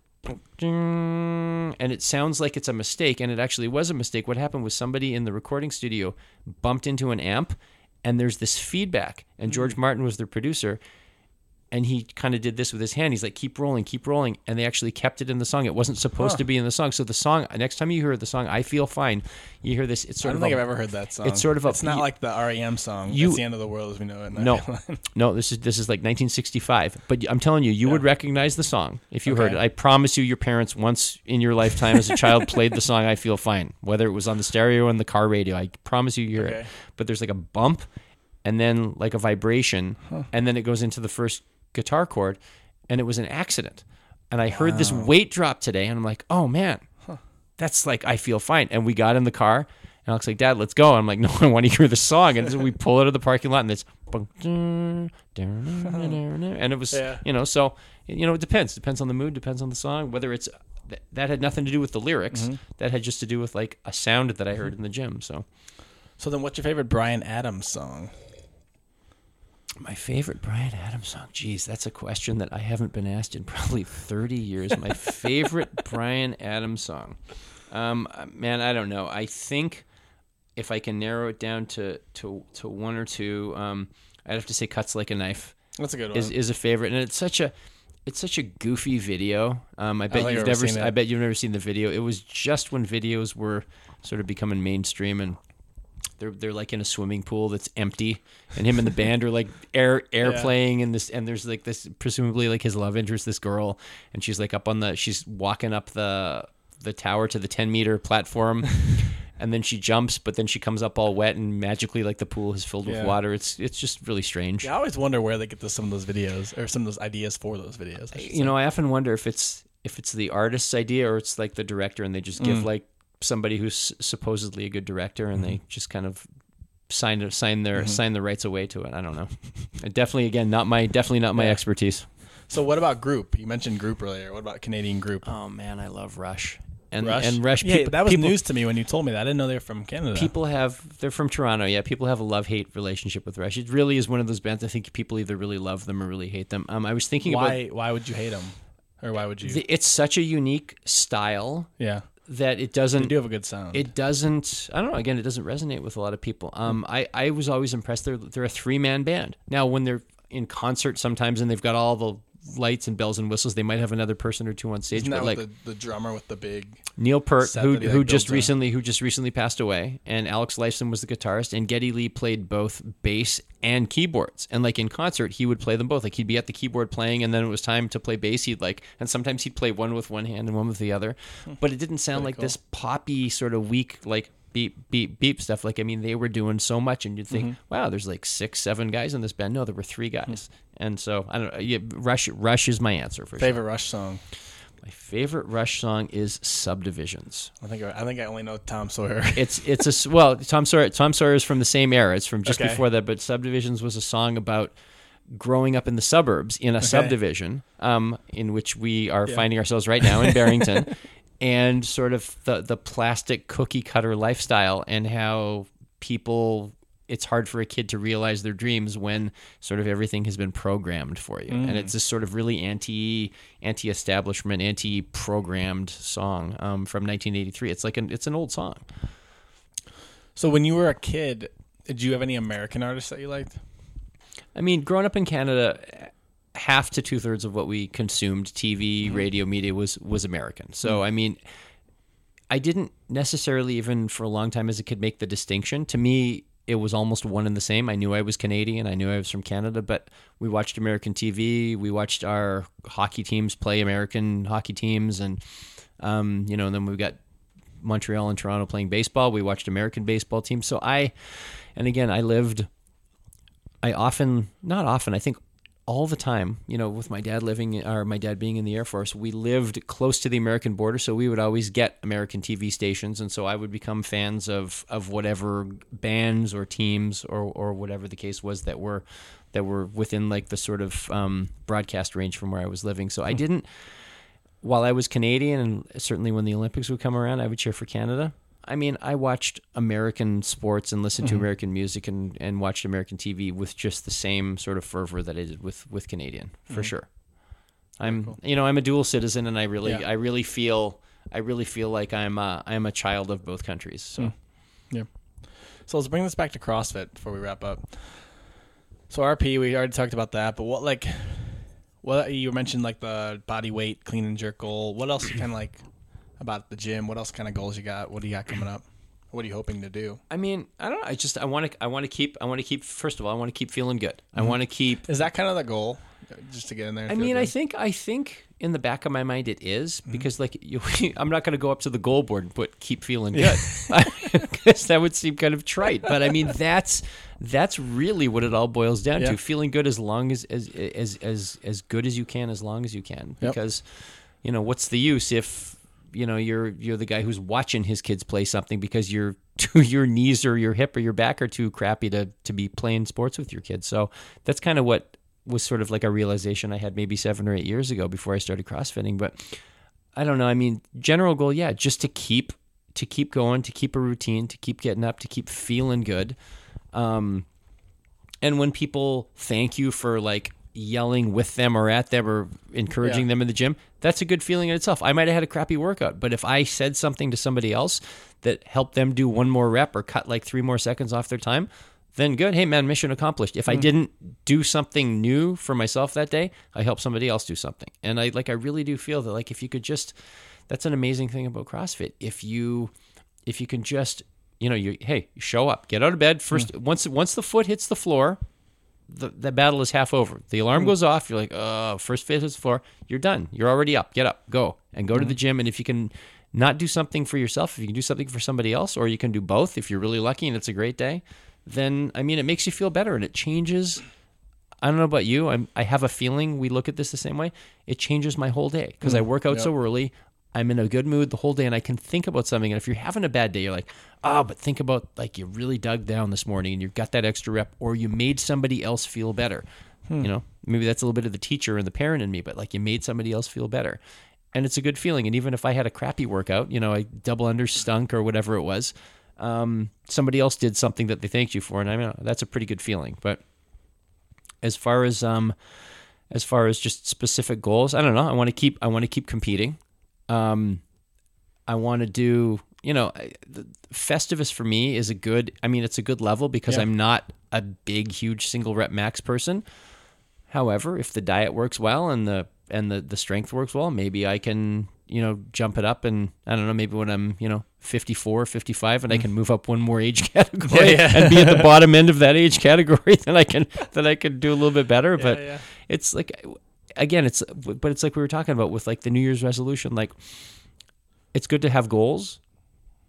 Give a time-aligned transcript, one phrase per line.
[0.61, 4.27] and it sounds like it's a mistake and it actually was a mistake.
[4.27, 6.15] What happened was somebody in the recording studio
[6.61, 7.57] bumped into an amp
[8.03, 9.81] and there's this feedback and George hmm.
[9.81, 10.79] Martin was their producer
[11.71, 13.11] and he kind of did this with his hand.
[13.13, 15.65] He's like, "Keep rolling, keep rolling," and they actually kept it in the song.
[15.65, 16.91] It wasn't supposed to be in the song.
[16.93, 19.23] So the song, next time you hear the song, "I Feel Fine,"
[19.61, 20.05] you hear this.
[20.05, 21.27] It's I don't of think I've ever heard that song.
[21.27, 23.11] it's sort of a- It's not you- like the REM song.
[23.11, 24.31] you- it's the end of the world as we know it.
[24.33, 24.61] No,
[25.15, 26.97] no, this is this is like 1965.
[27.07, 29.57] But I'm telling you, you would recognize the song if you heard it.
[29.57, 33.03] I promise you, your parents once in your lifetime as a child played the song
[33.05, 35.55] "I Feel Fine," whether it was on the stereo or on the car radio.
[35.57, 36.59] I promise you, you hear Okay.
[36.61, 36.65] it.
[36.95, 37.81] But there's like a bump,
[38.45, 39.95] and then like a vibration,
[40.31, 41.43] and then it goes into the first
[41.77, 42.37] guitar chord,
[42.89, 43.83] and it was an accident.
[44.29, 46.79] And I heard this weight drop today, and I'm like, oh man,
[47.55, 48.67] that's like I feel fine.
[48.71, 49.67] And we got in the car, and
[50.07, 50.95] Alex like, Dad, let's go.
[50.95, 52.37] I'm like, no, I want to hear the song.
[52.37, 53.85] And so we pull out of the parking lot, and it's
[56.57, 57.19] and it was, Yeah.
[57.25, 57.75] you know, so
[58.07, 58.73] you know, it depends.
[58.73, 59.33] Depends on the mood.
[59.33, 60.11] Depends on the song.
[60.11, 60.47] Whether it's
[60.89, 62.43] that, that had nothing to do with the lyrics.
[62.43, 62.55] Mm-hmm.
[62.77, 64.79] That had just to do with like a sound that I heard mm-hmm.
[64.79, 65.21] in the gym.
[65.21, 65.45] So
[66.17, 68.09] So then, what's your favorite Bryan Adams song?
[69.79, 71.27] My favorite Bryan Adams song.
[71.31, 74.77] Geez, that's a question that I haven't been asked in probably 30 years.
[74.77, 77.15] My favorite Bryan Adams song.
[77.71, 79.07] Um, man, I don't know.
[79.07, 79.85] I think
[80.55, 83.89] if I can narrow it down to to, to one or two, um,
[84.25, 86.17] I'd have to say "Cuts Like a Knife" That's a good one.
[86.17, 87.51] is is a favorite, and it's such a
[88.05, 89.61] it's such a goofy video.
[89.77, 91.91] Um, I bet think you've never I bet you've never seen the video.
[91.91, 93.65] It was just when videos were
[94.01, 95.37] sort of becoming mainstream and.
[96.19, 98.23] They're, they're like in a swimming pool that's empty,
[98.57, 100.41] and him and the band are like air air Yeah.
[100.41, 103.77] playing, and this and there's like this presumably like his love interest, this girl,
[104.13, 106.43] and she's like up on the she's walking up the
[106.83, 108.65] the tower to the ten meter platform,
[109.39, 112.25] and then she jumps, but then she comes up all wet, and magically like the
[112.25, 113.33] pool is filled with water.
[113.33, 114.63] It's it's just really strange.
[114.65, 116.85] yeah, I always wonder where they get the, some of those videos or some of
[116.87, 118.11] those ideas for those videos.
[118.33, 121.53] You know, I often wonder if it's if it's the artist's idea or it's like
[121.55, 122.45] the director, and they just Mm.
[122.45, 122.87] give like
[123.21, 125.51] somebody who's supposedly a good director, and Mm-hmm.
[125.51, 126.25] they just kind of
[126.89, 128.93] sign sign their sign the rights away to it.
[128.93, 129.27] I don't know.
[129.93, 131.51] definitely, again, not my definitely not my Yeah.
[131.51, 132.05] expertise.
[132.47, 133.37] So what about group?
[133.37, 134.31] You mentioned group earlier.
[134.31, 135.27] What about Canadian group?
[135.27, 136.59] Oh man, I love Rush.
[136.89, 137.25] And Rush.
[137.25, 137.63] and Rush.
[137.65, 139.19] Yeah, people, that was people, news to me when you told me that.
[139.19, 140.17] I didn't know they were from Canada.
[140.17, 141.65] People have they're from Toronto.
[141.65, 143.57] Yeah, people have a love hate relationship with Rush.
[143.57, 144.63] It really is one of those bands.
[144.63, 146.65] I think people either really love them or really hate them.
[146.69, 147.67] Um, I was thinking about why?
[147.67, 148.43] Why would you hate them?
[149.03, 149.49] Or why would you?
[149.49, 153.45] the, it's such a unique style yeah, that it doesn't They do have a good
[153.45, 153.75] sound.
[153.75, 156.49] it doesn't i don't know again it doesn't resonate with a lot of people.
[156.53, 158.05] Um i i was always impressed.
[158.05, 159.37] They're they're a three-man band.
[159.49, 162.13] Now when they're in concert sometimes and they've got all the
[162.55, 165.11] lights and bells and whistles they might have another person or two on stage Isn't
[165.11, 166.67] but like the, the drummer with the big?
[166.95, 171.01] neil peart who who just recently who just recently passed away and alex lifeson was
[171.01, 174.47] the guitarist and geddy lee played both bass and keyboards.
[174.51, 176.03] And like in concert he would play them both.
[176.03, 178.43] Like he'd be at the keyboard playing and then it was time to play bass.
[178.43, 181.15] He'd like and sometimes he'd play one with one hand and one with the other.
[181.45, 181.53] Hmm.
[181.59, 182.43] But it didn't sound like cool.
[182.43, 186.27] this poppy sort of weak like beep beep beep stuff like i mean they were
[186.29, 187.61] doing so much and you'd think Mm-hmm.
[187.69, 190.99] wow there's like six seven guys in this band no there were three guys and
[190.99, 193.39] so i don't know yeah, rush rush is my answer for sure.
[193.39, 194.19] Favorite Rush song?
[194.83, 199.21] my favorite rush song is subdivisions I think I think I only know Tom Sawyer.
[199.35, 202.15] it's it's a well Tom Sawyer Tom Sawyer is from the same era.
[202.15, 202.69] It's from just Okay.
[202.69, 203.05] before that.
[203.05, 204.71] But Subdivisions was a song about
[205.37, 209.87] growing up in the suburbs in a subdivision, um, in which we are finding ourselves
[209.87, 210.95] right now in Barrington,
[211.39, 215.65] and sort of the the plastic cookie cutter lifestyle and how
[215.99, 216.73] people.
[217.07, 219.31] It's hard for a kid to realize their dreams when
[219.61, 223.31] sort of everything has been programmed for you, and it's this sort of really anti
[223.61, 227.71] anti establishment, anti programmed song um, from 1983.
[227.71, 228.75] It's like an it's an old song.
[230.35, 231.47] so when you were a kid,
[231.85, 233.57] did you have any American artists that you liked?
[234.53, 236.11] I mean, growing up in Canada,
[236.57, 240.73] half to two thirds of what we consumed, TV, radio, media, was was American.
[240.73, 241.37] So I mean,
[242.49, 245.85] I didn't necessarily even for a long time as a kid make the distinction.
[245.87, 247.89] To me, it was almost one and the same.
[247.89, 248.87] I knew I was Canadian.
[248.87, 251.77] I knew I was from Canada, but we watched American TV.
[251.77, 255.43] We watched our hockey teams play American hockey teams, and
[255.99, 257.15] um, you know, and then we got
[257.81, 259.31] Montreal and Toronto playing baseball.
[259.31, 260.65] We watched American baseball teams.
[260.65, 261.13] So I,
[261.75, 262.67] and again, I lived
[263.83, 265.37] I often, not often, I think
[265.87, 268.75] all the time, you know, with my dad living or my dad being in the
[268.75, 272.41] Air Force, we lived close to the American border, so we would always get American
[272.41, 277.39] TV stations, and so I would become fans of of whatever bands or teams or
[277.39, 279.05] or whatever the case was that were
[279.53, 283.09] that were within like the sort of um, broadcast range from where I was living.
[283.09, 283.65] So I didn't.
[284.59, 287.71] While I was Canadian, and certainly when the Olympics would come around, I would cheer
[287.71, 288.33] for Canada.
[288.67, 291.43] I mean, I watched American sports and listened to mm-hmm.
[291.43, 295.37] American music and, and watched American TV with just the same sort of fervor that
[295.37, 296.81] I did with, with Canadian, for mm-hmm.
[296.81, 297.07] sure.
[297.99, 300.07] I'm, you know, I'm a dual citizen, and I really, Yeah.
[300.07, 300.99] I really feel,
[301.31, 304.01] I really feel like I'm, a, I'm a child of both countries.
[304.01, 304.33] So, mm.
[304.91, 305.03] Yeah.
[305.85, 307.89] So let's bring this back to CrossFit before we wrap up.
[309.09, 311.07] So RP, we already talked about that, but what like
[312.01, 314.95] what you mentioned like the body weight, clean and jerk goal.
[314.95, 315.77] What else you kind of like
[316.39, 317.07] about the gym?
[317.07, 318.11] What else kind of goals you got?
[318.11, 318.83] What do you got coming up?
[319.31, 320.19] What are you hoping to do?
[320.31, 321.07] I mean, I don't know.
[321.07, 323.25] I just I want to I want to keep I want to keep first of
[323.25, 324.21] all I want to keep feeling good.
[324.33, 324.49] I mm-hmm.
[324.49, 325.09] want to keep.
[325.09, 325.99] Is that kind of the goal?
[326.51, 327.05] Just to get in there.
[327.05, 330.01] and I mean, I think I think in the back of my mind it is
[330.01, 330.11] mm-hmm.
[330.11, 330.81] because like you,
[331.17, 333.57] I'm not going to go up to the goal board and put keep feeling good
[334.31, 336.01] because that would seem kind of trite.
[336.01, 337.03] But I mean, that's
[337.39, 339.31] that's really what it all boils down Yeah.
[339.31, 342.61] to: feeling good as long as as as as as good as you can, as
[342.61, 343.35] long as you can.
[343.41, 343.53] Yep.
[343.53, 343.83] Because
[344.43, 345.76] you know what's the use if
[346.13, 349.35] you know you're you're the guy who's watching his kids play something because your
[349.73, 353.05] your knees or your hip or your back are too crappy to to be playing
[353.05, 353.87] sports with your kids.
[353.87, 354.09] So
[354.43, 357.55] that's kind of what was sort of like a realization I had maybe seven or
[357.55, 359.17] eight years ago before I started CrossFitting.
[359.17, 359.33] But
[360.15, 360.47] I don't know.
[360.47, 362.53] I mean, general goal, yeah, just to keep
[362.95, 366.35] to keep going, to keep a routine, to keep getting up, to keep feeling good.
[366.93, 367.45] Um,
[368.41, 373.25] and when people thank you for like yelling with them or at them or encouraging
[373.25, 373.29] Yeah.
[373.29, 375.01] them in the gym, that's a good feeling in itself.
[375.01, 377.99] I might have had a crappy workout, but if I said something to somebody else
[378.41, 381.39] that helped them do one more rep or cut like three more seconds off their
[381.39, 381.69] time,
[382.15, 382.53] then good.
[382.53, 383.57] Hey man, mission accomplished.
[383.57, 383.81] If I mm-hmm.
[383.81, 387.89] didn't do something new for myself that day, I helped somebody else do something.
[388.03, 390.13] And I like I really do feel that like if you could just
[390.67, 392.13] that's an amazing thing about CrossFit.
[392.19, 392.91] If you
[393.45, 394.23] if you can just
[394.59, 397.67] you know you hey show up get out of bed first once once the foot
[397.67, 398.39] hits the floor
[399.09, 400.41] the, the battle is half over.
[400.49, 400.89] The alarm hmm.
[400.89, 401.29] goes off.
[401.29, 403.47] You're like oh first hits the floor you're done.
[403.51, 404.13] You're already up.
[404.13, 404.43] Get up.
[404.49, 404.77] Go.
[404.93, 405.29] And go to hmm.
[405.29, 405.59] the gym.
[405.59, 406.11] And if you can
[406.53, 409.17] not do something for yourself if you can do something for somebody else or you
[409.17, 411.21] can do both if you're really lucky and it's a great day
[411.67, 414.01] then i mean it makes you feel better and it changes.
[414.81, 415.49] I don't know about you.
[415.49, 417.51] I'm, I have a feeling we look at this the same way.
[417.87, 419.27] It changes my whole day because I hmm.
[419.27, 420.13] work out so early.
[420.53, 422.71] I'm in a good mood the whole day and I can think about something.
[422.71, 423.91] And if you're having a bad day, you're like,
[424.23, 427.25] oh, but think about like you really dug down this morning and you've got that
[427.25, 429.63] extra rep or you made somebody else feel better.
[430.09, 432.41] You know, maybe that's a little bit of the teacher and the parent in me,
[432.41, 433.99] but like you made somebody else feel better.
[434.53, 435.27] And it's a good feeling.
[435.27, 438.23] And even if I had a crappy workout, you know, I double under stunk or
[438.23, 438.93] whatever it was,
[439.37, 441.81] um, somebody else did something that they thanked you for.
[441.81, 443.17] And I mean, that's a pretty good feeling.
[443.21, 443.41] But
[444.63, 445.53] as far as um
[446.31, 449.03] as far as just specific goals i don't know i want to keep i want
[449.03, 449.77] to keep competing
[450.29, 450.81] um
[451.67, 453.11] i want to do you know
[453.93, 456.81] festivus for me is a good i mean it's a good level because Yeah.
[456.83, 459.63] i'm not a big huge single rep max person
[460.49, 464.27] however if the diet works well and the and the the strength works well maybe
[464.27, 467.47] i can you know jump it up and i don't know maybe when i'm you
[467.47, 471.17] know 54 55 and i can move up one more age category Yeah, yeah.
[471.17, 474.15] and be at the bottom end of that age category then i can then i
[474.15, 475.39] can do a little bit better but
[475.87, 476.43] it's like
[476.97, 479.95] again it's but it's like we were talking about with like the new year's resolution
[479.95, 480.11] like
[481.33, 482.39] it's good to have goals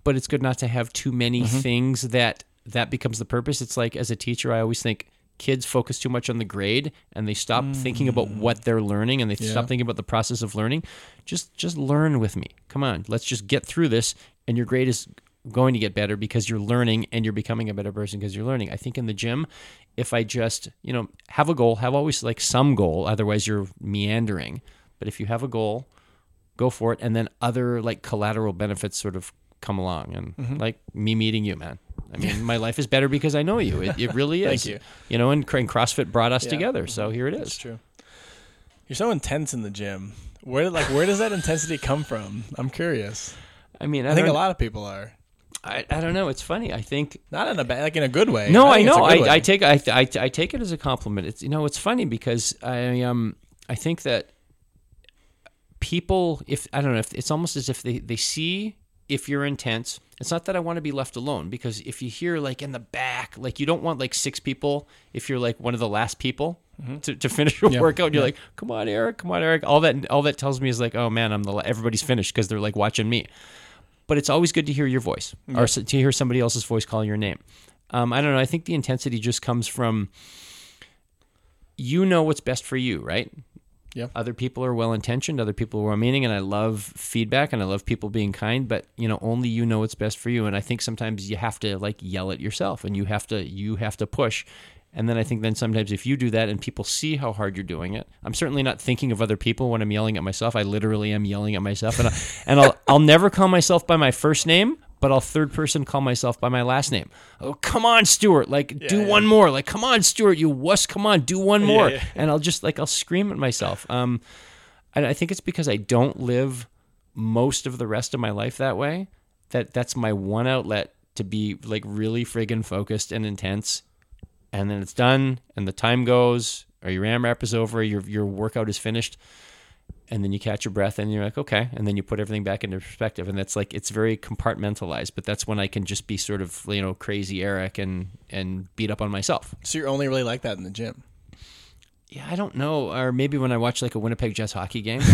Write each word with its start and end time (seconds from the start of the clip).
but 0.05 0.16
it's 0.16 0.26
good 0.26 0.43
not 0.43 0.59
to 0.59 0.66
have 0.68 0.93
too 0.93 1.12
many 1.12 1.43
Mm-hmm. 1.43 1.59
things 1.59 2.03
that 2.03 2.45
that 2.66 2.91
becomes 2.91 3.18
the 3.18 3.24
purpose 3.24 3.61
it's 3.61 3.76
like 3.76 3.97
as 3.97 4.11
a 4.11 4.16
teacher 4.16 4.53
i 4.53 4.61
always 4.61 4.82
think 4.82 5.07
kids 5.39 5.64
focus 5.64 5.99
too 6.01 6.09
much 6.09 6.28
on 6.28 6.39
the 6.39 6.45
grade 6.45 6.91
and 7.12 7.28
they 7.28 7.34
stop 7.34 7.64
thinking 7.72 8.09
about 8.09 8.28
what 8.28 8.64
they're 8.64 8.82
learning 8.82 9.22
and 9.22 9.30
they 9.30 9.36
Mm. 9.36 9.45
Yeah. 9.47 9.51
stop 9.53 9.68
thinking 9.68 9.82
about 9.82 9.97
the 9.97 10.03
process 10.03 10.43
of 10.43 10.55
learning 10.55 10.82
just 11.24 11.55
just 11.55 11.76
learn 11.78 12.18
with 12.18 12.36
me 12.36 12.47
come 12.68 12.82
on 12.82 13.05
let's 13.09 13.24
just 13.24 13.47
get 13.47 13.64
through 13.64 13.89
this 13.89 14.14
and 14.49 14.57
your 14.57 14.66
grade 14.66 14.89
is 14.89 15.07
going 15.49 15.72
to 15.74 15.78
get 15.80 15.94
better 15.94 16.16
because 16.16 16.49
you're 16.49 16.61
learning 16.61 17.07
and 17.12 17.24
you're 17.24 17.32
becoming 17.32 17.68
a 17.68 17.74
better 17.74 17.92
person 17.92 18.18
because 18.20 18.34
you're 18.36 18.44
learning 18.46 18.70
i 18.70 18.76
think 18.76 18.96
in 18.99 19.07
the 19.07 19.14
gym 19.14 19.46
if 19.96 20.12
i 20.14 20.22
just 20.22 20.68
you 20.82 20.92
know 20.92 21.09
have 21.28 21.49
a 21.49 21.55
goal 21.55 21.76
have 21.76 21.94
always 21.94 22.22
like 22.22 22.40
some 22.40 22.74
goal 22.74 23.07
otherwise 23.07 23.46
you're 23.46 23.66
meandering 23.80 24.61
but 24.99 25.09
if 25.09 25.18
you 25.20 25.26
have 25.26 25.42
a 25.42 25.49
goal 25.49 25.86
go 26.57 26.70
for 26.70 26.92
it 26.92 26.99
and 27.03 27.14
then 27.16 27.28
other 27.40 27.80
like 27.82 28.03
collateral 28.03 28.53
benefits 28.53 28.96
sort 28.99 29.16
of 29.16 29.32
come 29.61 29.78
along 29.78 30.14
and 30.14 30.36
Mm-hmm. 30.36 30.57
like 30.57 30.78
me 30.94 31.14
meeting 31.14 31.44
you 31.44 31.57
man 31.57 31.78
i 32.14 32.16
mean 32.16 32.42
my 32.53 32.57
life 32.59 32.78
is 32.78 32.86
better 32.86 33.09
because 33.09 33.34
i 33.34 33.42
know 33.42 33.59
you 33.59 33.82
it, 33.82 33.99
it 33.99 34.14
really 34.14 34.42
is. 34.44 34.62
Thank 34.64 34.66
you. 34.66 34.78
you 35.09 35.18
know 35.18 35.30
and, 35.30 35.42
and 35.55 35.68
crossfit 35.68 36.12
brought 36.12 36.32
us 36.32 36.44
Yeah. 36.44 36.51
together 36.51 36.86
so 36.86 37.11
here 37.11 37.26
it 37.26 37.34
is. 37.34 37.40
That's 37.40 37.59
true. 37.59 37.78
You're 38.86 38.96
so 38.96 39.11
intense 39.11 39.53
in 39.53 39.61
the 39.62 39.70
gym. 39.70 40.14
Where 40.42 40.70
like 40.70 40.86
where 40.86 41.05
does 41.05 41.18
that 41.18 41.30
intensity 41.32 41.76
come 41.76 42.05
from? 42.05 42.44
I'm 42.57 42.70
curious. 42.70 43.34
i 43.80 43.86
mean 43.86 44.07
i, 44.07 44.12
I 44.12 44.14
think 44.14 44.28
a 44.28 44.32
lot 44.32 44.51
of 44.51 44.57
people 44.59 44.84
are. 44.84 45.12
I, 45.64 45.84
I 45.90 46.00
don't 46.00 46.14
know 46.14 46.28
it's 46.28 46.42
funny 46.42 46.72
i 46.72 46.80
think 46.80 47.18
Not 47.30 47.48
in 47.48 47.59
a 47.59 47.64
bad, 47.64 47.82
like 47.82 47.96
in 47.96 48.02
a 48.02 48.09
good 48.09 48.30
way. 48.30 48.50
No, 48.50 48.68
I, 48.68 48.78
a 48.78 48.84
know. 48.84 49.04
I, 49.04 49.34
I 49.34 49.40
take 49.40 49.62
I, 49.62 49.80
I, 49.88 50.09
I 50.20 50.28
take 50.28 50.54
it 50.54 50.61
as 50.61 50.72
a 50.72 50.76
compliment. 50.76 51.26
It's 51.26 51.42
you 51.42 51.48
know 51.48 51.64
it's 51.64 51.78
funny 51.78 52.04
because 52.04 52.56
I 52.62 53.02
um 53.02 53.36
I 53.68 53.74
think 53.74 54.02
that 54.02 54.30
people 55.80 56.42
if 56.46 56.66
I 56.72 56.80
don't 56.80 56.92
know 56.92 56.98
if 56.98 57.12
it's 57.12 57.30
almost 57.30 57.56
as 57.56 57.68
if 57.68 57.82
they 57.82 57.98
they 57.98 58.16
see 58.16 58.76
if 59.09 59.28
you're 59.28 59.44
intense. 59.44 60.00
It's 60.20 60.30
not 60.30 60.46
that 60.46 60.56
I 60.56 60.61
want 60.61 60.76
to 60.76 60.80
be 60.80 60.92
left 60.92 61.16
alone 61.16 61.48
because 61.48 61.80
if 61.80 62.02
you 62.02 62.11
hear 62.11 62.38
like 62.38 62.62
in 62.62 62.72
the 62.72 62.80
back, 62.80 63.34
like 63.38 63.61
you 63.61 63.66
don't 63.66 63.82
want 63.82 63.98
like 63.98 64.14
six 64.14 64.40
people 64.40 64.88
if 65.12 65.28
you're 65.28 65.38
like 65.38 65.59
one 65.61 65.74
of 65.74 65.80
the 65.80 65.88
last 65.88 66.18
people 66.18 66.61
to, 67.02 67.14
to 67.16 67.28
finish 67.28 67.61
Mm-hmm. 67.61 67.74
Yeah, 67.74 67.80
workout. 67.80 68.14
You're 68.14 68.22
yeah. 68.22 68.26
like, 68.26 68.36
come 68.56 68.70
on, 68.70 68.88
Eric, 68.88 69.18
come 69.18 69.30
on, 69.30 69.42
Eric. 69.42 69.64
All 69.64 69.80
that 69.80 70.11
all 70.11 70.22
that 70.22 70.36
tells 70.36 70.61
me 70.61 70.68
is 70.68 70.80
like, 70.80 70.94
oh 70.94 71.11
man, 71.11 71.32
I'm 71.32 71.42
the 71.42 71.54
everybody's 71.56 72.02
finished 72.02 72.34
because 72.34 72.48
they're 72.48 72.61
like 72.61 72.76
watching 72.76 73.09
me 73.09 73.26
but 74.09 74.18
it's 74.18 74.28
always 74.28 74.50
good 74.50 74.66
to 74.66 74.72
hear 74.72 74.86
your 74.86 75.00
voice 75.00 75.36
or 75.54 75.68
to 75.68 75.96
hear 75.96 76.11
somebody 76.11 76.40
else's 76.40 76.64
voice 76.64 76.84
call 76.84 77.04
your 77.04 77.16
name. 77.16 77.38
Um, 77.90 78.12
I 78.12 78.20
don't 78.20 78.32
know. 78.32 78.38
I 78.38 78.46
think 78.46 78.64
the 78.64 78.74
intensity 78.74 79.20
just 79.20 79.40
comes 79.40 79.68
from 79.68 80.09
you 81.76 82.04
know 82.04 82.24
what's 82.24 82.40
best 82.40 82.64
for 82.64 82.76
you, 82.76 83.00
right? 83.00 83.30
Yeah. 83.94 84.09
Other 84.14 84.34
people 84.34 84.64
are 84.64 84.74
well 84.74 84.92
intentioned, 84.92 85.40
other 85.40 85.52
people 85.52 85.80
are 85.80 85.84
well 85.84 85.96
meaning, 85.96 86.24
and 86.24 86.34
I 86.34 86.40
love 86.40 86.92
feedback 86.96 87.52
and 87.52 87.62
I 87.62 87.64
love 87.64 87.86
people 87.86 88.11
being 88.11 88.32
kind, 88.32 88.68
but 88.68 88.86
you 88.96 89.09
know, 89.09 89.18
only 89.22 89.48
you 89.48 89.64
know 89.64 89.78
what's 89.78 89.94
best 89.94 90.18
for 90.18 90.30
you. 90.30 90.46
And 90.46 90.54
I 90.54 90.61
think 90.61 90.82
sometimes 90.82 91.30
you 91.30 91.36
have 91.36 91.59
to 91.61 91.78
like 91.78 91.96
yell 92.00 92.30
at 92.30 92.40
yourself 92.40 92.84
and 92.84 92.96
you 92.96 93.06
have 93.06 93.26
to 93.28 93.42
you 93.42 93.76
have 93.76 93.96
to 93.98 94.06
push. 94.06 94.44
And 94.95 95.09
then 95.09 95.18
I 95.18 95.22
think 95.22 95.43
then 95.43 95.55
sometimes 95.55 95.93
if 95.93 96.07
you 96.07 96.16
do 96.16 96.30
that 96.30 96.49
and 96.49 96.61
people 96.61 96.84
see 96.84 97.16
how 97.16 97.32
hard 97.32 97.57
you're 97.57 97.64
doing 97.64 97.95
it, 97.95 98.09
I'm 98.24 98.34
certainly 98.34 98.62
not 98.62 98.80
thinking 98.80 99.12
of 99.12 99.20
other 99.20 99.36
people 99.36 99.70
when 99.70 99.82
I'm 99.82 99.91
yelling 99.91 100.16
at 100.16 100.22
myself. 100.22 100.57
I 100.57 100.62
literally 100.62 101.12
am 101.12 101.24
yelling 101.24 101.55
at 101.55 101.62
myself, 101.62 101.99
and 101.99 102.09
I, 102.09 102.18
and 102.47 102.61
I'll 102.61 102.76
I'll 102.89 102.99
never 102.99 103.28
call 103.30 103.49
myself 103.49 103.86
by 103.86 103.97
my 103.97 104.11
first 104.11 104.47
name, 104.47 104.78
but 105.01 105.12
I'll 105.12 105.20
third 105.20 105.53
person 105.53 105.84
call 105.84 106.01
myself 106.01 106.41
by 106.41 106.49
my 106.49 106.62
last 106.62 106.91
name. 106.91 107.11
Oh 107.41 107.55
come 107.55 107.84
on, 107.84 108.07
Stuart! 108.07 108.49
Like 108.49 108.78
do 108.89 109.03
yeah. 109.03 109.07
one 109.07 109.26
more. 109.26 109.51
Like 109.51 109.66
come 109.66 109.84
on, 109.84 110.03
Stuart, 110.03 110.39
you 110.39 110.49
wuss! 110.49 110.86
Come 110.86 111.05
on, 111.05 111.20
do 111.20 111.39
one 111.39 111.64
more. 111.64 111.91
yeah. 111.91 112.03
And 112.14 112.30
I'll 112.30 112.39
just 112.39 112.62
like 112.62 112.78
I'll 112.78 112.86
scream 112.86 113.30
at 113.30 113.36
myself. 113.36 113.89
Um, 113.91 114.20
and 114.95 115.07
I 115.07 115.12
think 115.12 115.30
it's 115.30 115.41
because 115.41 115.68
I 115.68 115.76
don't 115.76 116.18
live 116.18 116.66
most 117.14 117.66
of 117.66 117.78
the 117.78 117.86
rest 117.86 118.14
of 118.14 118.20
my 118.20 118.30
life 118.30 118.57
that 118.57 118.78
way. 118.78 119.09
That 119.51 119.74
that's 119.74 119.95
my 119.95 120.14
one 120.14 120.47
outlet 120.47 120.95
to 121.16 121.24
be 121.24 121.59
like 121.62 121.82
really 121.86 122.24
friggin' 122.24 122.64
focused 122.64 123.12
and 123.12 123.26
intense 123.26 123.82
and 124.53 124.70
then 124.70 124.82
it's 124.82 124.94
done 124.94 125.40
and 125.57 125.66
the 125.66 125.72
time 125.72 126.05
goes 126.05 126.66
or 126.82 126.90
your 126.90 127.05
AMRAP 127.05 127.42
is 127.42 127.55
over, 127.55 127.82
your 127.82 128.01
your 128.03 128.26
workout 128.26 128.68
is 128.68 128.78
finished, 128.78 129.18
and 130.11 130.22
then 130.22 130.32
you 130.32 130.38
catch 130.38 130.64
your 130.64 130.72
breath 130.72 130.99
and 130.99 131.12
you're 131.12 131.24
like, 131.24 131.38
okay, 131.38 131.68
and 131.72 131.86
then 131.86 131.96
you 131.96 132.03
put 132.03 132.20
everything 132.20 132.44
back 132.44 132.64
into 132.64 132.78
perspective, 132.78 133.28
and 133.28 133.36
that's 133.36 133.57
like 133.57 133.74
it's 133.74 133.90
very 133.90 134.16
compartmentalized. 134.16 135.12
But 135.14 135.24
that's 135.24 135.46
when 135.46 135.59
I 135.59 135.66
can 135.66 135.84
just 135.84 136.07
be 136.07 136.16
sort 136.16 136.40
of 136.40 136.64
you 136.68 136.80
know 136.80 136.94
crazy 136.94 137.42
Eric 137.42 137.78
and 137.78 138.11
and 138.30 138.74
beat 138.76 138.90
up 138.90 139.03
on 139.03 139.11
myself. 139.11 139.55
So 139.64 139.78
you're 139.78 139.88
only 139.88 140.09
really 140.09 140.22
like 140.22 140.42
that 140.42 140.57
in 140.57 140.64
the 140.64 140.70
gym. 140.70 141.03
Yeah, 142.09 142.26
I 142.30 142.36
don't 142.36 142.55
know, 142.55 142.90
or 142.92 143.12
maybe 143.12 143.36
when 143.36 143.53
I 143.53 143.59
watch 143.59 143.82
like 143.82 143.94
a 143.94 143.99
Winnipeg 143.99 144.34
Jets 144.34 144.53
hockey 144.53 144.80
game. 144.80 145.03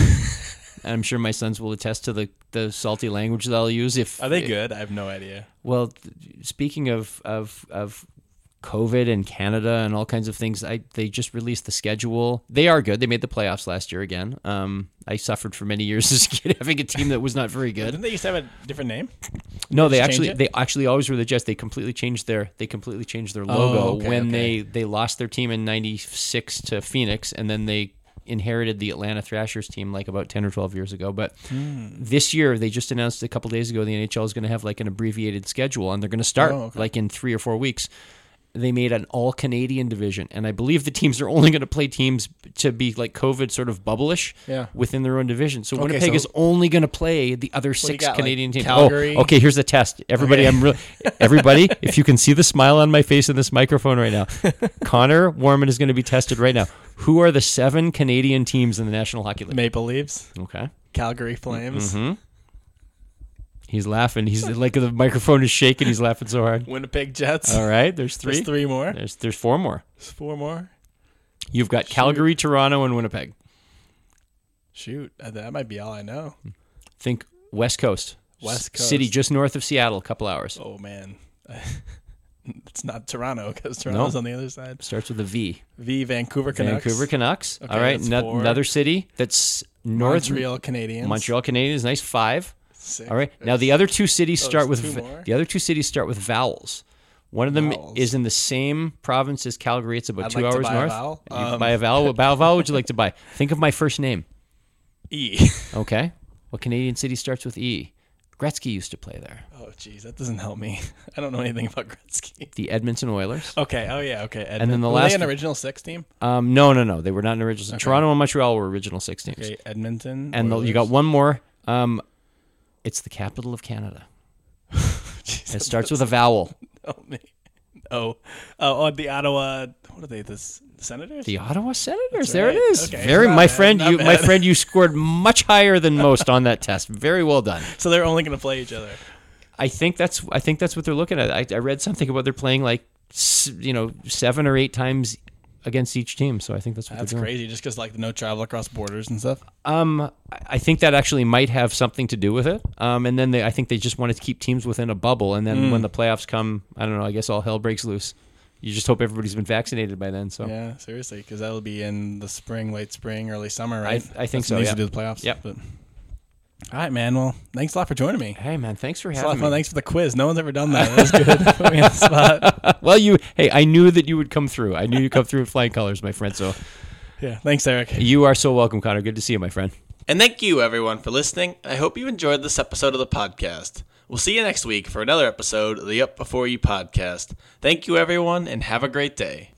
I'm 0.85 1.03
sure 1.03 1.19
my 1.19 1.31
sons 1.31 1.61
will 1.61 1.73
attest 1.73 2.05
to 2.05 2.13
the, 2.13 2.29
the 2.51 2.71
salty 2.71 3.09
language 3.09 3.47
that 3.47 3.55
I'll 3.55 3.71
use. 3.71 3.97
If 3.97 4.23
Are 4.23 4.29
they 4.29 4.47
good? 4.47 4.71
I 4.71 4.79
have 4.79 4.91
no 4.91 5.09
idea. 5.09 5.47
Well, 5.63 5.93
speaking 6.43 6.91
of 6.91 7.23
of 7.25 7.65
of 7.71 8.07
COVID 8.65 9.13
and 9.13 9.27
Canada 9.27 9.83
and 9.85 9.95
all 9.95 10.07
kinds 10.07 10.27
of 10.27 10.35
things, 10.37 10.65
I 10.65 10.81
they 10.95 11.09
just 11.09 11.35
released 11.35 11.67
the 11.67 11.71
schedule. 11.73 12.45
They 12.49 12.67
are 12.67 12.81
good. 12.83 12.99
They 12.99 13.07
made 13.07 13.21
the 13.21 13.29
playoffs 13.29 13.67
last 13.67 13.93
year 13.93 14.01
again. 14.01 14.39
Um, 14.45 14.89
I 15.07 15.17
suffered 15.17 15.55
for 15.55 15.67
many 15.67 15.85
years 15.93 16.11
as 16.11 16.27
a 16.27 16.31
kid 16.31 16.57
having 16.59 16.81
a 16.81 16.85
team 16.85 17.09
that 17.11 17.21
was 17.21 17.37
not 17.37 17.51
very 17.51 17.73
good. 17.73 17.87
Didn't 17.91 18.01
they 18.01 18.09
used 18.11 18.23
to 18.23 18.33
have 18.33 18.45
a 18.45 18.49
different 18.67 18.89
name? 18.89 19.11
No, 19.71 19.89
they 19.89 19.99
just 19.99 20.09
actually 20.11 20.33
they 20.33 20.49
actually 20.55 20.87
always 20.87 21.11
were 21.11 21.17
the 21.17 21.25
Jets. 21.27 21.45
They 21.45 21.55
completely 21.55 21.93
changed 21.93 22.27
their 22.27 22.51
they 22.59 22.67
completely 22.67 23.05
changed 23.05 23.35
their 23.37 23.45
logo 23.45 23.79
Oh, 23.79 23.97
okay, 23.97 24.09
when 24.09 24.29
okay. 24.29 24.31
they 24.31 24.61
they 24.63 24.85
lost 24.85 25.19
their 25.19 25.29
team 25.29 25.51
in 25.51 25.65
'96 25.65 26.63
to 26.63 26.81
Phoenix, 26.81 27.33
and 27.33 27.49
then 27.51 27.67
they 27.67 27.93
inherited 28.27 28.79
the 28.79 28.89
Atlanta 28.89 29.21
Thrashers 29.21 29.69
team 29.69 29.93
like 29.93 30.09
about 30.09 30.31
10 30.31 30.47
or 30.47 30.51
12 30.51 30.75
years 30.75 30.93
ago. 30.95 31.13
But 31.13 31.35
Hmm. 31.51 31.89
this 31.99 32.33
year 32.33 32.59
they 32.59 32.71
just 32.71 32.91
announced 32.91 33.23
a 33.23 33.29
couple 33.29 33.51
days 33.51 33.71
ago 33.71 33.85
the 33.85 33.93
NHL 34.07 34.25
is 34.25 34.33
going 34.33 34.45
to 34.45 34.49
have 34.49 34.65
like 34.65 34.81
an 34.81 34.89
abbreviated 34.89 35.47
schedule, 35.47 35.93
and 35.93 36.03
they're 36.03 36.09
going 36.09 36.17
to 36.19 36.25
start 36.25 36.53
Oh, 36.53 36.63
okay. 36.65 36.79
like 36.79 36.97
in 36.97 37.11
three 37.11 37.35
or 37.35 37.39
four 37.39 37.59
weeks. 37.59 37.91
They 38.57 38.71
made 38.71 38.93
an 38.93 39.05
all 39.11 39.33
Canadian 39.33 39.89
division, 39.89 40.29
and 40.31 40.47
I 40.47 40.53
believe 40.53 40.85
the 40.85 40.93
teams 40.93 41.21
are 41.21 41.29
only 41.29 41.51
going 41.51 41.61
to 41.61 41.67
play 41.67 41.89
teams 41.89 42.29
to 42.57 42.71
be 42.71 42.95
like 42.95 43.13
COVID 43.13 43.51
sort 43.51 43.69
of 43.69 43.85
bubblish 43.85 44.33
Yeah. 44.47 44.67
within 44.73 45.03
their 45.03 45.19
own 45.19 45.27
division. 45.27 45.65
So 45.65 45.77
Winnipeg 45.77 46.11
so- 46.11 46.15
is 46.15 46.27
only 46.35 46.69
going 46.69 46.83
to 46.83 46.89
play 46.89 47.35
the 47.35 47.51
other 47.53 47.75
six 47.75 48.05
got, 48.05 48.11
like, 48.11 48.19
Canadian 48.19 48.53
teams. 48.53 48.65
Calgary? 48.65 49.17
Oh, 49.17 49.23
okay. 49.23 49.41
Here's 49.41 49.57
the 49.57 49.65
test. 49.65 50.05
Everybody. 50.09 50.47
I'm 50.47 50.63
really 50.63 50.79
everybody. 51.21 51.69
If 51.83 51.99
you 51.99 52.05
can 52.05 52.17
see 52.17 52.33
the 52.33 52.45
smile 52.45 52.77
on 52.79 52.93
my 52.93 53.03
face 53.03 53.29
in 53.29 53.35
this 53.35 53.51
microphone 53.51 53.99
right 53.99 54.13
now, 54.13 54.27
Connor 54.85 55.31
Warman 55.31 55.69
is 55.69 55.77
going 55.77 55.89
to 55.89 55.95
be 55.95 56.05
tested 56.05 56.39
right 56.39 56.55
now. 56.55 56.67
Who 56.99 57.19
are 57.21 57.33
the 57.33 57.41
seven 57.41 57.91
Canadian 57.91 58.45
teams 58.45 58.79
in 58.79 58.87
the 58.87 58.93
National 58.93 59.25
Hockey 59.25 59.45
League? 59.47 59.57
Maple 59.57 59.85
Leafs, 59.85 60.31
Okay. 60.39 60.71
Calgary 60.93 61.35
Flames, 61.35 61.93
Mm-hmm. 61.93 62.13
He's 63.75 63.87
laughing. 63.87 64.27
He's 64.29 64.49
like 64.49 64.73
the 64.75 64.93
microphone 64.93 65.43
is 65.43 65.51
shaking. 65.51 65.89
He's 65.89 66.01
laughing 66.01 66.29
so 66.29 66.43
hard. 66.43 66.67
Winnipeg 66.67 67.13
Jets. 67.13 67.55
All 67.55 67.67
right. 67.67 67.95
There's 67.95 68.17
three. 68.17 68.35
There's 68.35 68.47
three 68.47 68.67
more. 68.67 68.93
There's 68.93 69.17
there's 69.17 69.35
four 69.35 69.59
more. 69.59 69.83
There's 69.97 70.13
four 70.13 70.37
more. 70.37 70.71
You've 71.51 71.69
got 71.69 71.87
Calgary, 71.87 72.35
Toronto, 72.35 72.85
and 72.85 72.95
Winnipeg. 72.97 73.35
Shoot, 74.73 75.13
uh, 75.23 75.31
that 75.31 75.53
might 75.53 75.69
be 75.69 75.79
all 75.79 75.93
I 75.93 76.03
know. 76.03 76.35
Think 76.99 77.27
West 77.53 77.79
Coast. 77.79 78.17
West 78.43 78.73
Coast 78.73 78.89
City 78.89 79.09
just 79.09 79.31
north 79.31 79.55
of 79.57 79.63
Seattle, 79.65 79.99
a 79.99 80.03
couple 80.03 80.27
hours. 80.27 80.59
Oh 80.63 80.79
man, 80.79 81.17
it's 82.67 82.85
not 82.85 83.07
Toronto 83.07 83.53
because 83.53 83.79
Toronto's 83.79 84.15
No. 84.15 84.19
on 84.19 84.25
the 84.25 84.33
other 84.33 84.51
side. 84.51 84.83
Starts 84.83 85.09
with 85.09 85.21
a 85.21 85.25
V. 85.25 85.63
V 85.79 86.05
Vancouver 86.05 86.53
Canucks, 86.53 86.85
Vancouver 86.85 87.07
Canucks. 87.07 87.61
Okay, 87.63 87.73
All 87.73 87.81
right. 87.81 88.01
no- 88.01 88.39
another 88.39 88.65
city 88.65 89.09
that's 89.17 89.63
north 89.85 90.29
Montreal 90.31 90.59
Canadiens, 90.59 91.07
Montreal 91.07 91.43
Canadiens, 91.43 91.85
nice 91.85 92.01
five. 92.01 92.55
Six. 92.85 93.11
All 93.11 93.17
right. 93.17 93.33
Now 93.45 93.57
the 93.57 93.73
other 93.73 93.87
two 93.87 94.07
cities 94.07 94.45
Oh, 94.45 94.49
start 94.49 94.69
with 94.69 94.81
v- 94.81 95.03
the 95.25 95.33
other 95.33 95.45
two 95.45 95.59
cities 95.59 95.87
start 95.87 96.07
with 96.07 96.19
vowels. 96.19 96.85
One 97.31 97.49
of 97.49 97.55
them 97.55 97.71
Vowels. 97.71 97.95
is 97.99 98.15
in 98.15 98.23
the 98.23 98.31
same 98.31 98.93
province 99.03 99.45
as 99.47 99.57
Calgary. 99.57 99.99
It's 99.99 100.09
about 100.09 100.27
I'd 100.27 100.31
two 100.31 100.41
like 100.41 100.55
hours 100.55 100.69
a 100.69 100.73
north. 100.73 100.89
vowel. 100.91 101.23
Um, 101.31 101.59
buy 101.59 101.71
a 101.71 101.79
vowel. 101.79 102.05
What 102.05 102.17
vowel, 102.17 102.57
would 102.57 102.69
you 102.69 102.75
like 102.75 102.87
to 102.87 102.95
buy? 102.95 103.11
Think 103.35 103.51
of 103.51 103.59
my 103.59 103.71
first 103.73 103.99
name. 103.99 104.25
E. 105.11 105.49
Okay. 105.75 106.13
What 106.51 106.61
Canadian 106.63 106.95
city 106.97 107.17
starts 107.17 107.45
with 107.45 107.59
E? 107.59 107.93
Gretzky 108.39 108.73
used 108.73 108.91
to 108.91 108.97
play 108.97 109.19
there. 109.21 109.45
oh 109.61 109.71
geez, 109.77 110.03
that 110.03 110.17
doesn't 110.17 110.39
help 110.39 110.59
me. 110.59 110.81
I 111.17 111.21
don't 111.21 111.33
know 111.33 111.41
anything 111.41 111.67
about 111.69 111.89
Gretzky. 111.89 112.53
The 112.55 112.71
Edmonton 112.71 113.09
Oilers. 113.09 113.53
Okay. 113.57 113.87
Oh 113.91 114.01
yeah. 114.01 114.23
Okay. 114.25 114.45
And 114.49 114.71
then 114.71 114.81
the 114.81 114.89
Were 114.89 114.95
last- 114.95 115.11
they 115.11 115.15
an 115.17 115.23
original 115.23 115.55
six 115.55 115.83
team. 115.83 116.05
Um, 116.21 116.53
no, 116.53 116.73
no, 116.73 116.85
no. 116.85 117.01
They 117.01 117.11
were 117.13 117.23
not 117.23 117.33
an 117.35 117.43
original. 117.43 117.79
Toronto 117.79 118.11
and 118.11 118.19
Montreal 118.19 118.57
were 118.57 118.69
original 118.69 119.01
six 119.01 119.23
teams. 119.23 119.39
Okay. 119.39 119.57
Edmonton. 119.65 120.35
And 120.35 120.51
the, 120.53 120.59
you 120.61 120.73
got 120.75 120.89
one 120.89 121.05
more. 121.07 121.41
Um, 121.67 122.03
it's 122.85 123.01
the 123.01 123.11
capital 123.11 123.55
of 123.55 123.63
Canada. 123.63 124.05
Jeez, 124.73 125.55
It 125.55 125.63
starts 125.63 125.91
with 125.91 126.03
a 126.03 126.07
vowel. 126.07 126.55
help 126.85 127.09
me. 127.09 127.19
Oh, 127.91 128.17
oh, 128.61 128.87
oh, 128.87 128.91
the 128.91 129.09
Ottawa. 129.09 129.67
What 129.91 130.05
are 130.05 130.07
they? 130.07 130.23
The 130.23 130.37
Senators. 130.79 131.25
The 131.27 131.39
Ottawa 131.39 131.73
Senators. 131.73 132.11
That's 132.13 132.33
there 132.33 132.51
it 132.51 132.57
is. 132.57 132.93
Okay, 132.93 133.07
Very, 133.07 133.29
my 133.29 133.47
bad, 133.47 133.51
friend. 133.51 133.79
not 133.79 133.91
You, 133.93 133.99
my 133.99 134.17
friend, 134.17 134.45
you 134.45 134.55
scored 134.67 134.95
much 134.95 135.45
higher 135.45 135.79
than 135.79 135.97
most 135.97 136.29
on 136.29 136.45
that 136.45 136.61
test. 136.61 136.89
Very 136.89 137.23
well 137.25 137.43
done. 137.43 137.63
so 137.79 137.91
they're 137.91 138.05
only 138.05 138.23
going 138.23 138.37
to 138.37 138.41
play 138.41 138.61
each 138.61 138.73
other. 138.73 138.91
I 139.59 139.69
think 139.69 139.97
that's. 139.97 140.25
I 140.33 140.41
think 140.41 140.59
that's 140.59 140.75
what 140.77 140.85
they're 140.85 140.95
looking 140.95 141.21
at. 141.21 141.31
I, 141.31 141.55
I 141.55 141.59
read 141.59 141.81
something 141.81 142.09
about 142.11 142.25
they're 142.25 142.33
playing 142.33 142.63
like, 142.63 142.85
you 143.47 143.73
know, 143.73 143.93
seven 144.07 144.47
or 144.47 144.57
eight 144.57 144.73
times 144.73 145.17
against 145.67 145.97
each 145.97 146.17
team. 146.17 146.41
So 146.41 146.55
I 146.55 146.61
think 146.61 146.77
that's 146.77 146.91
what 146.91 146.99
That's 146.99 147.13
they're 147.13 147.21
doing. 147.21 147.33
crazy. 147.35 147.47
Just 147.49 147.63
because 147.63 147.79
like 147.79 147.97
no 147.99 148.13
travel 148.13 148.43
across 148.43 148.69
borders 148.69 149.09
and 149.09 149.19
stuff. 149.21 149.43
Um, 149.65 150.01
I- 150.01 150.11
I 150.47 150.59
think 150.59 150.81
that 150.81 150.95
actually 150.95 151.25
might 151.25 151.49
have 151.51 151.73
something 151.73 152.07
to 152.09 152.17
do 152.17 152.33
with 152.33 152.47
it. 152.47 152.61
Um, 152.79 153.07
and 153.07 153.19
then 153.19 153.31
they, 153.31 153.43
I 153.45 153.51
think 153.51 153.69
they 153.69 153.77
just 153.79 153.99
wanted 153.99 154.15
to 154.17 154.23
keep 154.23 154.41
teams 154.41 154.67
within 154.67 154.91
a 154.91 154.95
bubble. 154.95 155.35
And 155.37 155.47
then 155.47 155.71
when 155.71 155.81
the 155.83 155.89
playoffs 155.91 156.27
come, 156.27 156.63
I 156.77 156.85
don't 156.87 156.99
know. 156.99 157.05
I 157.05 157.13
guess 157.13 157.31
all 157.31 157.41
hell 157.41 157.59
breaks 157.59 157.85
loose. 157.85 158.15
You 158.61 158.73
just 158.73 158.87
hope 158.87 159.01
everybody's 159.03 159.35
been 159.35 159.45
vaccinated 159.45 159.99
by 159.99 160.11
then. 160.11 160.31
So 160.31 160.47
Yeah, 160.47 160.77
seriously, 160.79 161.19
because 161.19 161.41
that'll 161.41 161.61
be 161.61 161.83
in 161.83 162.19
the 162.19 162.29
spring, 162.29 162.73
late 162.73 162.93
spring, 162.93 163.31
early 163.31 163.49
summer, 163.51 163.81
right? 163.83 164.03
I 164.17 164.27
think 164.27 164.45
That's 164.45 164.49
so, 164.49 164.59
yeah. 164.59 164.71
to 164.71 164.77
do 164.77 164.87
the 164.87 164.91
playoffs. 164.91 165.23
Yep. 165.23 165.41
But, 165.43 165.57
all 166.73 166.79
right, 166.81 166.93
man. 166.93 167.15
Well, 167.15 167.35
thanks 167.53 167.75
a 167.75 167.79
lot 167.79 167.89
for 167.89 167.95
joining 167.95 168.21
me. 168.21 168.33
hey, 168.39 168.57
man, 168.57 168.75
thanks 168.77 169.01
for 169.01 169.11
It's 169.11 169.21
a 169.21 169.23
lot 169.23 169.29
having 169.31 169.41
of 169.41 169.45
fun. 169.47 169.51
me. 169.51 169.57
Thanks 169.57 169.69
for 169.69 169.75
the 169.75 169.83
quiz. 169.83 170.17
No 170.17 170.27
one's 170.27 170.39
ever 170.39 170.53
done 170.53 170.73
that. 170.73 170.89
That 170.97 171.01
was 171.01 171.11
good. 171.11 171.57
Put 171.57 171.73
me 171.73 171.81
on 171.81 171.91
the 171.91 171.91
spot. 171.91 172.79
Well, 172.83 172.99
you. 172.99 173.17
Hey, 173.35 173.51
I 173.51 173.65
knew 173.65 173.91
that 173.91 174.09
you 174.09 174.17
would 174.19 174.31
come 174.31 174.47
through. 174.47 174.77
I 174.77 174.85
knew 174.87 175.01
you'd 175.01 175.13
come 175.13 175.25
through 175.25 175.41
with 175.41 175.49
flying 175.51 175.73
colors, 175.73 176.03
my 176.03 176.13
friend. 176.13 176.37
So 176.37 176.55
Yeah. 177.21 177.39
Thanks, 177.39 177.67
Eric. 177.67 177.95
you 177.97 178.25
are 178.25 178.35
so 178.35 178.53
welcome, 178.55 178.81
Connor. 178.83 179.01
Good 179.01 179.15
to 179.17 179.23
see 179.23 179.33
you, 179.33 179.39
my 179.39 179.49
friend. 179.49 179.73
And 180.07 180.19
thank 180.21 180.43
you, 180.43 180.61
everyone, 180.61 180.99
for 180.99 181.11
listening. 181.11 181.57
I 181.65 181.77
hope 181.77 181.97
you 181.97 182.07
enjoyed 182.09 182.43
this 182.43 182.59
episode 182.59 182.93
of 182.93 182.99
the 182.99 183.07
podcast. 183.07 183.85
We'll 184.07 184.19
see 184.19 184.37
you 184.37 184.43
next 184.43 184.67
week 184.67 184.87
for 184.87 185.01
another 185.01 185.27
episode 185.27 185.79
of 185.79 185.87
the 185.89 186.03
Up 186.03 186.15
Before 186.17 186.47
You 186.47 186.59
podcast. 186.59 187.33
Thank 187.63 187.87
you, 187.87 187.97
everyone, 187.97 188.47
and 188.47 188.63
have 188.65 188.83
a 188.83 188.89
great 188.89 189.17
day. 189.17 189.53